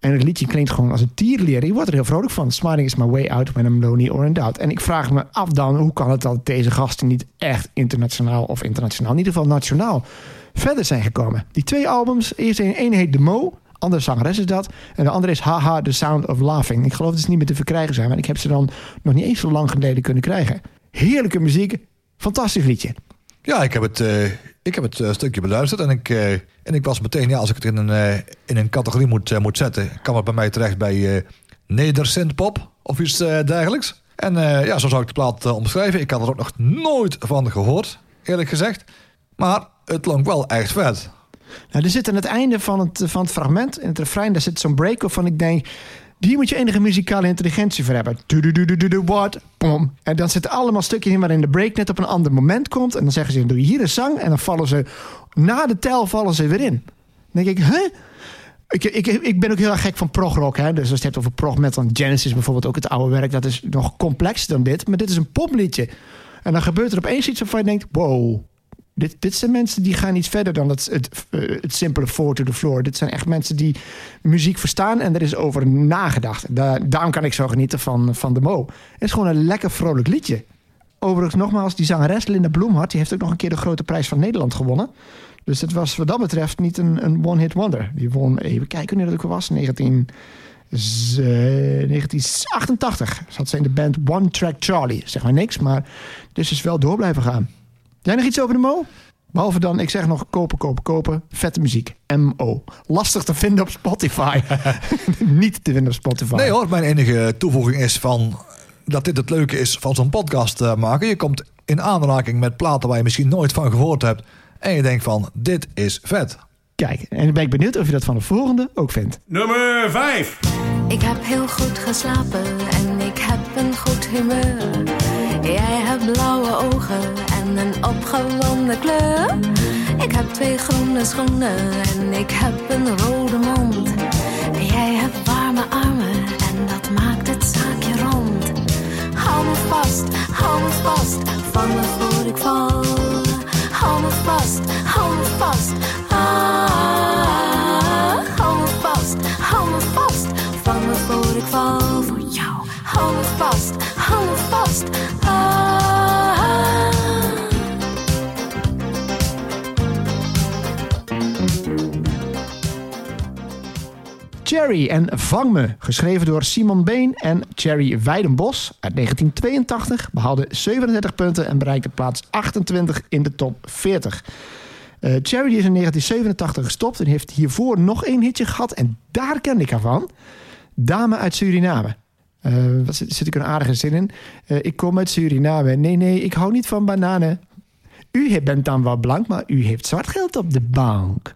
En 0.00 0.12
het 0.12 0.22
liedje 0.22 0.46
klinkt 0.46 0.70
gewoon 0.70 0.90
als 0.90 1.00
een 1.00 1.14
tierleer. 1.14 1.64
Je 1.64 1.72
wordt 1.72 1.88
er 1.88 1.94
heel 1.94 2.04
vrolijk 2.04 2.32
van. 2.32 2.50
Smiling 2.50 2.86
is 2.86 2.94
my 2.94 3.06
way 3.06 3.26
out 3.26 3.52
when 3.52 3.64
I'm 3.64 3.80
lonely 3.80 4.08
or 4.08 4.24
in 4.24 4.32
doubt. 4.32 4.58
En 4.58 4.70
ik 4.70 4.80
vraag 4.80 5.10
me 5.10 5.24
af 5.32 5.48
dan, 5.48 5.76
hoe 5.76 5.92
kan 5.92 6.10
het 6.10 6.22
dat 6.22 6.46
deze 6.46 6.70
gasten 6.70 7.06
niet 7.06 7.26
echt 7.38 7.70
internationaal... 7.72 8.44
of 8.44 8.62
internationaal, 8.62 9.12
in 9.12 9.18
ieder 9.18 9.32
geval 9.32 9.48
nationaal, 9.48 10.04
verder 10.58 10.84
zijn 10.84 11.02
gekomen? 11.02 11.44
Die 11.52 11.64
twee 11.64 11.88
albums, 11.88 12.36
eerst 12.36 12.60
een, 12.60 12.92
heet 12.92 13.12
The 13.12 13.20
Mo... 13.20 13.58
Andere 13.78 14.02
zangeres 14.02 14.38
is 14.38 14.46
dat. 14.46 14.68
En 14.94 15.04
de 15.04 15.10
andere 15.10 15.32
is 15.32 15.40
Haha, 15.40 15.82
The 15.82 15.92
Sound 15.92 16.26
of 16.26 16.40
Laughing. 16.40 16.84
Ik 16.84 16.92
geloof 16.92 17.12
dat 17.12 17.20
ze 17.20 17.28
niet 17.28 17.38
meer 17.38 17.46
te 17.46 17.54
verkrijgen 17.54 17.94
zijn. 17.94 18.08
Maar 18.08 18.18
ik 18.18 18.26
heb 18.26 18.38
ze 18.38 18.48
dan 18.48 18.70
nog 19.02 19.14
niet 19.14 19.24
eens 19.24 19.40
zo 19.40 19.50
lang 19.50 19.70
geleden 19.70 20.02
kunnen 20.02 20.22
krijgen. 20.22 20.60
Heerlijke 20.90 21.40
muziek. 21.40 21.76
Fantastisch 22.16 22.64
liedje. 22.64 22.94
Ja, 23.42 23.62
ik 23.62 23.72
heb 23.72 23.82
het, 23.82 24.00
eh, 24.00 24.24
ik 24.62 24.74
heb 24.74 24.82
het 24.82 25.00
eh, 25.00 25.12
stukje 25.12 25.40
beluisterd 25.40 25.80
en 25.80 25.90
ik, 25.90 26.08
eh, 26.08 26.32
en 26.32 26.74
ik 26.74 26.84
was 26.84 27.00
meteen, 27.00 27.28
ja, 27.28 27.38
als 27.38 27.48
ik 27.48 27.54
het 27.54 27.64
in 27.64 27.76
een, 27.76 28.24
in 28.46 28.56
een 28.56 28.68
categorie 28.68 29.06
moet, 29.06 29.38
moet 29.38 29.56
zetten, 29.56 29.90
kwam 30.02 30.16
het 30.16 30.24
bij 30.24 30.34
mij 30.34 30.50
terecht 30.50 30.78
bij 30.78 31.24
Nedersynthpop 31.66 32.70
of 32.82 32.98
iets 32.98 33.16
dergelijks. 33.16 34.02
En 34.16 34.34
ja, 34.64 34.78
zo 34.78 34.88
zou 34.88 35.00
ik 35.00 35.06
de 35.06 35.12
plaat 35.12 35.46
omschrijven. 35.46 36.00
Ik 36.00 36.10
had 36.10 36.22
er 36.22 36.28
ook 36.28 36.36
nog 36.36 36.52
nooit 36.56 37.16
van 37.18 37.50
gehoord, 37.50 37.98
eerlijk 38.22 38.48
gezegd. 38.48 38.84
Maar 39.36 39.66
het 39.86 40.00
klonk 40.00 40.26
wel 40.26 40.46
echt 40.46 40.72
vet. 40.72 41.10
Nou, 41.70 41.84
er 41.84 41.90
zit 41.90 42.08
aan 42.08 42.14
het 42.14 42.24
einde 42.24 42.60
van 42.60 42.80
het, 42.80 43.02
van 43.04 43.22
het 43.22 43.30
fragment, 43.30 43.80
in 43.80 43.88
het 43.88 43.98
refrein, 43.98 44.32
daar 44.32 44.42
zit 44.42 44.60
zo'n 44.60 44.74
break 44.74 45.00
waarvan 45.00 45.26
ik 45.26 45.38
denk... 45.38 45.66
Hier 46.18 46.36
moet 46.36 46.48
je 46.48 46.56
enige 46.56 46.80
muzikale 46.80 47.26
intelligentie 47.26 47.84
voor 47.84 47.94
hebben. 47.94 48.18
What? 49.04 49.40
Pom. 49.56 49.94
En 50.02 50.16
dan 50.16 50.28
zitten 50.28 50.50
allemaal 50.50 50.82
stukjes 50.82 51.12
in 51.12 51.20
waarin 51.20 51.40
de 51.40 51.48
break 51.48 51.76
net 51.76 51.90
op 51.90 51.98
een 51.98 52.04
ander 52.06 52.32
moment 52.32 52.68
komt. 52.68 52.94
En 52.94 53.02
dan 53.02 53.12
zeggen 53.12 53.32
ze, 53.32 53.46
doe 53.46 53.60
je 53.60 53.66
hier 53.66 53.80
een 53.80 53.88
zang. 53.88 54.18
En 54.18 54.28
dan 54.28 54.38
vallen 54.38 54.68
ze, 54.68 54.84
na 55.32 55.66
de 55.66 55.78
tel 55.78 56.06
vallen 56.06 56.34
ze 56.34 56.46
weer 56.46 56.60
in. 56.60 56.82
Dan 57.32 57.44
denk 57.44 57.46
ik, 57.46 57.58
hè? 57.58 57.88
Ik, 58.68 58.84
ik, 58.84 59.06
ik 59.06 59.40
ben 59.40 59.50
ook 59.50 59.58
heel 59.58 59.70
erg 59.70 59.80
gek 59.80 59.96
van 59.96 60.10
progrock. 60.10 60.56
Hè? 60.56 60.72
Dus 60.72 60.90
als 60.90 61.00
je 61.00 61.06
het 61.06 61.14
hebt 61.14 61.18
over 61.18 61.30
prog 61.30 61.56
metal, 61.56 61.84
Genesis 61.92 62.32
bijvoorbeeld, 62.32 62.66
ook 62.66 62.74
het 62.74 62.88
oude 62.88 63.14
werk, 63.14 63.30
dat 63.30 63.44
is 63.44 63.62
nog 63.70 63.96
complexer 63.96 64.52
dan 64.52 64.62
dit. 64.62 64.88
Maar 64.88 64.96
dit 64.96 65.10
is 65.10 65.16
een 65.16 65.32
popliedje. 65.32 65.88
En 66.42 66.52
dan 66.52 66.62
gebeurt 66.62 66.92
er 66.92 66.98
opeens 66.98 67.28
iets 67.28 67.40
waarvan 67.40 67.60
je 67.60 67.66
denkt, 67.66 67.86
wow, 67.90 68.40
dit, 68.98 69.16
dit 69.18 69.34
zijn 69.34 69.50
mensen 69.50 69.82
die 69.82 69.94
gaan 69.94 70.16
iets 70.16 70.28
verder 70.28 70.52
dan 70.52 70.68
het, 70.68 70.88
het, 70.92 71.26
eh, 71.30 71.40
het 71.60 71.74
simpele 71.74 72.06
four 72.06 72.34
to 72.34 72.44
the 72.44 72.52
floor. 72.52 72.82
Dit 72.82 72.96
zijn 72.96 73.10
echt 73.10 73.26
mensen 73.26 73.56
die 73.56 73.76
muziek 74.22 74.58
verstaan 74.58 75.00
en 75.00 75.14
er 75.14 75.22
is 75.22 75.34
over 75.34 75.66
nagedacht. 75.66 76.54
Daar, 76.56 76.88
daarom 76.88 77.10
kan 77.10 77.24
ik 77.24 77.32
zo 77.32 77.48
genieten 77.48 77.78
van, 77.78 78.14
van 78.14 78.34
de 78.34 78.40
Mo. 78.40 78.66
Het 78.92 79.02
is 79.02 79.12
gewoon 79.12 79.26
een 79.28 79.44
lekker 79.44 79.70
vrolijk 79.70 80.06
liedje. 80.08 80.44
Overigens 80.98 81.34
nogmaals, 81.42 81.74
die 81.76 81.86
zangeres 81.86 82.26
Linda 82.26 82.48
Bloemhart... 82.48 82.90
die 82.90 82.98
heeft 83.00 83.12
ook 83.14 83.20
nog 83.20 83.30
een 83.30 83.36
keer 83.36 83.50
de 83.50 83.56
grote 83.56 83.82
prijs 83.82 84.08
van 84.08 84.18
Nederland 84.18 84.54
gewonnen. 84.54 84.90
Dus 85.44 85.60
het 85.60 85.72
was 85.72 85.96
wat 85.96 86.06
dat 86.06 86.18
betreft 86.18 86.58
niet 86.58 86.78
een, 86.78 87.04
een 87.04 87.24
one-hit 87.26 87.52
wonder. 87.52 87.90
Die 87.94 88.10
won, 88.10 88.38
even 88.38 88.66
kijken 88.66 88.96
wanneer 88.96 89.14
dat 89.16 89.24
ook 89.24 89.30
was, 89.30 89.48
19, 89.50 90.08
z- 90.70 91.18
eh, 91.18 91.24
1988. 91.24 93.22
Zat 93.28 93.48
ze 93.48 93.56
in 93.56 93.62
de 93.62 93.68
band 93.68 93.96
One 94.08 94.28
Track 94.30 94.54
Charlie. 94.58 95.02
Zeg 95.04 95.22
maar 95.22 95.32
niks, 95.32 95.58
maar 95.58 95.88
dus 96.32 96.50
is 96.50 96.62
wel 96.62 96.78
door 96.78 96.96
blijven 96.96 97.22
gaan. 97.22 97.48
Jij 98.06 98.14
nog 98.14 98.24
iets 98.24 98.40
over 98.40 98.54
de 98.54 98.60
Mo? 98.60 98.84
Behalve 99.30 99.60
dan, 99.60 99.80
ik 99.80 99.90
zeg 99.90 100.06
nog 100.06 100.24
kopen, 100.30 100.58
kopen, 100.58 100.82
kopen. 100.82 101.22
Vette 101.30 101.60
muziek. 101.60 101.94
MO. 102.16 102.64
Lastig 102.86 103.22
te 103.22 103.34
vinden 103.34 103.64
op 103.64 103.70
Spotify. 103.70 104.40
Niet 105.42 105.64
te 105.64 105.72
vinden 105.72 105.86
op 105.86 105.98
Spotify. 105.98 106.34
Nee 106.34 106.50
hoor, 106.50 106.68
mijn 106.68 106.82
enige 106.82 107.34
toevoeging 107.38 107.82
is 107.82 107.98
van 107.98 108.38
dat 108.84 109.04
dit 109.04 109.16
het 109.16 109.30
leuke 109.30 109.58
is 109.58 109.76
van 109.80 109.94
zo'n 109.94 110.10
podcast 110.10 110.60
eh, 110.60 110.74
maken. 110.74 111.08
Je 111.08 111.16
komt 111.16 111.42
in 111.64 111.82
aanraking 111.82 112.40
met 112.40 112.56
platen 112.56 112.88
waar 112.88 112.98
je 112.98 113.04
misschien 113.04 113.28
nooit 113.28 113.52
van 113.52 113.70
gehoord 113.70 114.02
hebt. 114.02 114.22
En 114.58 114.72
je 114.72 114.82
denkt 114.82 115.04
van, 115.04 115.30
dit 115.32 115.68
is 115.74 116.00
vet. 116.02 116.38
Kijk, 116.74 117.00
en 117.08 117.24
dan 117.24 117.34
ben 117.34 117.42
ik 117.42 117.50
benieuwd 117.50 117.76
of 117.76 117.86
je 117.86 117.92
dat 117.92 118.04
van 118.04 118.14
de 118.14 118.20
volgende 118.20 118.70
ook 118.74 118.92
vindt. 118.92 119.20
Nummer 119.24 119.90
5. 119.90 120.38
Ik 120.88 121.02
heb 121.02 121.24
heel 121.24 121.48
goed 121.48 121.78
geslapen 121.78 122.44
en 122.70 123.00
ik 123.00 123.18
heb 123.18 123.38
een 123.56 123.76
goed 123.76 124.06
humeur. 124.06 124.82
Jij 125.42 125.80
hebt 125.84 126.12
blauwe 126.12 126.56
ogen 126.56 127.25
en 127.58 127.66
een 127.66 127.84
opgewonden 127.84 128.78
kleur. 128.78 129.38
Ik 129.98 130.12
heb 130.12 130.32
twee 130.32 130.58
groene 130.58 131.04
schoenen 131.04 131.56
en 131.82 132.12
ik 132.12 132.30
heb 132.30 132.70
een 132.70 132.98
rode 132.98 133.38
mond. 133.38 133.88
Jij 134.60 134.94
hebt 134.94 135.26
warme 135.26 135.64
armen 135.70 136.14
en 136.48 136.66
dat 136.66 136.90
maakt 136.90 137.28
het 137.28 137.44
zaakje 137.44 138.02
rond. 138.02 138.52
Hou 139.14 139.44
me 139.46 139.54
vast, 139.68 140.04
hou 140.32 140.62
me 140.62 140.68
vast, 140.68 141.18
vang 141.52 141.74
me 141.74 141.82
voor 141.98 142.26
ik 142.26 142.36
val. 142.36 142.84
Hou 143.70 144.02
me 144.02 144.10
vast, 144.24 144.60
hou 144.84 145.16
me 145.16 145.24
vast. 145.38 145.72
Ah, 146.08 146.98
hou 148.38 148.58
me 148.58 148.66
vast, 148.80 149.16
hou 149.40 149.70
me 149.70 149.80
vast. 149.80 150.26
Vang 150.62 150.86
me 150.86 150.94
voor 150.94 151.36
ik 151.36 151.46
val 151.46 152.02
voor 152.02 152.20
jou. 152.20 152.66
Hou 152.82 153.14
me 153.14 153.22
vast, 153.36 153.74
hou 153.96 154.24
me 154.24 154.36
vast. 154.50 154.84
Ah. 155.24 155.95
Cherry 164.56 164.88
en 164.88 165.18
Vang 165.18 165.52
Me, 165.52 165.68
geschreven 165.78 166.26
door 166.26 166.42
Simon 166.42 166.84
Been 166.84 167.14
en 167.14 167.42
Cherry 167.54 168.00
Weidenbos 168.00 168.72
uit 168.80 168.94
1982, 168.94 170.10
behaalde 170.12 170.46
37 170.50 171.14
punten 171.14 171.46
en 171.46 171.58
bereikte 171.58 171.88
plaats 171.88 172.22
28 172.30 173.02
in 173.08 173.22
de 173.22 173.34
top 173.34 173.56
40. 173.70 174.24
Eh, 175.00 175.10
Cherry 175.22 175.56
is 175.56 175.64
in 175.64 175.72
1987 175.72 176.64
gestopt 176.64 177.00
en 177.00 177.06
heeft 177.06 177.30
hiervoor 177.30 177.80
nog 177.80 178.04
één 178.04 178.22
hitje 178.22 178.44
gehad 178.44 178.72
en 178.72 178.98
daar 179.10 179.40
kende 179.40 179.62
ik 179.62 179.70
haar 179.70 179.80
van. 179.80 180.10
Dame 180.74 181.16
uit 181.16 181.34
Suriname. 181.34 181.96
Eh, 182.40 182.54
wat 182.84 182.94
zit, 182.94 183.12
zit 183.12 183.26
ik 183.26 183.34
een 183.34 183.44
aardige 183.44 183.74
zin 183.74 183.92
in? 183.92 184.10
Eh, 184.46 184.58
ik 184.60 184.76
kom 184.76 184.98
uit 184.98 185.10
Suriname. 185.10 185.74
Nee, 185.74 185.96
nee, 185.96 186.20
ik 186.20 186.32
hou 186.32 186.52
niet 186.52 186.66
van 186.66 186.84
bananen. 186.84 187.40
U 188.12 188.40
bent 188.40 188.64
dan 188.64 188.82
wel 188.82 188.96
blank, 188.96 189.26
maar 189.26 189.42
u 189.46 189.64
heeft 189.64 189.86
zwart 189.86 190.08
geld 190.08 190.36
op 190.36 190.52
de 190.52 190.60
bank. 190.60 191.34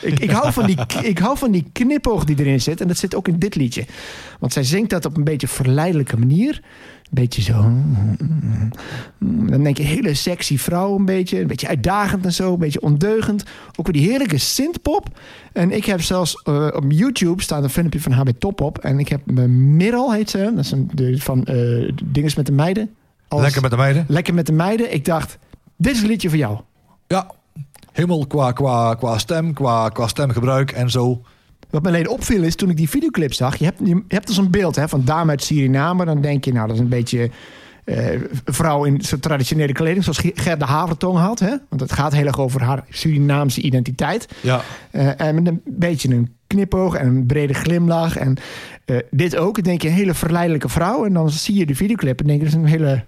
Ik, 0.00 0.18
ik, 0.20 0.30
hou 0.30 0.52
van 0.52 0.66
die, 0.66 0.76
ik 1.02 1.18
hou 1.18 1.38
van 1.38 1.50
die 1.50 1.66
knipoog 1.72 2.24
die 2.24 2.38
erin 2.38 2.60
zit. 2.60 2.80
En 2.80 2.88
dat 2.88 2.96
zit 2.98 3.14
ook 3.14 3.28
in 3.28 3.38
dit 3.38 3.54
liedje. 3.54 3.84
Want 4.38 4.52
zij 4.52 4.64
zingt 4.64 4.90
dat 4.90 5.04
op 5.04 5.16
een 5.16 5.24
beetje 5.24 5.48
verleidelijke 5.48 6.16
manier. 6.16 6.60
Een 6.62 7.08
beetje 7.10 7.42
zo. 7.42 7.72
Dan 9.18 9.62
denk 9.62 9.76
je, 9.76 9.82
hele 9.82 10.14
sexy 10.14 10.58
vrouw 10.58 10.96
een 10.96 11.04
beetje. 11.04 11.40
Een 11.40 11.46
beetje 11.46 11.68
uitdagend 11.68 12.24
en 12.24 12.32
zo. 12.32 12.52
Een 12.52 12.58
beetje 12.58 12.80
ondeugend. 12.82 13.44
Ook 13.76 13.86
weer 13.86 13.94
die 14.00 14.08
heerlijke 14.10 14.38
synthpop. 14.38 15.18
En 15.52 15.70
ik 15.70 15.84
heb 15.84 16.02
zelfs 16.02 16.42
eh, 16.42 16.66
op 16.72 16.84
YouTube 16.88 17.42
staat 17.42 17.62
een 17.62 17.70
filmpje 17.70 18.00
van 18.00 18.12
haar 18.12 18.24
bij 18.24 18.32
Top 18.32 18.60
op. 18.60 18.78
En 18.78 18.98
ik 18.98 19.08
heb 19.08 19.30
Miral 19.46 20.12
heet 20.12 20.30
ze. 20.30 20.52
Dat 20.54 20.64
is 20.64 20.70
een, 20.70 20.90
de, 20.94 21.18
van 21.20 21.46
uh, 21.50 21.92
Dinges 22.04 22.34
met 22.34 22.46
de 22.46 22.52
Meiden. 22.52 22.90
Als- 23.28 23.42
Lekker 23.42 23.62
met 23.62 23.70
de 23.70 23.76
meiden. 23.76 24.04
Lekker 24.08 24.34
met 24.34 24.46
de 24.46 24.52
Meiden. 24.52 24.94
Ik 24.94 25.04
dacht, 25.04 25.38
dit 25.76 25.94
is 25.94 26.02
een 26.02 26.08
liedje 26.08 26.28
voor 26.28 26.38
jou. 26.38 26.58
Ja, 27.06 27.30
helemaal 27.92 28.26
qua, 28.26 28.52
qua, 28.52 28.94
qua 28.94 29.18
stem, 29.18 29.52
qua, 29.52 29.88
qua 29.88 30.06
stemgebruik 30.06 30.70
en 30.70 30.90
zo. 30.90 31.22
Wat 31.70 31.82
me 31.82 31.88
alleen 31.88 32.08
opviel 32.08 32.42
is 32.42 32.54
toen 32.54 32.70
ik 32.70 32.76
die 32.76 32.88
videoclip 32.88 33.32
zag. 33.32 33.56
Je 33.56 33.64
hebt, 33.64 33.80
je 33.84 34.02
hebt 34.08 34.26
dus 34.26 34.36
een 34.36 34.50
beeld 34.50 34.76
hè, 34.76 34.88
van 34.88 35.04
dame 35.04 35.30
uit 35.30 35.42
Suriname. 35.42 36.04
Dan 36.04 36.20
denk 36.20 36.44
je, 36.44 36.52
nou, 36.52 36.66
dat 36.66 36.76
is 36.76 36.82
een 36.82 36.88
beetje 36.88 37.30
een 37.84 38.28
vrouw 38.44 38.84
in 38.84 39.00
zo'n 39.00 39.20
traditionele 39.20 39.72
kleding. 39.72 40.04
Zoals 40.04 40.20
Gerda 40.34 40.66
Havertong 40.66 41.18
had. 41.18 41.38
Hè? 41.38 41.56
Want 41.68 41.80
het 41.80 41.92
gaat 41.92 42.12
heel 42.12 42.26
erg 42.26 42.38
over 42.38 42.62
haar 42.62 42.84
Surinaamse 42.88 43.60
identiteit. 43.60 44.28
Ja. 44.40 44.60
Eh, 44.90 45.20
en 45.20 45.34
met 45.34 45.46
een 45.46 45.60
beetje 45.64 46.14
een 46.14 46.34
knipoog 46.46 46.94
en 46.94 47.06
een 47.06 47.26
brede 47.26 47.54
glimlach. 47.54 48.16
En 48.16 48.36
eh, 48.84 48.96
dit 49.10 49.36
ook. 49.36 49.54
Dan 49.54 49.64
denk 49.64 49.82
je, 49.82 49.88
een 49.88 49.94
hele 49.94 50.14
verleidelijke 50.14 50.68
vrouw. 50.68 51.04
En 51.04 51.12
dan 51.12 51.30
zie 51.30 51.54
je 51.54 51.66
de 51.66 51.74
videoclip 51.74 52.20
en 52.20 52.26
denk 52.26 52.38
je, 52.38 52.44
dat 52.44 52.54
is 52.54 52.60
een 52.60 52.68
hele... 52.68 53.04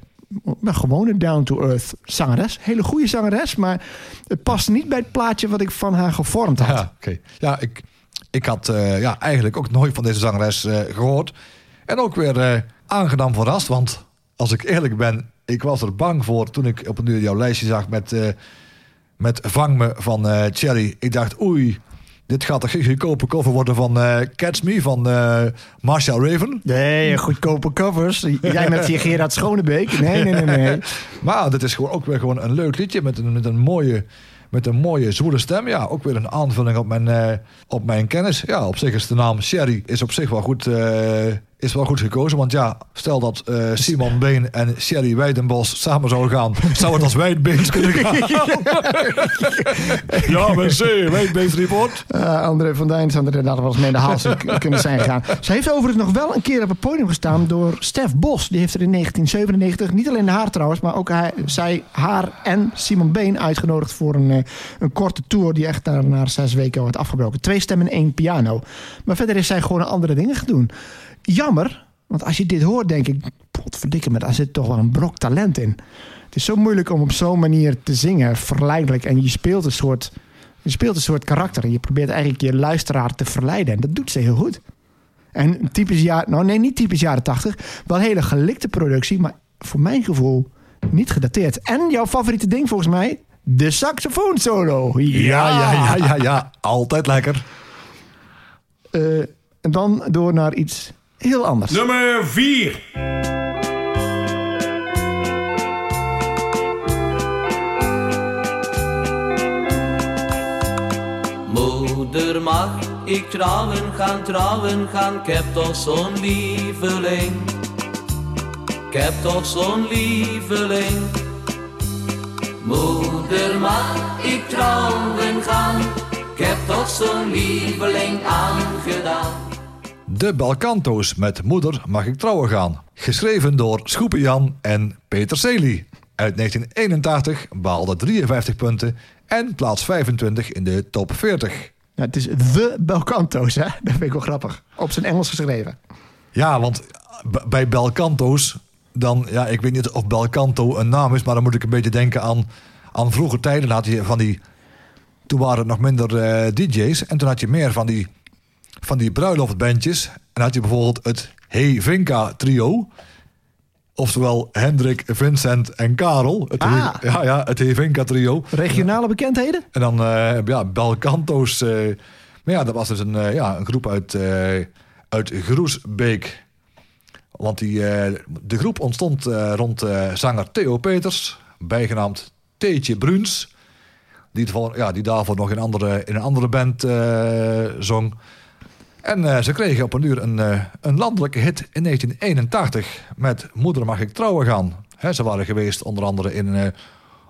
nou, 0.61 0.77
gewone 0.77 1.16
down-to-earth 1.16 1.95
zangeres. 2.03 2.59
Hele 2.61 2.83
goede 2.83 3.07
zangeres, 3.07 3.57
maar 3.57 3.85
het 4.27 4.42
past 4.42 4.68
niet 4.68 4.88
bij 4.88 4.99
het 4.99 5.12
plaatje 5.12 5.49
wat 5.49 5.61
ik 5.61 5.71
van 5.71 5.95
haar 5.95 6.12
gevormd 6.12 6.59
had. 6.59 6.92
Ja. 7.01 7.12
Ja, 7.38 7.61
ik, 7.61 7.83
ik 8.31 8.47
had 8.47 8.68
eh, 8.68 9.01
ja, 9.01 9.21
eigenlijk 9.21 9.57
ook 9.57 9.71
nooit 9.71 9.95
van 9.95 10.05
deze 10.05 10.18
zangeres 10.18 10.64
eh, 10.64 10.81
gehoord. 10.81 11.33
En 11.87 11.99
ook 11.99 12.14
weer 12.14 12.40
eh, 12.40 12.61
aangenaam 12.87 13.35
verrast. 13.35 13.68
Want 13.68 14.05
als 14.37 14.53
ik 14.53 14.62
eerlijk 14.62 14.97
ben, 14.97 15.31
ik 15.45 15.62
was 15.62 15.83
er 15.83 15.95
bang 15.95 16.25
voor 16.25 16.51
toen 16.51 16.66
ik 16.66 16.85
op 16.88 16.99
een 16.99 17.07
uur 17.07 17.21
jouw 17.21 17.37
lijstje 17.37 17.66
zag 17.66 17.88
met, 17.88 18.14
met 19.16 19.40
Vang 19.42 19.77
Me 19.77 19.95
van 19.97 20.25
Cherry. 20.53 20.97
Ik 20.99 21.12
dacht, 21.12 21.40
oei, 21.40 21.81
dit 22.33 22.45
gaat 22.45 22.62
een 22.62 22.85
goedkope 22.85 23.27
cover 23.27 23.53
worden 23.53 23.75
van 23.75 23.99
eh, 23.99 24.18
Catch 24.37 24.62
Me 24.62 24.83
van 24.83 25.03
Marcia 25.81 26.14
Raven. 26.14 26.61
Nee, 26.62 27.16
goedkope 27.18 27.73
covers. 27.73 28.27
Jij 28.42 28.68
met 28.68 28.87
je 28.87 28.99
Gerard 28.99 29.33
Schonebeek. 29.33 30.01
Nee, 30.01 30.25
nee, 30.25 30.33
nee, 30.45 30.57
nee. 30.57 30.79
Maar 31.23 31.51
dit 31.51 31.62
is 31.62 31.75
gewoon 31.75 31.90
ook 31.90 32.07
weer 32.07 32.18
gewoon 32.18 32.42
een 32.42 32.53
leuk 32.53 32.79
liedje 32.79 33.03
met 33.03 33.18
een, 33.18 33.33
met 33.33 33.45
een 33.45 33.59
mooie... 33.59 34.05
Met 34.51 34.66
een 34.66 34.77
mooie, 34.77 35.12
zwoele 35.12 35.38
stem. 35.38 35.68
Ja, 35.68 35.85
ook 35.85 36.05
weer 36.05 36.16
een 36.16 36.31
aanvulling 36.31 36.77
op 36.77 36.87
mijn, 36.87 37.09
eh, 37.09 37.33
op 37.66 37.85
mijn 37.85 38.07
kennis. 38.07 38.42
Ja, 38.47 38.66
op 38.66 38.77
zich 38.77 38.95
is 38.95 39.07
de 39.07 39.14
naam 39.14 39.42
Sherry 39.42 39.83
is 39.87 40.03
op 40.03 40.12
zich 40.12 40.31
wel 40.31 40.42
goed, 40.42 40.68
is 41.62 41.72
wel 41.72 41.85
goed 41.85 42.01
gekozen. 42.01 42.38
Want 42.38 42.53
ja, 42.53 42.77
stel 42.92 43.20
dat 43.20 43.42
eh, 43.44 43.70
Simon 43.75 44.18
Been 44.18 44.53
en 44.53 44.75
Sherry 44.79 45.16
Weidenbos 45.16 45.81
samen 45.81 46.09
zouden 46.09 46.31
gaan. 46.31 46.55
zou 46.72 46.92
het 46.92 47.03
als 47.03 47.14
Wijdbeens 47.14 47.70
kunnen 47.70 47.92
gaan. 47.92 48.14
ja, 50.37 50.55
met 50.55 50.77
C, 50.77 51.09
Wijdbeens 51.11 51.55
Report. 51.55 52.05
Eh, 52.09 52.42
André 52.42 52.75
van 52.75 52.88
Duin 52.88 53.11
zou 53.11 53.27
er 53.27 53.35
inderdaad 53.35 53.59
wel 53.59 53.66
eens 53.66 53.77
mee 53.77 53.87
in 53.87 53.92
de 53.92 53.98
hals 53.98 54.27
kunnen 54.59 54.81
zijn 54.81 54.98
gegaan. 54.98 55.22
Ze 55.40 55.53
heeft 55.53 55.72
overigens 55.72 56.05
nog 56.05 56.12
wel 56.12 56.35
een 56.35 56.42
keer 56.42 56.62
op 56.62 56.68
het 56.68 56.81
podium 56.81 57.09
gestaan 57.09 57.46
door 57.46 57.77
Stef 57.79 58.14
Bos. 58.14 58.48
Die 58.48 58.59
heeft 58.59 58.75
er 58.75 58.83
in 58.83 58.92
1997, 58.92 59.92
niet 59.92 60.09
alleen 60.09 60.29
haar 60.29 60.51
trouwens, 60.51 60.81
maar 60.81 60.94
ook 60.94 61.09
hij, 61.09 61.33
zij, 61.44 61.83
haar 61.90 62.40
en 62.44 62.70
Simon 62.75 63.12
Been 63.12 63.40
uitgenodigd 63.40 63.92
voor 63.92 64.14
een, 64.14 64.31
eh, 64.31 64.42
een 64.79 64.92
korte 64.92 65.22
tour 65.27 65.53
die 65.53 65.66
echt 65.66 65.85
na, 65.85 66.01
na 66.01 66.27
zes 66.27 66.55
weken 66.55 66.81
wordt 66.81 66.96
afgebroken. 66.96 67.40
Twee 67.40 67.61
stemmen 67.61 67.87
en 67.87 67.92
één 67.92 68.14
piano. 68.14 68.61
Maar 69.05 69.16
verder 69.16 69.37
is 69.37 69.46
zij 69.46 69.62
gewoon 69.62 69.87
andere 69.87 70.14
dingen 70.14 70.37
gaan 70.37 70.46
doen. 70.46 70.70
Jammer, 71.22 71.87
want 72.06 72.24
als 72.24 72.37
je 72.37 72.46
dit 72.46 72.62
hoort 72.62 72.88
denk 72.88 73.08
ik, 73.08 73.24
potverdikke 73.50 74.11
me, 74.11 74.18
daar 74.18 74.35
zit 74.35 74.52
toch 74.52 74.66
wel 74.66 74.78
een 74.78 74.90
brok 74.90 75.18
talent 75.18 75.58
in. 75.58 75.76
Het 76.24 76.37
is 76.37 76.44
zo 76.44 76.56
moeilijk 76.56 76.90
om 76.90 77.00
op 77.00 77.12
zo'n 77.12 77.38
manier 77.38 77.82
te 77.82 77.94
zingen, 77.94 78.37
verleidelijk. 78.37 79.04
En 79.04 79.22
je 79.22 79.28
speelt 79.28 79.64
een 79.64 79.72
soort, 79.72 80.12
je 80.62 80.70
speelt 80.70 80.96
een 80.96 81.02
soort 81.02 81.24
karakter. 81.24 81.64
En 81.64 81.72
je 81.72 81.78
probeert 81.78 82.08
eigenlijk 82.08 82.40
je 82.40 82.54
luisteraar 82.54 83.14
te 83.14 83.24
verleiden. 83.24 83.74
En 83.74 83.80
dat 83.80 83.94
doet 83.94 84.11
ze 84.11 84.18
heel 84.18 84.37
goed. 84.37 84.61
En 85.32 85.72
typisch 85.72 86.02
jaar, 86.02 86.24
nou 86.28 86.44
nee, 86.44 86.58
niet 86.58 86.76
typisch 86.76 87.00
jaren 87.00 87.22
80. 87.22 87.82
Wel 87.87 87.98
hele 87.98 88.22
gelikte 88.22 88.68
productie, 88.68 89.20
maar 89.20 89.35
voor 89.58 89.80
mijn 89.80 90.04
gevoel 90.04 90.50
niet 90.90 91.11
gedateerd. 91.11 91.62
En 91.62 91.90
jouw 91.90 92.06
favoriete 92.06 92.46
ding 92.46 92.68
volgens 92.68 92.88
mij, 92.88 93.20
de 93.42 93.70
saxofoon 93.70 94.38
solo. 94.38 94.92
Ja, 94.96 95.48
ja, 95.48 95.72
ja, 95.72 95.96
ja, 95.96 96.14
ja. 96.14 96.50
Altijd 96.61 97.06
lekker. 97.06 97.44
Eh, 98.90 99.18
en 99.61 99.70
dan 99.70 100.04
door 100.11 100.32
naar 100.32 100.54
iets 100.54 100.92
heel 101.22 101.46
anders. 101.46 101.70
Nummer 101.70 102.26
4. 102.26 102.80
Moeder, 111.52 112.42
mag 112.42 112.78
ik 113.04 113.30
trouwen 113.30 113.92
gaan, 113.96 114.22
trouwen 114.22 114.88
gaan? 114.88 115.14
Ik 115.14 115.35
heb 115.35 115.44
toch 115.52 115.76
zo'n 115.76 116.20
lieveling. 116.20 117.50
Ik 118.90 119.00
heb 119.00 119.12
toch 119.22 119.46
zo'n 119.46 119.87
lieveling. 119.88 121.00
Moeder, 122.62 123.58
mag 123.61 123.96
ik 124.22 124.48
trouwen 124.48 125.42
gaan? 125.42 125.80
Ik 126.35 126.46
heb 126.46 126.56
toch 126.66 126.88
zo'n 126.88 127.30
lieveling 127.30 128.24
aangedaan. 128.24 129.51
De 130.22 130.35
Balkanto's 130.35 131.14
met 131.14 131.42
Moeder 131.42 131.82
mag 131.87 132.06
ik 132.06 132.16
trouwen 132.16 132.48
gaan. 132.48 132.82
Geschreven 132.94 133.56
door 133.56 133.80
Schoepen 133.85 134.20
Jan 134.20 134.56
en 134.61 134.98
Peter 135.08 135.37
Celi. 135.37 135.87
Uit 136.14 136.37
1981 136.37 137.46
behaalde 137.56 137.96
53 137.96 138.56
punten 138.56 138.96
en 139.26 139.54
plaats 139.54 139.85
25 139.85 140.52
in 140.52 140.64
de 140.64 140.90
top 140.90 141.12
40. 141.12 141.72
Ja, 141.94 142.04
het 142.04 142.16
is 142.16 142.24
The 142.24 142.76
Belcanto's, 142.80 143.54
hè? 143.54 143.62
Dat 143.62 143.80
vind 143.82 144.02
ik 144.02 144.12
wel 144.12 144.20
grappig. 144.20 144.62
Op 144.76 144.90
zijn 144.90 145.04
Engels 145.04 145.28
geschreven. 145.28 145.78
Ja, 146.30 146.61
want 146.61 146.82
bij 147.48 147.68
Belcanto's, 147.68 148.56
dan, 148.92 149.26
ja, 149.30 149.46
ik 149.46 149.61
weet 149.61 149.72
niet 149.72 149.90
of 149.90 150.06
Belcanto 150.06 150.76
een 150.78 150.88
naam 150.88 151.14
is, 151.14 151.22
maar 151.22 151.35
dan 151.35 151.42
moet 151.42 151.54
ik 151.54 151.62
een 151.62 151.70
beetje 151.70 151.90
denken 151.90 152.22
aan, 152.22 152.48
aan 152.92 153.12
vroege 153.12 153.40
tijden 153.40 153.70
had 153.70 153.87
je 153.87 154.04
van 154.04 154.18
die... 154.18 154.40
Toen 155.26 155.40
waren 155.40 155.58
het 155.58 155.66
nog 155.66 155.78
minder 155.78 156.16
eh, 156.16 156.52
DJ's. 156.52 157.06
En 157.06 157.18
toen 157.18 157.28
had 157.28 157.40
je 157.40 157.48
meer 157.48 157.72
van 157.72 157.87
die, 157.87 158.08
van 158.85 158.99
die 158.99 159.12
bruiloftbandjes. 159.12 160.11
En 160.33 160.42
had 160.42 160.55
je 160.55 160.61
bijvoorbeeld 160.61 161.01
het 161.03 161.33
Hey 161.49 161.81
Vinka 161.81 162.33
trio. 162.33 162.88
Oftewel 163.95 164.49
Hendrik, 164.53 165.03
Vincent 165.07 165.75
en 165.75 165.95
Karel. 165.95 166.47
Het 166.49 166.62
Ah. 166.62 166.95
Ja, 167.01 167.23
ja, 167.23 167.42
het 167.45 167.59
Hey 167.59 167.75
Vinka 167.75 168.05
trio. 168.05 168.45
Regionale 168.51 169.09
bekendheden? 169.09 169.64
En 169.71 169.81
dan 169.81 170.01
eh, 170.03 170.38
ja, 170.45 170.64
Belcanto's. 170.64 171.61
eh, 171.61 171.97
maar 172.45 172.55
ja, 172.55 172.64
dat 172.64 172.75
was 172.75 172.88
dus 172.88 172.99
een, 172.99 173.16
eh, 173.16 173.35
ja, 173.35 173.57
een 173.57 173.66
groep 173.66 173.88
uit, 173.88 174.16
uit 175.09 175.33
Groesbeek. 175.35 176.45
Want 177.31 177.59
die, 177.59 177.81
de 178.42 178.59
groep 178.59 178.81
ontstond 178.81 179.25
rond 179.55 179.85
zanger 180.14 180.51
Theo 180.51 180.77
Peters, 180.77 181.38
bijgenaamd 181.59 182.33
Teetje 182.57 182.97
Bruns. 182.97 183.55
Die, 184.33 184.47
ja, 184.75 184.92
die 184.92 185.03
daarvoor 185.03 185.37
nog 185.37 185.51
in, 185.51 185.59
andere, 185.59 186.05
in 186.05 186.14
een 186.14 186.23
andere 186.23 186.49
band 186.49 186.81
zong. 187.85 188.14
En 189.02 189.24
eh, 189.24 189.42
ze 189.42 189.52
kregen 189.52 189.84
op 189.84 189.92
een 189.92 190.02
uur 190.02 190.22
een, 190.22 190.38
eh, 190.38 190.60
een 190.80 190.96
landelijke 190.96 191.38
hit 191.38 191.68
in 191.72 191.82
1981 191.82 193.02
met 193.16 193.48
Moeder 193.52 193.84
mag 193.84 194.00
ik 194.00 194.12
trouwen 194.12 194.46
gaan. 194.46 194.74
Ze 195.12 195.22
waren 195.22 195.44
geweest 195.44 195.82
onder 195.82 196.04
andere 196.04 196.34
in, 196.34 196.54
eh, 196.54 196.66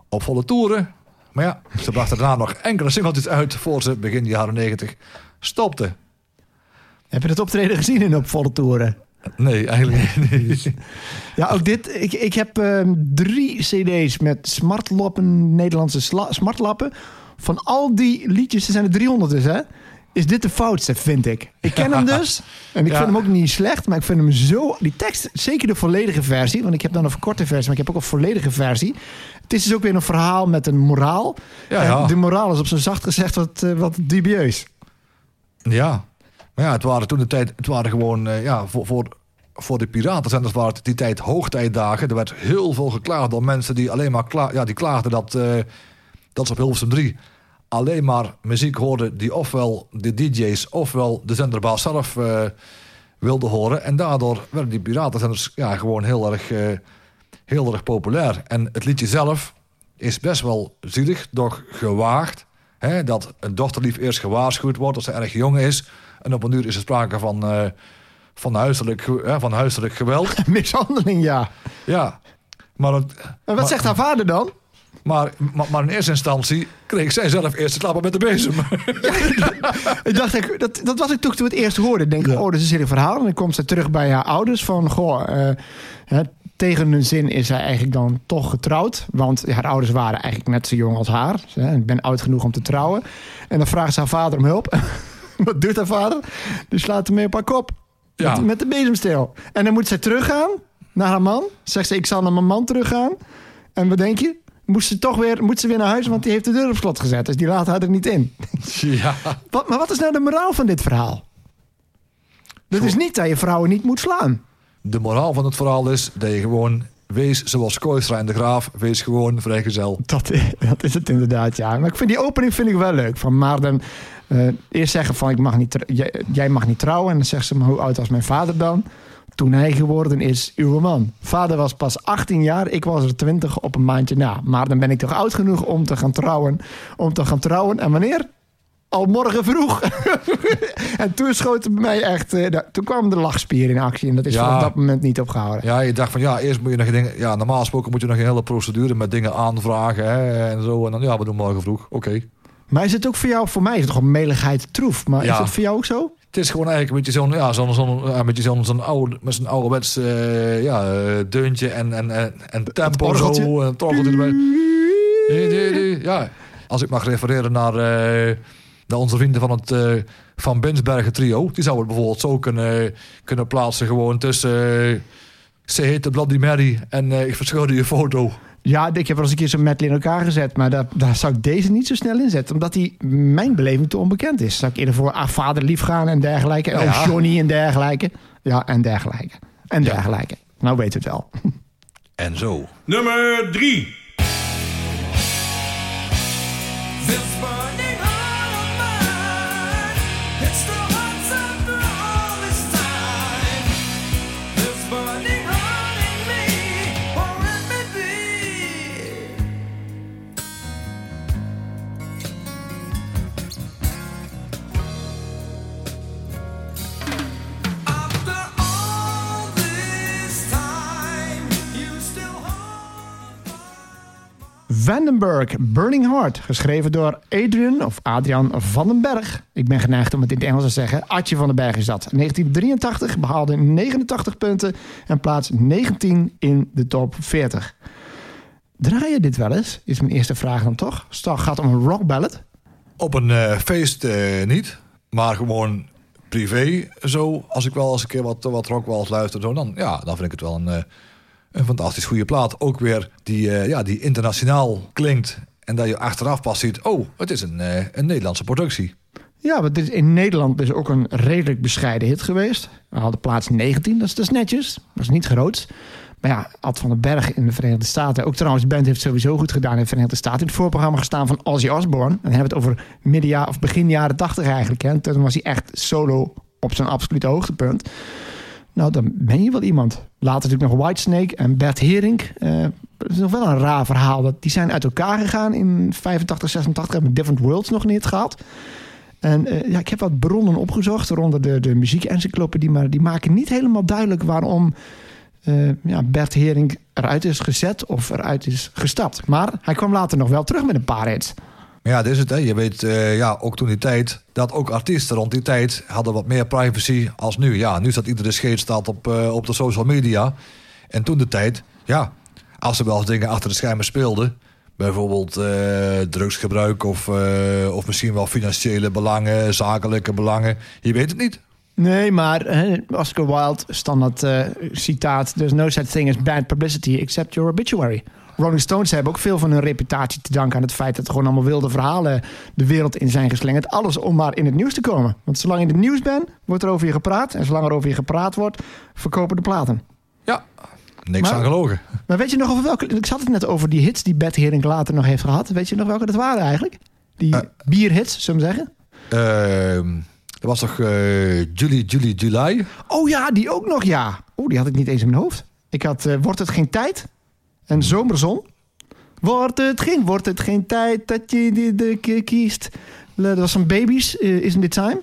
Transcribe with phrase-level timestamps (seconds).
[0.08, 0.94] op volle toeren.
[1.32, 4.94] Maar ja, ze brachten daarna nog enkele singeltjes uit voor ze begin jaren 90
[5.40, 5.92] stopte.
[7.08, 8.96] Heb je het optreden gezien in op volle toeren?
[9.36, 10.72] Nee, eigenlijk niet.
[11.36, 11.94] Ja, ook dit.
[11.94, 16.92] Ik, ik heb ehm, drie cd's met smartlappen, Nederlandse smartlappen.
[17.36, 19.60] Van al die liedjes, er zijn er 300 dus, hè?
[20.12, 21.50] Is dit de foutste, vind ik.
[21.60, 22.40] Ik ken hem dus.
[22.72, 22.96] En ik Ja.
[22.98, 24.76] vind hem ook niet slecht, maar ik vind hem zo...
[24.80, 27.86] Die tekst, zeker de volledige versie, want ik heb dan een verkorte versie, maar ik
[27.86, 28.94] heb ook een volledige versie.
[29.42, 31.36] Het is dus ook weer een verhaal met een moraal.
[31.68, 34.66] Ja, En de moraal is op zijn zacht gezegd wat, eh, wat dubieus.
[35.58, 36.04] Ja.
[36.54, 39.06] Maar ja, het waren toen de tijd, het waren gewoon, eh, ja, voor, voor,
[39.54, 42.08] voor de piratenzenders waren het die tijd hoogtijdagen.
[42.08, 45.34] Er werd heel veel geklaagd door mensen die alleen maar kla ja, die klaagden dat,
[45.34, 45.54] eh,
[46.32, 47.16] dat ze op Hilversum 3
[47.72, 52.44] alleen maar muziek hoorden die ofwel de DJ's ofwel de zenderbaas zelf eh
[53.18, 53.82] wilden horen.
[53.82, 56.78] En daardoor werden die piratenzenders ja, gewoon heel erg, eh,
[57.44, 58.42] heel erg populair.
[58.46, 59.54] En het liedje zelf
[59.96, 62.46] is best wel zielig, doch gewaagd.
[62.78, 65.88] Hè, dat een dochterlief eerst gewaarschuwd wordt als ze erg jong is.
[66.20, 67.64] En op een uur is er sprake van, eh,
[68.34, 69.08] van, huiselijk,
[69.38, 70.46] van huiselijk geweld.
[70.46, 71.48] Mishandeling, ja.
[71.86, 72.20] ja.
[72.76, 74.50] Maar, het- En wat maar, zegt haar vader dan?
[75.02, 78.54] Maar, maar, maar in eerste instantie kreeg zij zelf eerst klappen met de bezem.
[80.02, 82.04] Ik dacht, ik, dat, dat was ik toch toen we het eerst hoorde.
[82.04, 83.18] Ik denk, oh, dat is een serie verhaal.
[83.18, 85.56] En dan komt ze terug bij haar ouders van, goh, eh,
[86.04, 86.22] hè,
[86.56, 89.06] tegen hun zin is zij eigenlijk dan toch getrouwd.
[89.10, 91.40] Want haar ouders waren eigenlijk net zo jong als haar.
[91.54, 93.02] Hè, ik ben oud genoeg om te trouwen.
[93.48, 94.76] En dan vraagt ze haar vader om hulp.
[95.44, 96.18] Wat doet haar vader?
[96.68, 97.70] Die slaat hem mee op haar kop.
[98.16, 98.34] Ja.
[98.34, 99.32] Met, met de bezemsteel.
[99.52, 100.50] En dan moet zij teruggaan
[100.92, 101.44] naar haar man.
[101.62, 103.12] Zegt ze, ik zal naar mijn man teruggaan.
[103.72, 104.36] En wat denk je?
[104.64, 106.76] Moest ze toch weer, moet ze weer naar huis, want die heeft de deur op
[106.76, 107.26] slot gezet.
[107.26, 108.34] Dus die laat haar er niet in.
[109.02, 109.14] ja.
[109.50, 111.24] Wat, maar wat is nou de moraal van dit verhaal?
[112.68, 114.42] Dat is niet dat je vrouwen niet moet slaan.
[114.80, 116.90] De moraal van het verhaal is dat je gewoon...
[117.06, 118.70] Wees zoals Kooistra en de Graaf.
[118.78, 120.00] Wees gewoon vrijgezel.
[120.06, 121.78] Dat, dat is het inderdaad, ja.
[121.78, 123.16] Maar ik vind die opening vind ik wel leuk.
[123.16, 123.82] Van Maarten,
[124.26, 127.10] eh, eerst zeggen van ik mag niet, jij, jij mag niet trouwen.
[127.10, 128.84] En dan zegt ze, maar hoe oud was mijn vader dan?
[129.34, 131.12] Toen hij geworden is uw man.
[131.20, 134.40] Vader was pas 18 jaar, ik was er 20 op een maandje na.
[134.44, 136.58] Maar dan ben ik toch oud genoeg om te gaan trouwen.
[136.96, 137.78] Om te gaan trouwen.
[137.78, 138.28] En wanneer?
[138.88, 139.80] Al morgen vroeg.
[140.98, 142.32] en toen schoot het bij mij echt...
[142.32, 144.08] eh, toen kwam de lachspier in actie.
[144.08, 144.44] En dat is Ja.
[144.44, 145.60] vanaf dat moment niet opgehouden.
[145.64, 147.12] Ja, je dacht van ja, eerst moet je nog dingen.
[147.18, 150.86] Ja, normaal gesproken moet je nog een hele procedure met dingen aanvragen hè, en zo.
[150.86, 151.86] En dan ja, we doen morgen vroeg.
[151.90, 152.20] Oké.
[152.68, 155.06] Maar is het ook voor jou, voor mij is het toch een meligheid troef.
[155.06, 155.32] Maar Ja.
[155.32, 156.12] is het voor jou ook zo?
[156.32, 158.80] Het is gewoon eigenlijk een beetje zo'n ja, zo'n zo'n ja, een beetje zo'n zo'n
[158.80, 163.66] oude met zo'n ouderwets eh, ja, eh, deuntje en en en, en tempo zo en
[163.66, 164.30] het orgeltje erbij.
[165.28, 166.30] Die, die, die, Ja,
[166.68, 168.36] als ik mag refereren naar, eh,
[168.86, 169.92] naar onze vrienden van het eh,
[170.36, 174.50] van Binsbergen trio, die zouden het bijvoorbeeld zo kunnen kunnen plaatsen gewoon tussen.
[174.90, 175.00] eh,
[175.64, 178.32] ze heette Bloody Mary en eh, ik verschilde je foto.
[178.62, 180.56] Ja, ik heb wel eens een keer zo'n medley in elkaar gezet.
[180.56, 182.54] Maar daar, daar zou ik deze niet zo snel in zetten.
[182.54, 184.56] Omdat die mijn beleving te onbekend is.
[184.58, 186.70] Zou ik eerder voor ah, vader lief gaan en dergelijke.
[186.70, 186.82] Ja.
[186.82, 188.10] Oh, Johnny en dergelijke.
[188.42, 189.34] Ja, en dergelijke.
[189.66, 189.92] En Ja.
[189.92, 190.36] dergelijke.
[190.60, 191.30] Nou weet het wel.
[192.14, 192.68] En zo.
[192.84, 193.94] Nummer 3.
[197.06, 197.16] This
[224.92, 226.38] Vandenberg, Burning Heart.
[226.38, 229.42] Geschreven door Adrian of Adrian van den Berg.
[229.52, 231.06] Ik ben geneigd om het in het Engels te zeggen.
[231.06, 232.08] Adje van den Berg is dat.
[232.10, 234.74] 1983 behaalde 89 punten
[235.06, 237.74] en plaats 19 in de top 40.
[238.76, 239.80] Draai je dit wel eens?
[239.84, 241.06] Is mijn eerste vraag dan toch?
[241.08, 242.42] Het gaat om een rock ballad.
[242.96, 244.78] Op een eh, feest eh, niet,
[245.10, 245.86] maar gewoon
[246.28, 247.44] privé zo.
[247.48, 250.24] Als ik wel eens een keer wat, wat rock luister, zo, dan, ja, dan vind
[250.24, 250.82] ik het wel een, eh,
[251.52, 252.60] een fantastisch goede plaat.
[252.60, 257.06] Ook weer die, eh, ja, die internationaal klinkt En dat je achteraf pas ziet, oh,
[257.16, 258.94] het is een, eh, een Nederlandse productie.
[259.36, 262.68] Ja, want dit is in Nederland dus ook een redelijk bescheiden hit geweest.
[262.88, 264.74] We hadden plaats 19, dat is dus netjes.
[264.74, 265.68] Dat is niet groot.
[266.20, 268.24] Maar ja, Ad van den Berg in de Verenigde Staten.
[268.24, 270.40] Ook trouwens, de band heeft sowieso goed gedaan in de Verenigde Staten.
[270.40, 272.10] In het voorprogramma gestaan van Ozzy Osbourne.
[272.10, 274.82] En dan hebben we het over midden jaar, of begin jaren 80 eigenlijk.
[274.82, 274.88] Hè.
[274.88, 277.88] En Toen was hij echt solo op zijn absolute hoogtepunt.
[278.72, 280.02] Nou, dan ben je wel iemand.
[280.18, 282.20] Later natuurlijk nog Whitesnake en Bert Hering.
[282.38, 282.66] Eh
[283.02, 284.22] dat is nog wel een raar verhaal.
[284.22, 286.94] Dat, die zijn uit elkaar gegaan in 85, 86.
[286.94, 288.42] Hebben Different Worlds nog niet gehad.
[289.20, 292.70] En eh, ja, ik heb wat bronnen opgezocht rond de, de muziekencyclopedie.
[292.70, 294.74] Maar die maken niet helemaal duidelijk waarom
[295.42, 299.26] eh, ja, Bert Hering eruit is gezet of eruit is gestapt.
[299.26, 301.34] Maar hij kwam later nog wel terug met een paar hits.
[301.82, 302.30] Maar ja, dit is het.
[302.30, 302.36] Hè.
[302.36, 306.12] Je weet eh, ja, ook toen die tijd dat ook artiesten rond die tijd hadden
[306.12, 307.56] wat meer privacy als nu.
[307.56, 310.34] Ja, nu staat iedere scheet staat op, eh, op de social media.
[310.88, 312.12] En toen de tijd, ja,
[312.58, 314.38] als er wel eens dingen achter de schermen speelden.
[314.76, 317.08] Bijvoorbeeld eh, drugsgebruik of,
[317.72, 320.56] of misschien wel financiële belangen, zakelijke belangen.
[320.80, 321.40] Je weet het niet.
[321.74, 324.26] Nee, maar hè, Oscar Wilde, standaard
[324.72, 325.32] citaat...
[325.36, 328.02] There's no such thing as bad publicity except your obituary.
[328.42, 330.96] Rolling Stones hebben ook veel van hun reputatie te danken aan het feit...
[330.96, 332.22] dat er gewoon allemaal wilde verhalen
[332.54, 333.68] de wereld in zijn geslingerd.
[333.68, 335.16] Alles om maar in het nieuws te komen.
[335.24, 337.34] Want zolang je in het nieuws bent, wordt er over je gepraat.
[337.34, 338.62] En zolang er over je gepraat wordt,
[338.94, 339.82] verkopen de platen.
[340.24, 340.44] Ja,
[341.02, 341.80] niks Maar- aan gelogen.
[342.06, 342.86] Maar weet je nog over welke...
[342.86, 345.48] Ik zat het net over die hits die Bert Hering later nog heeft gehad.
[345.48, 346.78] Weet je nog welke dat waren eigenlijk?
[347.16, 347.40] Die Eh.
[347.64, 348.72] bierhits, zullen we zeggen?
[349.08, 349.96] Ehm
[350.40, 352.66] er was toch eh Julie, Julie, July?
[352.88, 354.18] Oh ja, die ook nog, ja.
[354.34, 355.44] Oh, die had ik niet eens in mijn hoofd.
[355.68, 357.06] Ik had eh, Wordt het geen tijd?
[357.66, 358.46] En Zomerzon.
[359.20, 362.68] Wordt het geen, wordt het geen tijd dat je die de ke- kiest?
[363.14, 365.00] Dat was van Babies, eh, Isn't It Time?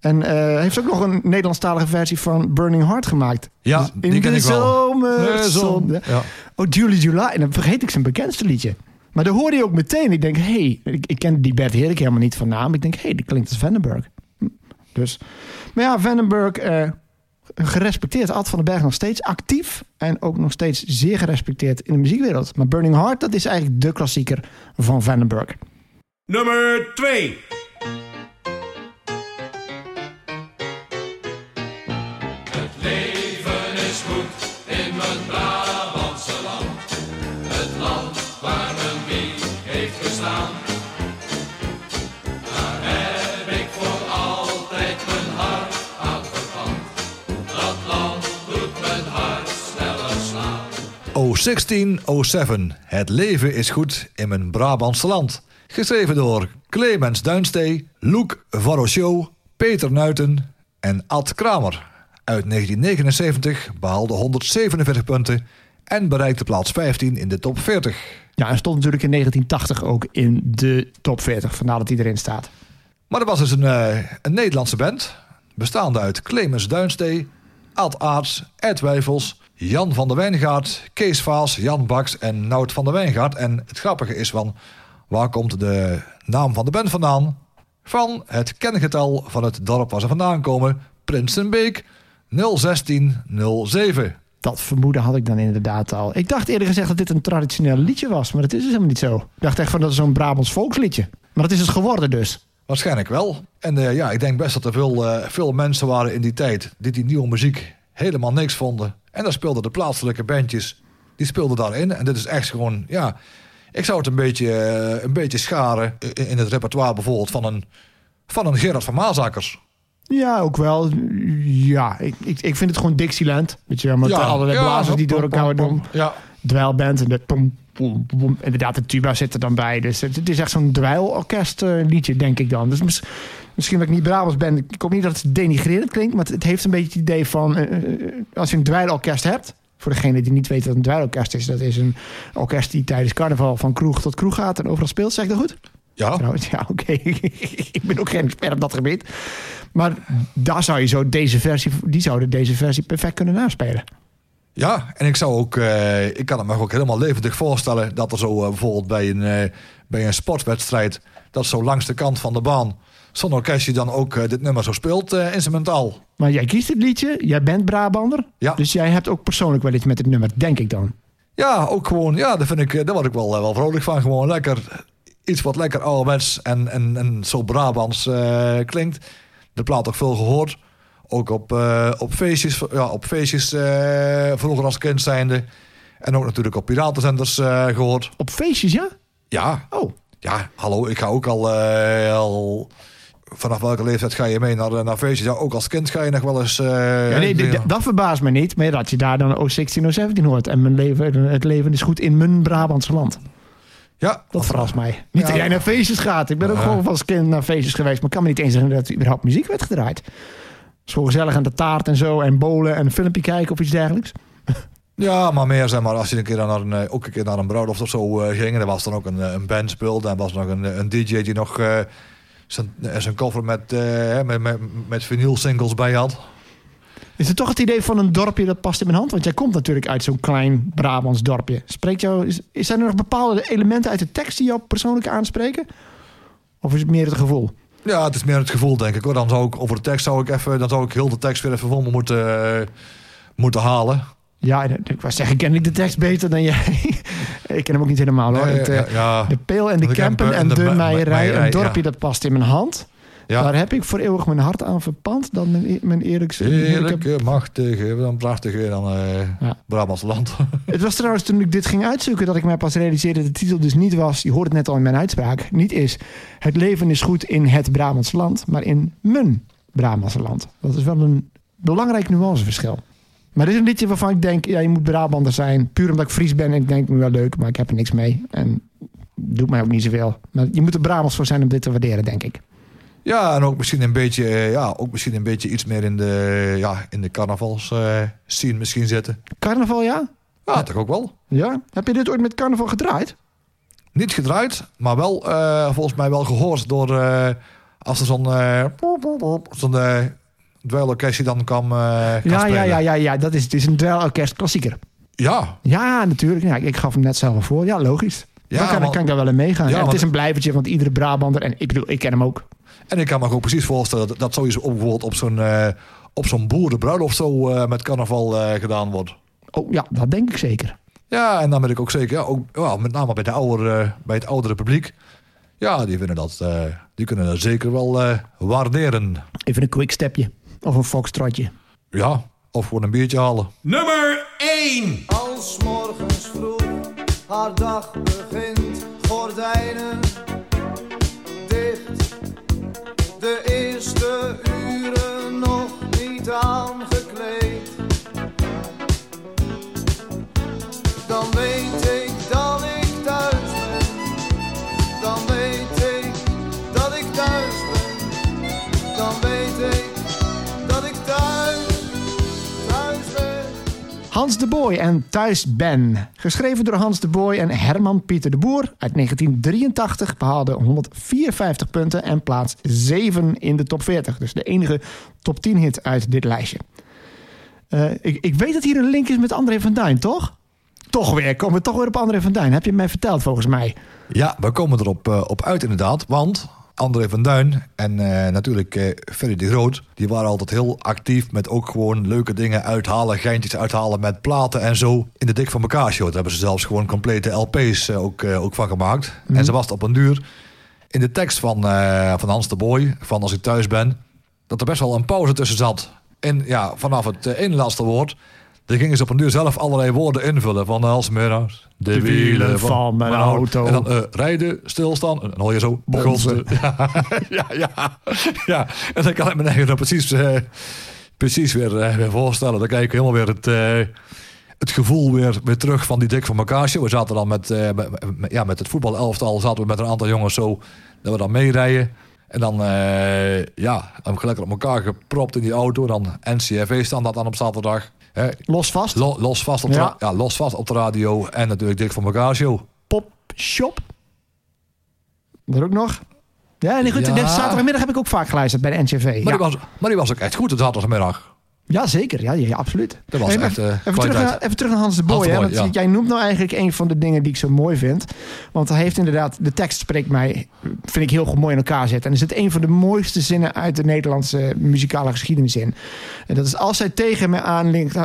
[0.00, 3.50] En eh, hij heeft ook nog een Nederlandstalige versie van Burning Heart gemaakt.
[3.62, 6.00] Ja, Dus die in ken de ik zomerzon.
[6.06, 6.22] Ja.
[6.54, 7.24] Oh, Julie July.
[7.32, 8.74] En dan vergeet ik zijn bekendste liedje.
[9.12, 10.12] Maar dan hoorde je ook meteen.
[10.12, 12.74] Ik denk, hé, hey, ik, ik ken die Bert Herik helemaal niet van naam.
[12.74, 14.08] Ik denk, hé, hey, die klinkt als Vandenberg.
[14.38, 14.46] Hm,
[14.92, 15.18] Dus,
[15.74, 16.90] maar ja, Vandenberg, eh,
[17.54, 18.30] gerespecteerd.
[18.30, 19.84] Ad van den Berg nog steeds actief.
[19.96, 22.56] En ook nog steeds zeer gerespecteerd in de muziekwereld.
[22.56, 25.54] Maar Burning Heart, dat is eigenlijk de klassieker van Vandenberg.
[26.26, 27.38] Nummer 2.
[32.54, 32.99] O
[51.40, 52.76] 16, O 7.
[52.84, 55.42] Het leven is goed in mijn Brabantse land.
[55.66, 59.26] Geschreven door Clemens Duinstee, Loek Varoshow,
[59.56, 61.86] Peter Nuiten en Ad Kramer.
[62.24, 65.46] Uit 1979 behaalde 147 punten
[65.84, 67.96] en bereikte plaats 15 in de top 40.
[68.34, 71.56] Ja, en stond natuurlijk in 1980 ook in de top 40.
[71.56, 72.50] Vandaar dat hij erin staat.
[73.06, 75.14] Maar er was dus een, eh, een Nederlandse band,
[75.54, 77.28] bestaande uit Clemens Duinstee,
[77.74, 82.84] Ad Aarts, Ed Wijfels, Jan van der Wijngaard, Kees Vaas, Jan Baks en Nout van
[82.84, 83.34] der Wijngaard.
[83.34, 84.54] En het grappige is van,
[85.08, 87.38] waar komt de naam van de band vandaan?
[87.84, 91.84] Van het kengetal van het dorp waar ze vandaan komen, Prinsenbeek
[92.28, 94.16] 01607.
[94.40, 96.16] Dat vermoeden had ik dan inderdaad al.
[96.16, 98.32] Ik dacht eerder gezegd dat dit een traditioneel liedje was.
[98.32, 99.16] Maar dat is dus helemaal niet zo.
[99.16, 101.08] Ik dacht echt van dat is zo'n Brabants volksliedje.
[101.32, 102.46] Maar dat is het geworden dus.
[102.66, 103.44] Waarschijnlijk wel.
[103.58, 106.32] En eh, ja, ik denk best dat er veel, eh, veel mensen waren in die
[106.32, 108.94] tijd die die nieuwe muziek helemaal niks vonden.
[109.10, 110.82] En daar speelden de plaatselijke bandjes,
[111.16, 111.92] die speelden daarin.
[111.92, 113.16] En dit is echt gewoon, ja,
[113.72, 115.96] ik zou het een beetje, eh, een beetje scharen
[116.28, 117.64] in, het repertoire bijvoorbeeld van een,
[118.26, 119.60] van een Gerard van Maasakkers.
[120.02, 120.90] Ja, ook wel.
[121.44, 123.58] Ja, ik, ik, ik vind het gewoon Dixieland.
[123.66, 125.82] Weet je wel, met ja, allerlei ja, blazers die door elkaar doen.
[125.92, 126.14] Ja,
[126.46, 128.36] Dweilband en de pom, pom, pom.
[128.40, 129.80] Inderdaad, de tuba zit er dan bij.
[129.80, 132.70] Dus het, het is echt zo'n dweilorkest eh, liedje, denk ik dan.
[132.70, 133.02] Dus
[133.60, 134.56] misschien dat ik niet Brabants ben.
[134.56, 136.14] Ik hoop niet dat het denigrerend klinkt.
[136.14, 137.56] Maar het, heeft een beetje het idee van...
[137.56, 139.54] eh, eh, als je een dweilorkest hebt...
[139.76, 141.46] Voor degene die niet weet wat een dweilorkest is.
[141.46, 141.96] Dat is een
[142.34, 144.58] orkest die tijdens carnaval van kroeg tot kroeg gaat.
[144.58, 145.12] En overal speelt.
[145.12, 145.56] Zeg ik dat goed?
[145.94, 146.16] ja.
[146.16, 146.92] Trouwens, ja, oké.
[147.72, 149.08] ik ben ook geen expert op dat gebied.
[149.72, 149.92] Maar
[150.32, 151.72] daar zou je zo deze versie...
[151.84, 153.84] Die zouden deze versie perfect kunnen naspelen.
[154.52, 158.12] Ja, en ik zou ook, eh, ik kan het me ook helemaal levendig voorstellen dat
[158.12, 159.52] er zo bijvoorbeeld bij een,
[159.86, 161.00] bij een sportwedstrijd,
[161.30, 162.76] dat zo langs de kant van de baan,
[163.12, 165.94] zo'n orkestje dan ook eh, dit nummer zo speelt, eh, instrumentaal.
[166.16, 168.24] Maar jij kiest het liedje, jij bent Brabander.
[168.38, 168.54] Ja.
[168.54, 170.92] Dus jij hebt ook persoonlijk wel iets met het nummer, denk ik dan.
[171.34, 174.00] Ja, ook gewoon, ja, daar, vind ik, eh, daar word ik wel, wel vrolijk van.
[174.00, 174.58] Gewoon lekker,
[175.24, 178.08] iets wat lekker ouderwets en, en, en zo Brabants
[178.64, 179.06] klinkt.
[179.52, 180.58] De plaat ook veel gehoord.
[181.08, 181.52] Ook op,
[181.98, 183.48] op feestjes, ja, op feestjes
[184.36, 185.44] vroeger als kind zijnde.
[186.00, 188.10] En ook natuurlijk op piratenzenders eh, gehoord.
[188.16, 188.88] Op feestjes, ja?
[189.28, 191.50] Ja, Oh, ja, hallo, ik ga ook al,
[192.10, 192.68] al...
[193.34, 195.26] Vanaf welke leeftijd ga je mee naar, naar feestjes?
[195.26, 196.58] Ja, ook als kind ga je nog wel eens...
[196.58, 197.34] eh, ja, nee,
[197.66, 198.56] dat verbaast me niet.
[198.56, 200.46] Maar dat je daar dan O16, O17 hoort.
[200.46, 203.18] En mijn leven, het leven is goed in mijn Brabantse land.
[203.96, 205.06] Ja, Dat verrast mij.
[205.12, 205.28] Niet Ja.
[205.28, 206.30] dat jij naar feestjes gaat.
[206.30, 207.96] Ik ben ook gewoon als kind naar feestjes geweest.
[207.96, 210.02] Maar ik kan me niet eens zeggen dat er überhaupt muziek werd gedraaid.
[210.84, 212.20] Gewoon gezellig aan de taart en zo.
[212.20, 214.12] En bolen en een filmpje kijken of iets dergelijks.
[214.94, 217.12] Ja, maar meer zeg maar, als je een keer dan naar een, eh, ook een
[217.12, 219.32] keer naar een bruiloft of zo eh, ging, en er was dan ook een, eh,
[219.32, 221.78] een band speelde, en was nog een, een DJ die nog eh,
[222.52, 226.18] zijn, eh, zijn koffer met, eh, met, met, met vinyl singles bij had.
[227.16, 229.10] Is het toch het idee van een dorpje dat past in mijn hand?
[229.10, 231.62] Want jij komt natuurlijk uit zo'n klein Brabants dorpje.
[231.64, 235.08] Spreekt jou, is, is- zijn er nog bepaalde elementen uit de tekst die jou persoonlijk
[235.08, 235.66] aanspreken?
[236.60, 237.50] Of is het meer het gevoel?
[237.84, 239.04] Ja, het is meer het gevoel, denk ik.
[239.04, 239.14] Hoor.
[239.14, 241.42] Dan zou ik over de tekst zou ik even, dan zou ik heel de tekst
[241.42, 242.66] weer even voor me moeten, eh,
[243.36, 244.04] moeten halen.
[244.42, 246.64] Ja, ik was zeggen, ken ik de tekst beter dan jij?
[247.46, 248.46] ik ken hem ook niet helemaal hoor.
[248.46, 249.24] Nee, Het, eh, ja, ja.
[249.24, 251.18] De peel en de campen Kempen en de, de me- meierij.
[251.24, 251.90] meierij, Een dorpje ja.
[251.90, 252.88] dat past in mijn hand.
[253.26, 255.28] Daar heb ik voor eeuwig mijn hart aan verpand.
[255.34, 256.44] Dan mijn, e- mijn eerlijkste...
[256.44, 259.56] Heerlijke, machtige, dan prachtige, dan eh Ja.
[259.66, 260.36] Brabants land.
[260.66, 263.38] Het was trouwens toen ik dit ging uitzoeken dat ik mij pas realiseerde dat de
[263.38, 265.98] titel dus niet was, je hoort het net al in mijn uitspraak, niet is
[266.38, 270.46] het leven is goed in het Brabantse land, maar in mijn Brabantse land.
[270.60, 272.78] Dat is wel een belangrijk nuanceverschil.
[273.32, 276.06] Maar dit is een liedje waarvan ik denk, ja, je moet Brabander zijn, puur omdat
[276.06, 278.24] ik Fries ben en ik denk, wel leuk, maar ik heb er niks mee.
[278.30, 278.62] En
[279.14, 280.18] doet mij ook niet zoveel.
[280.30, 282.40] Maar je moet er Brabants voor zijn om dit te waarderen, denk ik.
[283.02, 285.96] Ja, en ook misschien een beetje, eh, ja, ook misschien een beetje iets meer in
[285.96, 289.22] de, ja, in de carnavals eh, scene misschien zitten.
[289.38, 290.08] Carnaval, ja?
[290.44, 291.12] Ja, toch ook wel.
[291.28, 291.60] Ja?
[291.70, 293.16] Heb je dit ooit met carnaval gedraaid?
[293.92, 297.28] Niet gedraaid, maar wel eh, volgens mij wel gehoord door eh,
[297.78, 298.28] als er zo'n
[299.50, 299.74] zo'n
[300.66, 302.66] dweilorkestje dan eh, kan Ja, ja, spelen.
[302.66, 304.78] ja, ja, ja, dat is, het is een dweilorkest klassieker.
[305.14, 306.42] Ja, Ja, natuurlijk.
[306.44, 307.64] Ja, ik gaf hem net zelf al voor.
[307.66, 308.26] Ja, logisch.
[308.48, 309.66] Ja, dan kan, want- kan ik daar wel in meegaan.
[309.66, 311.42] Ja, en het want- is een blijvertje, want iedere Brabander...
[311.42, 312.44] en ik bedoel, ik ken hem ook.
[312.88, 315.68] en ik kan me ook precies voorstellen dat, dat sowieso bijvoorbeeld op zo'n eh,
[316.14, 319.14] op zo'n boerenbruiloft zo eh, met carnaval gedaan wordt.
[319.50, 320.76] Oh ja, dat denk ik zeker.
[321.08, 324.16] Ja, en dan ben ik ook zeker, ja, ook, met name bij, de oudere, bij
[324.16, 324.94] het oudere publiek.
[325.58, 326.44] Ja, die, vinden dat,
[326.94, 328.02] die kunnen dat zeker wel
[328.38, 329.16] waarderen.
[329.44, 330.30] Even een quickstepje.
[330.62, 331.50] Of een foxtrotje.
[331.90, 333.50] Ja, of gewoon een biertje halen.
[333.60, 335.04] Nummer 1.
[335.06, 336.90] Als morgens vroeg
[337.26, 340.00] haar dag begint, gordijnen
[364.20, 366.08] Hans de Boy en Thuis Ben.
[366.14, 368.74] Geschreven door Hans de Boy en Herman Pieter de Boer.
[368.78, 374.18] Uit 1983 behaalde 154 punten en plaats 7 in de top 40.
[374.18, 374.80] Dus de enige
[375.22, 376.58] top 10 hit uit dit lijstje.
[377.68, 380.36] Eh, ik, ik weet dat hier een link is met André van Duin, toch?
[380.90, 382.52] Toch weer, komen we toch weer op André van Duin.
[382.52, 383.76] Heb je mij verteld volgens mij?
[384.08, 386.04] Ja, we komen erop eh, op uit inderdaad.
[386.06, 389.82] Want André van Duin en eh, natuurlijk eh Ferry de Groot...
[389.94, 393.18] die waren altijd heel actief met ook gewoon leuke dingen uithalen...
[393.18, 396.06] geintjes uithalen met platen en zo in de Dik van elkaar show.
[396.06, 399.12] Daar hebben ze zelfs gewoon complete LP's eh, ook, ook van gemaakt.
[399.32, 400.24] En ze was het op een duur
[400.88, 401.62] in de tekst van,
[402.18, 402.96] van Hans de Boy...
[403.00, 403.98] van Als ik thuis ben,
[404.46, 405.90] dat er best wel een pauze tussen zat.
[406.20, 408.16] En ja, vanaf het eh, ene laatste woord...
[408.70, 410.66] Daar gingen ze op een duur zelf allerlei woorden invullen.
[410.66, 413.66] Van als middags de, wielen van mijn auto.
[413.66, 415.22] En dan eh, rijden, stilstaan.
[415.22, 416.34] En dan hoor je zo Bonzen.
[416.34, 416.44] bonzen.
[417.28, 417.98] Ja, ja, ja,
[418.46, 418.66] ja.
[418.94, 420.36] En dan kan ik me eigenlijk precies, eh,
[421.16, 422.58] precies weer, eh, weer voorstellen.
[422.58, 423.94] Dan kijk ik helemaal weer het, eh,
[424.58, 426.82] het gevoel weer, weer terug van die dik van elkaar show.
[426.82, 429.86] We zaten dan met, eh, met, met- ja, met het voetbalelftal zaten we met een
[429.86, 430.58] aantal jongens zo
[431.02, 431.90] dat we dan meerijden.
[432.28, 435.86] En dan, eh ja, dan lekker op elkaar gepropt in die auto.
[435.86, 437.90] Dan NCFV standaard dan op zaterdag.
[438.12, 438.96] Hè, Los vast.
[438.96, 440.12] Lo- los, vast op de, Ja.
[440.14, 441.26] los vast op de radio.
[441.26, 442.60] En natuurlijk dik van elkaar show.
[442.86, 443.78] Pop Shop.
[445.44, 446.00] Dat ook nog.
[446.58, 447.06] Ja, nee, goed.
[447.06, 447.26] Ja.
[447.26, 449.04] Zaterdagmiddag heb ik ook vaak geluisterd bij de NCV.
[449.04, 451.34] Maar, Ja, die was, maar die was ook echt goed zaterdagmiddag.
[451.70, 452.22] Ja zeker.
[452.22, 453.00] Ja, ja, absoluut.
[453.06, 455.16] Dat was echt, eh, even, terug naar, even terug naar Hans de Boy.
[455.16, 455.80] Hans de hè, want ja.
[455.80, 458.04] Jij noemt nou eigenlijk een van de dingen die ik zo mooi vind.
[458.52, 459.36] Want hij heeft inderdaad...
[459.40, 460.48] De tekst spreekt mij,
[460.84, 462.06] vind ik, heel goed mooi in elkaar zetten.
[462.06, 465.74] En er zit een van de mooiste zinnen uit de Nederlandse muzikale geschiedenis in.
[466.26, 467.96] En dat is als zij tegen me aanlinkt...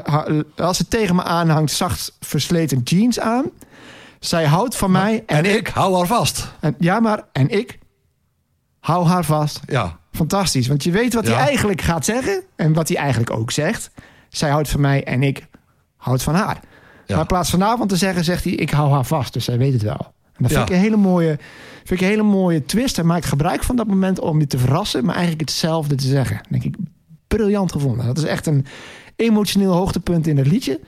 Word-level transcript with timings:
Als 0.55 0.77
ze 0.77 0.87
tegen 0.87 1.15
me 1.15 1.23
aanhangt 1.23 1.71
zacht 1.71 2.17
versleten 2.19 2.81
jeans 2.83 3.19
aan... 3.19 3.45
Zij 4.19 4.45
houdt 4.45 4.75
van 4.75 4.91
mij 4.91 5.23
en, 5.25 5.37
En 5.37 5.55
ik 5.55 5.67
hou 5.67 5.95
haar 5.95 6.07
vast. 6.07 6.51
En, 6.59 6.75
ja, 6.79 6.99
maar 6.99 7.23
en 7.31 7.49
ik 7.49 7.79
hou 8.79 9.05
haar 9.05 9.25
vast. 9.25 9.59
Ja, 9.65 9.99
Fantastisch, 10.15 10.67
want 10.67 10.83
je 10.83 10.91
weet 10.91 11.13
wat 11.13 11.27
hij 11.27 11.35
eigenlijk 11.35 11.81
gaat 11.81 12.05
zeggen 12.05 12.43
en 12.55 12.73
wat 12.73 12.87
hij 12.87 12.97
eigenlijk 12.97 13.31
ook 13.31 13.51
zegt. 13.51 13.91
Zij 14.29 14.49
houdt 14.49 14.69
van 14.69 14.81
mij 14.81 15.03
en 15.03 15.23
ik 15.23 15.47
houd 15.95 16.23
van 16.23 16.35
haar. 16.35 16.59
Maar 17.07 17.19
in 17.19 17.25
plaats 17.25 17.49
van 17.49 17.59
vanavond 17.59 17.89
te 17.89 17.95
zeggen, 17.95 18.23
zegt 18.23 18.43
hij: 18.43 18.53
Ik 18.53 18.69
hou 18.69 18.91
haar 18.91 19.05
vast. 19.05 19.33
Dus 19.33 19.45
zij 19.45 19.57
weet 19.57 19.73
het 19.73 19.81
wel. 19.81 20.13
En 20.33 20.43
dat 20.43 20.51
vind 20.51 20.69
ik 20.69 20.75
een 20.75 20.81
hele 20.81 20.95
mooie, 20.95 21.37
vind 21.83 21.99
ik 21.99 22.01
een 22.01 22.13
hele 22.13 22.23
mooie 22.23 22.65
twist. 22.65 22.95
Hij 22.95 23.05
maakt 23.05 23.25
gebruik 23.25 23.63
van 23.63 23.75
dat 23.75 23.87
moment 23.87 24.19
om 24.19 24.39
je 24.39 24.47
te 24.47 24.57
verrassen, 24.57 25.05
maar 25.05 25.15
eigenlijk 25.15 25.49
hetzelfde 25.49 25.95
te 25.95 26.07
zeggen. 26.07 26.41
Denk 26.49 26.63
ik, 26.63 26.75
briljant 27.27 27.71
gevonden. 27.71 28.05
Dat 28.05 28.17
is 28.17 28.23
echt 28.23 28.45
een 28.45 28.65
emotioneel 29.15 29.71
hoogtepunt 29.71 30.27
in 30.27 30.37
het 30.37 30.47
liedje. 30.47 30.79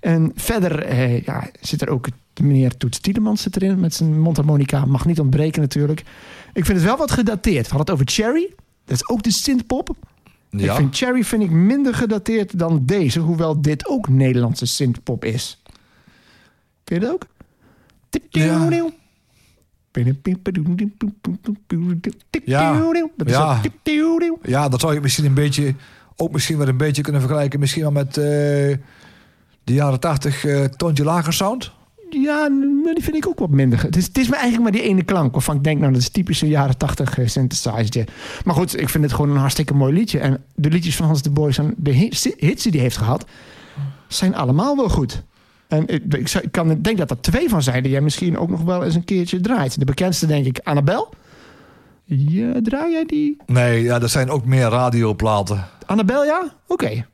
En 0.00 0.32
verder 0.34 0.84
eh, 0.84 1.22
ja, 1.22 1.48
zit 1.60 1.82
er 1.82 1.88
ook 1.88 2.08
de 2.32 2.42
meneer 2.42 2.76
Toets 2.76 2.98
Tielemans 2.98 3.42
zit 3.42 3.56
erin 3.56 3.80
met 3.80 3.94
zijn 3.94 4.20
mondharmonica. 4.20 4.84
Mag 4.84 5.06
niet 5.06 5.20
ontbreken 5.20 5.60
natuurlijk. 5.60 6.00
Ik 6.52 6.64
vind 6.64 6.78
het 6.78 6.86
wel 6.86 6.96
wat 6.96 7.10
gedateerd. 7.10 7.68
We 7.68 7.76
hadden 7.76 7.78
het 7.78 7.90
over 7.90 8.06
Cherry. 8.12 8.54
Dat 8.86 8.96
is 8.96 9.08
ook 9.08 9.22
de 9.22 9.30
synthpop. 9.30 9.96
Ik 10.50 10.60
Ja. 10.60 10.76
vind 10.76 10.96
Cherry 10.96 11.24
vind 11.24 11.42
ik 11.42 11.50
minder 11.50 11.94
gedateerd 11.94 12.58
dan 12.58 12.82
deze. 12.86 13.20
Hoewel 13.20 13.60
dit 13.60 13.86
ook 13.86 14.08
Nederlandse 14.08 14.66
synthpop 14.66 15.24
is. 15.24 15.62
Vind 16.84 17.00
je 17.00 17.06
dat 17.06 17.10
ook? 17.14 17.26
Ja. 22.44 22.72
Ja. 23.28 23.42
Dat 23.52 23.60
Ja. 24.42 24.68
dat 24.68 24.80
zou 24.80 24.94
je 24.94 25.00
misschien 25.00 25.24
een 25.24 25.34
beetje, 25.34 25.74
ook 26.16 26.32
misschien 26.32 26.58
wel 26.58 26.68
een 26.68 26.76
beetje 26.76 27.02
kunnen 27.02 27.20
vergelijken. 27.20 27.60
Misschien 27.60 27.82
wel 27.82 27.92
met 27.92 28.08
eh, 28.08 28.24
de 29.64 29.72
jaren 29.72 30.00
tachtig 30.00 30.44
eh 30.44 30.64
Toontje 30.64 31.04
Lager 31.04 31.32
sound. 31.32 31.72
Ja, 32.10 32.48
die 32.94 33.02
vind 33.02 33.16
ik 33.16 33.26
ook 33.26 33.38
wat 33.38 33.50
minder. 33.50 33.82
Het 33.82 33.96
is, 33.96 34.06
het 34.06 34.18
is 34.18 34.28
maar 34.28 34.38
eigenlijk 34.38 34.70
maar 34.70 34.80
die 34.80 34.90
ene 34.90 35.02
klank 35.02 35.32
waarvan 35.32 35.56
ik 35.56 35.64
denk, 35.64 35.80
nou, 35.80 35.92
dat 35.92 36.00
is 36.00 36.08
typische 36.08 36.48
jaren 36.48 36.76
tachtig 36.76 37.18
uh, 37.18 37.26
synthesizer. 37.26 38.08
Maar 38.44 38.54
goed, 38.54 38.80
ik 38.80 38.88
vind 38.88 39.04
het 39.04 39.12
gewoon 39.12 39.30
een 39.30 39.36
hartstikke 39.36 39.74
mooi 39.74 39.92
liedje. 39.92 40.18
En 40.18 40.44
de 40.54 40.70
liedjes 40.70 40.96
van 40.96 41.06
Hans 41.06 41.22
de 41.22 41.30
Boy, 41.30 41.52
zijn, 41.52 41.74
de 41.76 41.90
hits, 41.90 42.22
die 42.62 42.70
hij 42.70 42.80
heeft 42.80 42.96
gehad, 42.96 43.24
zijn 44.08 44.34
allemaal 44.34 44.76
wel 44.76 44.88
goed. 44.88 45.22
En 45.68 45.86
ik, 45.86 46.14
ik, 46.14 46.48
kan, 46.50 46.70
ik 46.70 46.84
denk 46.84 46.98
dat 46.98 47.10
er 47.10 47.20
twee 47.20 47.48
van 47.48 47.62
zijn 47.62 47.82
die 47.82 47.92
jij 47.92 48.00
misschien 48.00 48.38
ook 48.38 48.50
nog 48.50 48.62
wel 48.62 48.84
eens 48.84 48.94
een 48.94 49.04
keertje 49.04 49.40
draait. 49.40 49.78
De 49.78 49.84
bekendste 49.84 50.26
denk 50.26 50.46
ik 50.46 50.60
Annabel. 50.62 51.14
Ja, 52.04 52.52
draai 52.62 52.92
jij 52.92 53.04
die? 53.04 53.36
Nee, 53.46 53.82
ja, 53.82 53.98
dat 53.98 54.10
zijn 54.10 54.30
ook 54.30 54.44
meer 54.44 54.68
radioplaten. 54.68 55.64
Annabel, 55.86 56.24
ja? 56.24 56.52
Oké. 56.66 57.06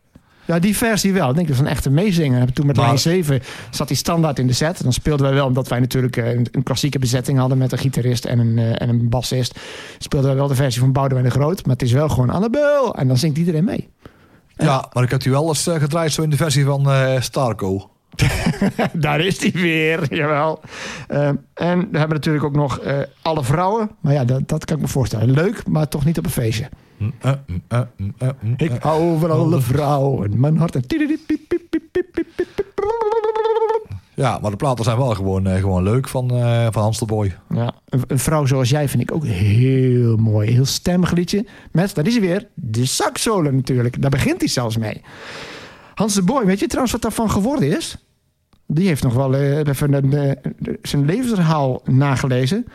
Ja, 0.44 0.58
die 0.58 0.76
versie 0.76 1.12
wel. 1.12 1.28
Ik 1.28 1.34
denk 1.34 1.46
dat 1.46 1.56
is 1.56 1.62
een 1.62 1.68
echte 1.68 1.90
meezinger. 1.90 2.40
En 2.40 2.52
Toen 2.52 2.66
met 2.66 2.76
Maar- 2.76 2.84
lijn 2.86 2.98
7 2.98 3.40
zat 3.70 3.88
hij 3.88 3.96
standaard 3.96 4.38
in 4.38 4.46
de 4.46 4.52
set. 4.52 4.82
Dan 4.82 4.92
speelden 4.92 5.26
wij 5.26 5.34
wel, 5.34 5.46
omdat 5.46 5.68
wij 5.68 5.80
natuurlijk 5.80 6.16
eh, 6.16 6.32
een, 6.32 6.46
een 6.50 6.62
klassieke 6.62 6.98
bezetting 6.98 7.38
hadden 7.38 7.58
met 7.58 7.72
een 7.72 7.78
gitarist 7.78 8.24
en 8.24 8.38
een, 8.38 8.58
eh, 8.58 8.82
en 8.82 8.88
een 8.88 9.08
bassist. 9.08 9.58
Speelden 9.98 10.28
wij 10.30 10.38
wel 10.38 10.48
de 10.48 10.54
versie 10.54 10.80
van 10.80 10.92
Boudewijn 10.92 11.26
de 11.26 11.32
Groot. 11.32 11.66
Maar 11.66 11.74
het 11.74 11.82
is 11.84 11.92
wel 11.92 12.08
gewoon 12.08 12.30
Annabel. 12.30 12.94
En 12.94 13.08
dan 13.08 13.16
zingt 13.16 13.38
iedereen 13.38 13.64
mee. 13.64 13.88
Ja, 14.56 14.88
maar 14.92 15.02
ik 15.02 15.10
heb 15.10 15.20
die 15.22 15.32
wel 15.32 15.48
eens 15.48 15.66
eh, 15.66 15.74
gedraaid 15.74 16.12
zo 16.12 16.22
in 16.22 16.30
de 16.30 16.36
versie 16.36 16.64
van 16.64 16.88
Starco. 17.22 17.90
Daar 18.92 19.20
is 19.20 19.40
hij 19.40 19.50
weer, 19.52 20.14
jawel. 20.14 20.60
Eh, 21.08 21.28
en 21.54 21.88
we 21.90 21.98
hebben 21.98 22.16
natuurlijk 22.16 22.44
ook 22.44 22.54
nog 22.56 22.78
eh, 22.78 22.98
Alle 23.22 23.44
Vrouwen. 23.44 23.90
Maar 24.00 24.12
ja, 24.12 24.24
dat, 24.24 24.48
dat 24.48 24.64
kan 24.64 24.76
ik 24.76 24.82
me 24.82 24.88
voorstellen. 24.88 25.30
Leuk, 25.30 25.68
maar 25.68 25.88
toch 25.88 26.04
niet 26.04 26.18
op 26.18 26.24
een 26.24 26.30
feestje. 26.30 26.68
Mm, 26.96 27.12
mm, 27.46 27.86
mm, 27.96 28.54
Ik 28.56 28.72
hou 28.80 29.18
van 29.18 29.30
alle 29.30 29.60
vrouwen. 29.60 30.40
Mijn 30.40 30.56
hart. 30.56 30.74
En 30.74 30.84
Ja, 34.14 34.38
maar 34.42 34.50
de 34.50 34.56
platen 34.56 34.84
zijn 34.84 34.96
wel 34.96 35.14
gewoon, 35.14 35.46
eh, 35.46 35.60
gewoon 35.60 35.82
leuk 35.82 36.08
van, 36.08 36.30
eh, 36.30 36.66
van 36.70 36.82
Hans 36.82 36.98
de 36.98 37.04
Boy. 37.04 37.36
Ja, 37.48 37.74
een, 37.88 38.02
een 38.06 38.18
vrouw 38.18 38.46
zoals 38.46 38.70
jij 38.70 38.88
vind 38.88 39.02
ik 39.02 39.12
ook 39.12 39.24
heel 39.26 40.16
mooi. 40.16 40.50
Heel 40.50 40.64
stemmig 40.64 41.12
liedje. 41.12 41.46
Met, 41.70 41.94
daar 41.94 42.06
is 42.06 42.12
hij 42.12 42.22
weer, 42.22 42.48
de 42.54 42.86
saxsolo 42.86 43.50
natuurlijk. 43.50 44.02
Daar 44.02 44.10
begint 44.10 44.40
hij 44.40 44.48
zelfs 44.48 44.76
mee. 44.76 45.02
Hans 46.02 46.14
de 46.14 46.22
Boy, 46.22 46.44
weet 46.44 46.58
je 46.58 46.66
trouwens 46.66 46.92
wat 46.92 47.02
daarvan 47.02 47.30
geworden 47.30 47.76
is? 47.76 47.96
Die 48.66 48.86
heeft 48.86 49.02
nog 49.02 49.14
wel 49.14 49.34
eh, 49.34 49.58
even 49.58 50.12
eh, 50.12 50.50
zijn 50.82 51.04
levensverhaal 51.04 51.82
nagelezen. 51.84 52.66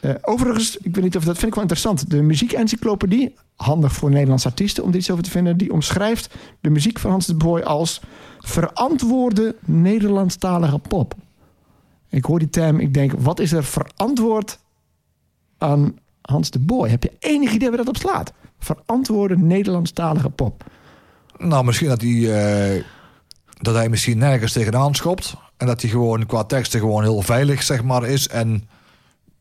Eh, 0.00 0.14
overigens, 0.22 0.76
ik 0.76 0.94
weet 0.94 1.04
niet 1.04 1.16
of 1.16 1.24
dat 1.24 1.38
vind 1.38 1.46
ik 1.46 1.54
wel 1.54 1.62
interessant. 1.62 2.10
De 2.10 2.22
muziekencyclopedie, 2.22 3.34
handig 3.56 3.92
voor 3.92 4.10
Nederlandse 4.10 4.48
artiesten 4.48 4.84
om 4.84 4.94
iets 4.94 5.10
over 5.10 5.24
te 5.24 5.30
vinden, 5.30 5.56
die 5.56 5.72
omschrijft 5.72 6.34
de 6.60 6.70
muziek 6.70 6.98
van 6.98 7.10
Hans 7.10 7.26
de 7.26 7.34
Boy 7.34 7.60
als 7.60 8.00
verantwoorde 8.38 9.54
Nederlandstalige 9.64 10.78
pop. 10.78 11.14
Ik 12.08 12.24
hoor 12.24 12.38
die 12.38 12.50
term, 12.50 12.80
ik 12.80 12.94
denk, 12.94 13.12
wat 13.12 13.38
is 13.38 13.52
er 13.52 13.64
verantwoord 13.64 14.58
aan 15.58 15.98
Hans 16.20 16.50
de 16.50 16.58
Boy? 16.58 16.88
Heb 16.88 17.02
je 17.02 17.12
enig 17.18 17.52
idee 17.52 17.68
waar 17.68 17.78
dat 17.78 17.88
op 17.88 17.96
slaat? 17.96 18.32
Verantwoorde 18.58 19.38
Nederlandstalige 19.38 20.30
pop. 20.30 20.64
Nou, 21.42 21.64
misschien 21.64 21.88
dat 21.88 22.00
hij, 22.00 22.42
eh, 22.76 22.82
dat 23.60 23.74
hij 23.74 23.88
misschien 23.88 24.18
nergens 24.18 24.52
tegenaan 24.52 24.94
schopt. 24.94 25.34
En 25.56 25.66
dat 25.66 25.80
hij 25.80 25.90
gewoon 25.90 26.26
qua 26.26 26.44
teksten 26.44 26.80
gewoon 26.80 27.02
heel 27.02 27.22
veilig 27.22 27.62
zeg 27.62 27.82
maar, 27.82 28.06
is. 28.06 28.28
En 28.28 28.68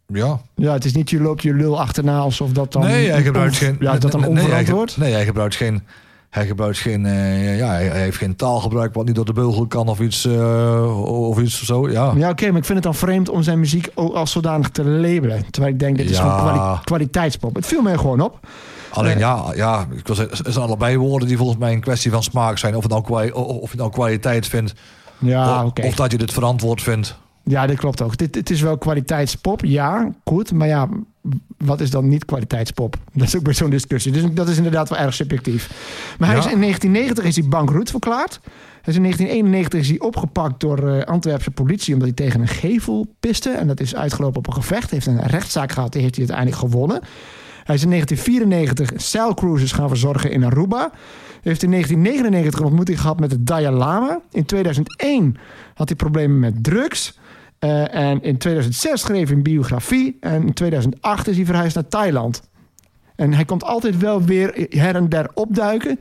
ja, 0.07 0.39
Ja, 0.55 0.73
het 0.73 0.85
is 0.85 0.93
niet 0.93 1.09
je 1.09 1.21
loopt 1.21 1.41
je 1.41 1.53
lul 1.53 1.79
achterna 1.79 2.17
alsof 2.19 2.51
dat 2.51 2.71
dan... 2.71 2.81
nee, 2.81 3.09
hij 3.09 3.23
gebruikt 3.23 3.55
geen. 3.55 3.75
Ja, 3.79 3.97
dat 3.97 4.11
dan 4.11 4.21
nee, 4.21 4.29
nee, 4.29 4.43
onverantwoord? 4.43 4.91
ge- 4.91 4.99
nee, 4.99 5.13
hij 5.13 5.25
gebruikt 5.25 5.55
geen. 5.55 5.83
Hij 6.29 6.45
gebruikt 6.47 6.77
geen. 6.77 7.05
eh, 7.05 7.57
ja, 7.57 7.67
hij, 7.71 7.89
heeft 7.89 8.17
geen 8.17 8.35
taalgebruik 8.35 8.93
wat 8.93 9.05
niet 9.05 9.15
door 9.15 9.25
de 9.25 9.33
beugel 9.33 9.67
kan 9.67 9.87
of 9.87 9.99
iets. 9.99 10.25
eh, 10.25 11.11
of 11.27 11.39
iets 11.39 11.59
of 11.59 11.65
zo. 11.65 11.89
Ja. 11.89 12.13
Ja, 12.15 12.29
oké, 12.29 12.47
maar 12.47 12.57
ik 12.59 12.65
vind 12.65 12.77
het 12.77 12.83
dan 12.83 12.95
vreemd 12.95 13.29
om 13.29 13.43
zijn 13.43 13.59
muziek 13.59 13.89
ook 13.95 14.13
als 14.13 14.31
zodanig 14.31 14.69
te 14.69 14.83
labelen. 14.85 15.45
Terwijl 15.51 15.73
ik 15.73 15.79
denk, 15.79 15.97
dit 15.97 16.09
is 16.09 16.17
Ja. 16.17 16.21
gewoon 16.37 16.53
kwali- 16.53 16.79
kwaliteitspop. 16.83 17.55
Het 17.55 17.65
viel 17.65 17.81
mij 17.81 17.97
gewoon 17.97 18.21
op. 18.21 18.39
Alleen 18.91 19.17
ja, 19.17 19.51
ja 19.55 19.87
ik 19.91 20.07
wil 20.07 20.15
zeggen, 20.15 20.37
het 20.37 20.53
zijn 20.53 20.65
allebei 20.65 20.97
woorden 20.97 21.27
die 21.27 21.37
volgens 21.37 21.59
mij 21.59 21.73
een 21.73 21.79
kwestie 21.79 22.11
van 22.11 22.23
smaak 22.23 22.57
zijn. 22.57 22.75
Of, 22.75 22.83
het 22.83 22.91
nou, 22.91 23.03
kwa- 23.03 23.29
of 23.41 23.71
je 23.71 23.77
nou 23.77 23.91
kwaliteit 23.91 24.47
vindt. 24.47 24.73
Ja, 25.17 25.65
of, 25.65 25.71
of 25.83 25.95
dat 25.95 26.11
je 26.11 26.17
dit 26.17 26.31
verantwoord 26.33 26.81
vindt. 26.81 27.17
Ja, 27.43 27.67
dat 27.67 27.75
klopt 27.77 28.01
ook. 28.01 28.17
Dit, 28.17 28.35
het 28.35 28.49
is 28.49 28.61
wel 28.61 28.77
kwaliteitspop, 28.77 29.65
ja, 29.65 30.11
goed. 30.25 30.51
Maar 30.53 30.67
ja, 30.67 30.87
wat 31.57 31.79
is 31.81 31.89
dan 31.89 32.07
niet 32.07 32.25
kwaliteitspop? 32.25 32.95
Dat 33.13 33.27
is 33.27 33.35
ook 33.35 33.43
bij 33.43 33.53
zo'n 33.53 33.69
discussie. 33.69 34.11
Dus 34.11 34.23
dat 34.31 34.47
is 34.49 34.57
inderdaad 34.57 34.89
wel 34.89 34.99
erg 34.99 35.13
subjectief. 35.13 35.69
Maar 36.19 36.27
hij 36.29 36.37
Ja. 36.37 36.45
is 36.45 36.51
in 36.51 36.59
1990 36.61 37.23
is 37.25 37.35
hij 37.35 37.47
bankroet 37.47 37.89
verklaard. 37.89 38.39
Is 38.85 38.95
in 38.95 39.01
1991 39.01 39.79
is 39.79 39.89
hij 39.89 39.99
opgepakt 39.99 40.59
door 40.59 40.83
uh, 40.83 41.03
Antwerpse 41.03 41.51
politie... 41.51 41.93
omdat 41.93 42.07
hij 42.07 42.25
tegen 42.25 42.41
een 42.41 42.47
gevel 42.47 43.07
piste. 43.19 43.49
En 43.49 43.67
dat 43.67 43.79
is 43.79 43.95
uitgelopen 43.95 44.37
op 44.37 44.47
een 44.47 44.53
gevecht. 44.53 44.89
Hij 44.89 44.99
heeft 45.03 45.05
een 45.07 45.27
rechtszaak 45.27 45.71
gehad, 45.71 45.91
die 45.91 46.01
heeft 46.01 46.15
hij 46.15 46.25
uiteindelijk 46.27 46.71
gewonnen. 46.71 47.01
Hij 47.69 47.77
is 47.77 47.83
in 47.83 47.89
1994 47.89 49.01
zeilcruises 49.01 49.71
gaan 49.71 49.87
verzorgen 49.87 50.31
in 50.31 50.43
Aruba. 50.43 50.91
Heeft 51.41 51.63
in 51.63 51.71
1999 51.71 52.59
een 52.59 52.65
ontmoeting 52.65 52.99
gehad 52.99 53.19
met 53.19 53.29
de 53.29 53.43
Dalai 53.43 53.75
Lama. 53.75 54.21
In 54.31 54.45
2001 54.45 55.37
had 55.73 55.87
hij 55.87 55.97
problemen 55.97 56.39
met 56.39 56.63
drugs... 56.63 57.17
Uh, 57.59 57.95
en 57.95 58.21
in 58.21 58.37
2006 58.37 59.01
schreef 59.01 59.27
hij 59.27 59.37
een 59.37 59.43
biografie. 59.43 60.17
En 60.19 60.47
in 60.47 60.53
2008 60.53 61.27
is 61.27 61.35
hij 61.35 61.45
verhuisd 61.45 61.75
naar 61.75 61.87
Thailand. 61.87 62.41
En 63.15 63.33
hij 63.33 63.45
komt 63.45 63.63
altijd 63.63 63.97
wel 63.97 64.23
weer 64.23 64.67
her 64.69 64.95
en 64.95 65.09
der 65.09 65.29
opduiken. 65.33 65.99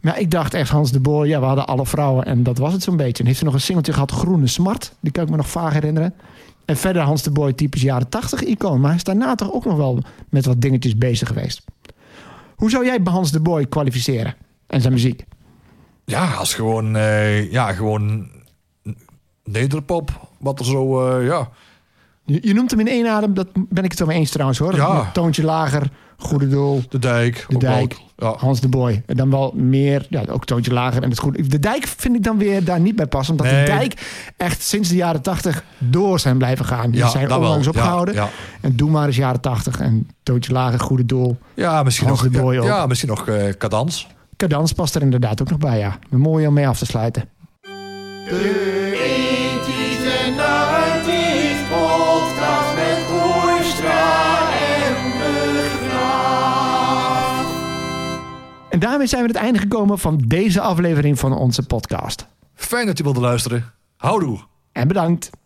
Maar 0.00 0.18
ik 0.18 0.30
dacht 0.30 0.54
echt, 0.54 0.70
Hans 0.70 0.92
de 0.92 1.00
Boer, 1.00 1.26
ja, 1.26 1.40
we 1.40 1.46
hadden 1.46 1.66
alle 1.66 1.86
vrouwen. 1.86 2.24
En 2.24 2.42
dat 2.42 2.58
was 2.58 2.72
het 2.72 2.82
zo'n 2.82 2.96
beetje. 2.96 3.18
En 3.22 3.26
heeft 3.26 3.38
hij 3.38 3.48
nog 3.48 3.54
een 3.58 3.64
singeltje 3.64 3.92
gehad, 3.92 4.10
Groene 4.10 4.46
Smart. 4.46 4.94
Die 5.00 5.12
kan 5.12 5.24
ik 5.24 5.30
me 5.30 5.36
nog 5.36 5.48
vaag 5.48 5.72
herinneren. 5.72 6.14
En 6.64 6.76
verder 6.76 7.02
Hans 7.02 7.22
de 7.22 7.30
Boy, 7.30 7.52
typisch 7.52 7.82
jaren 7.82 8.08
80 8.08 8.42
icoon. 8.42 8.80
Maar 8.80 8.88
hij 8.88 8.96
is 8.96 9.04
daarna 9.04 9.34
toch 9.34 9.52
ook 9.52 9.64
nog 9.64 9.76
wel 9.76 10.02
met 10.28 10.46
wat 10.46 10.60
dingetjes 10.60 10.98
bezig 10.98 11.28
geweest. 11.28 11.64
Hoe 12.56 12.70
zou 12.70 12.84
jij 12.84 13.00
Hans 13.04 13.32
de 13.32 13.40
Boy 13.40 13.66
kwalificeren? 13.66 14.34
En 14.66 14.80
zijn 14.80 14.92
muziek? 14.92 15.24
Ja, 16.04 16.32
als 16.32 16.54
gewoon, 16.54 16.96
uh, 16.96 17.52
ja, 17.52 17.72
gewoon 17.72 18.28
nederpop. 19.44 20.28
Wat 20.38 20.58
er 20.58 20.64
zo, 20.64 21.10
uh, 21.18 21.26
ja. 21.26 21.48
Je, 22.24 22.38
je, 22.42 22.54
noemt 22.54 22.70
hem 22.70 22.80
in 22.80 22.88
één 22.88 23.06
adem, 23.08 23.34
dat 23.34 23.48
ben 23.52 23.84
ik 23.84 23.90
het 23.90 23.98
wel 23.98 24.08
mee 24.08 24.18
eens 24.18 24.30
trouwens 24.30 24.58
hoor. 24.58 24.74
Ja. 24.74 25.10
Toontje 25.12 25.44
lager, 25.44 25.90
goede 26.22 26.48
doel. 26.48 26.82
De 26.88 26.98
dijk. 26.98 27.46
De 27.48 27.58
dijk. 27.58 27.96
Ja. 28.16 28.34
Hans 28.38 28.60
de 28.60 28.68
Boy. 28.68 29.02
En 29.06 29.16
dan 29.16 29.30
wel 29.30 29.52
meer, 29.56 30.06
ja, 30.08 30.22
ook 30.28 30.44
toontje 30.44 30.72
lager 30.72 31.02
en 31.02 31.10
het 31.10 31.18
goed. 31.18 31.50
De 31.50 31.58
dijk 31.58 31.86
vind 31.86 32.16
ik 32.16 32.22
dan 32.22 32.38
weer 32.38 32.64
daar 32.64 32.80
niet 32.80 32.96
bij 32.96 33.06
passen. 33.06 33.34
Omdat 33.34 33.52
nee. 33.52 33.64
de 33.64 33.70
dijk 33.70 34.24
echt 34.36 34.62
sinds 34.62 34.88
de 34.88 34.94
jaren 34.94 35.22
tachtig 35.22 35.64
door 35.78 36.20
zijn 36.20 36.38
blijven 36.38 36.64
gaan. 36.64 36.90
Die 36.90 37.00
ja, 37.00 37.08
zijn 37.08 37.32
onlangs 37.32 37.66
opgehouden. 37.66 38.14
Ja, 38.14 38.28
en 38.60 38.76
Doe 38.76 38.90
maar 38.90 39.06
eens 39.06 39.16
jaren 39.16 39.40
tachtig. 39.40 39.80
En 39.80 40.08
toontje 40.22 40.52
lager, 40.52 40.80
goede 40.80 41.06
doel. 41.06 41.38
Ja, 41.54 41.82
misschien 41.82 42.08
Hans 42.08 42.22
nog, 42.22 42.32
de 42.32 42.38
Boy 42.38 42.56
ook. 42.56 42.64
ja, 42.64 42.86
misschien 42.86 43.08
nog 43.08 43.28
uh, 43.28 43.48
cadans. 43.58 44.06
Cadans 44.36 44.72
past 44.72 44.94
er 44.94 45.02
inderdaad 45.02 45.40
ook 45.40 45.50
nog 45.50 45.58
bij, 45.58 45.78
ja. 45.78 45.98
Mooi 46.08 46.46
om 46.46 46.54
mee 46.54 46.68
af 46.68 46.78
te 46.78 46.86
sluiten. 46.86 47.28
De 48.28 49.21
daarmee 58.82 59.06
zijn 59.06 59.22
we 59.22 59.28
aan 59.28 59.34
het 59.34 59.44
einde 59.44 59.58
gekomen 59.58 59.98
van 59.98 60.16
deze 60.26 60.60
aflevering 60.60 61.18
van 61.18 61.36
onze 61.36 61.66
podcast. 61.66 62.26
Fijn 62.54 62.86
dat 62.86 62.98
je 62.98 63.04
wilde 63.04 63.20
luisteren. 63.20 63.72
Houdoe. 63.96 64.38
En 64.72 64.88
bedankt. 64.88 65.30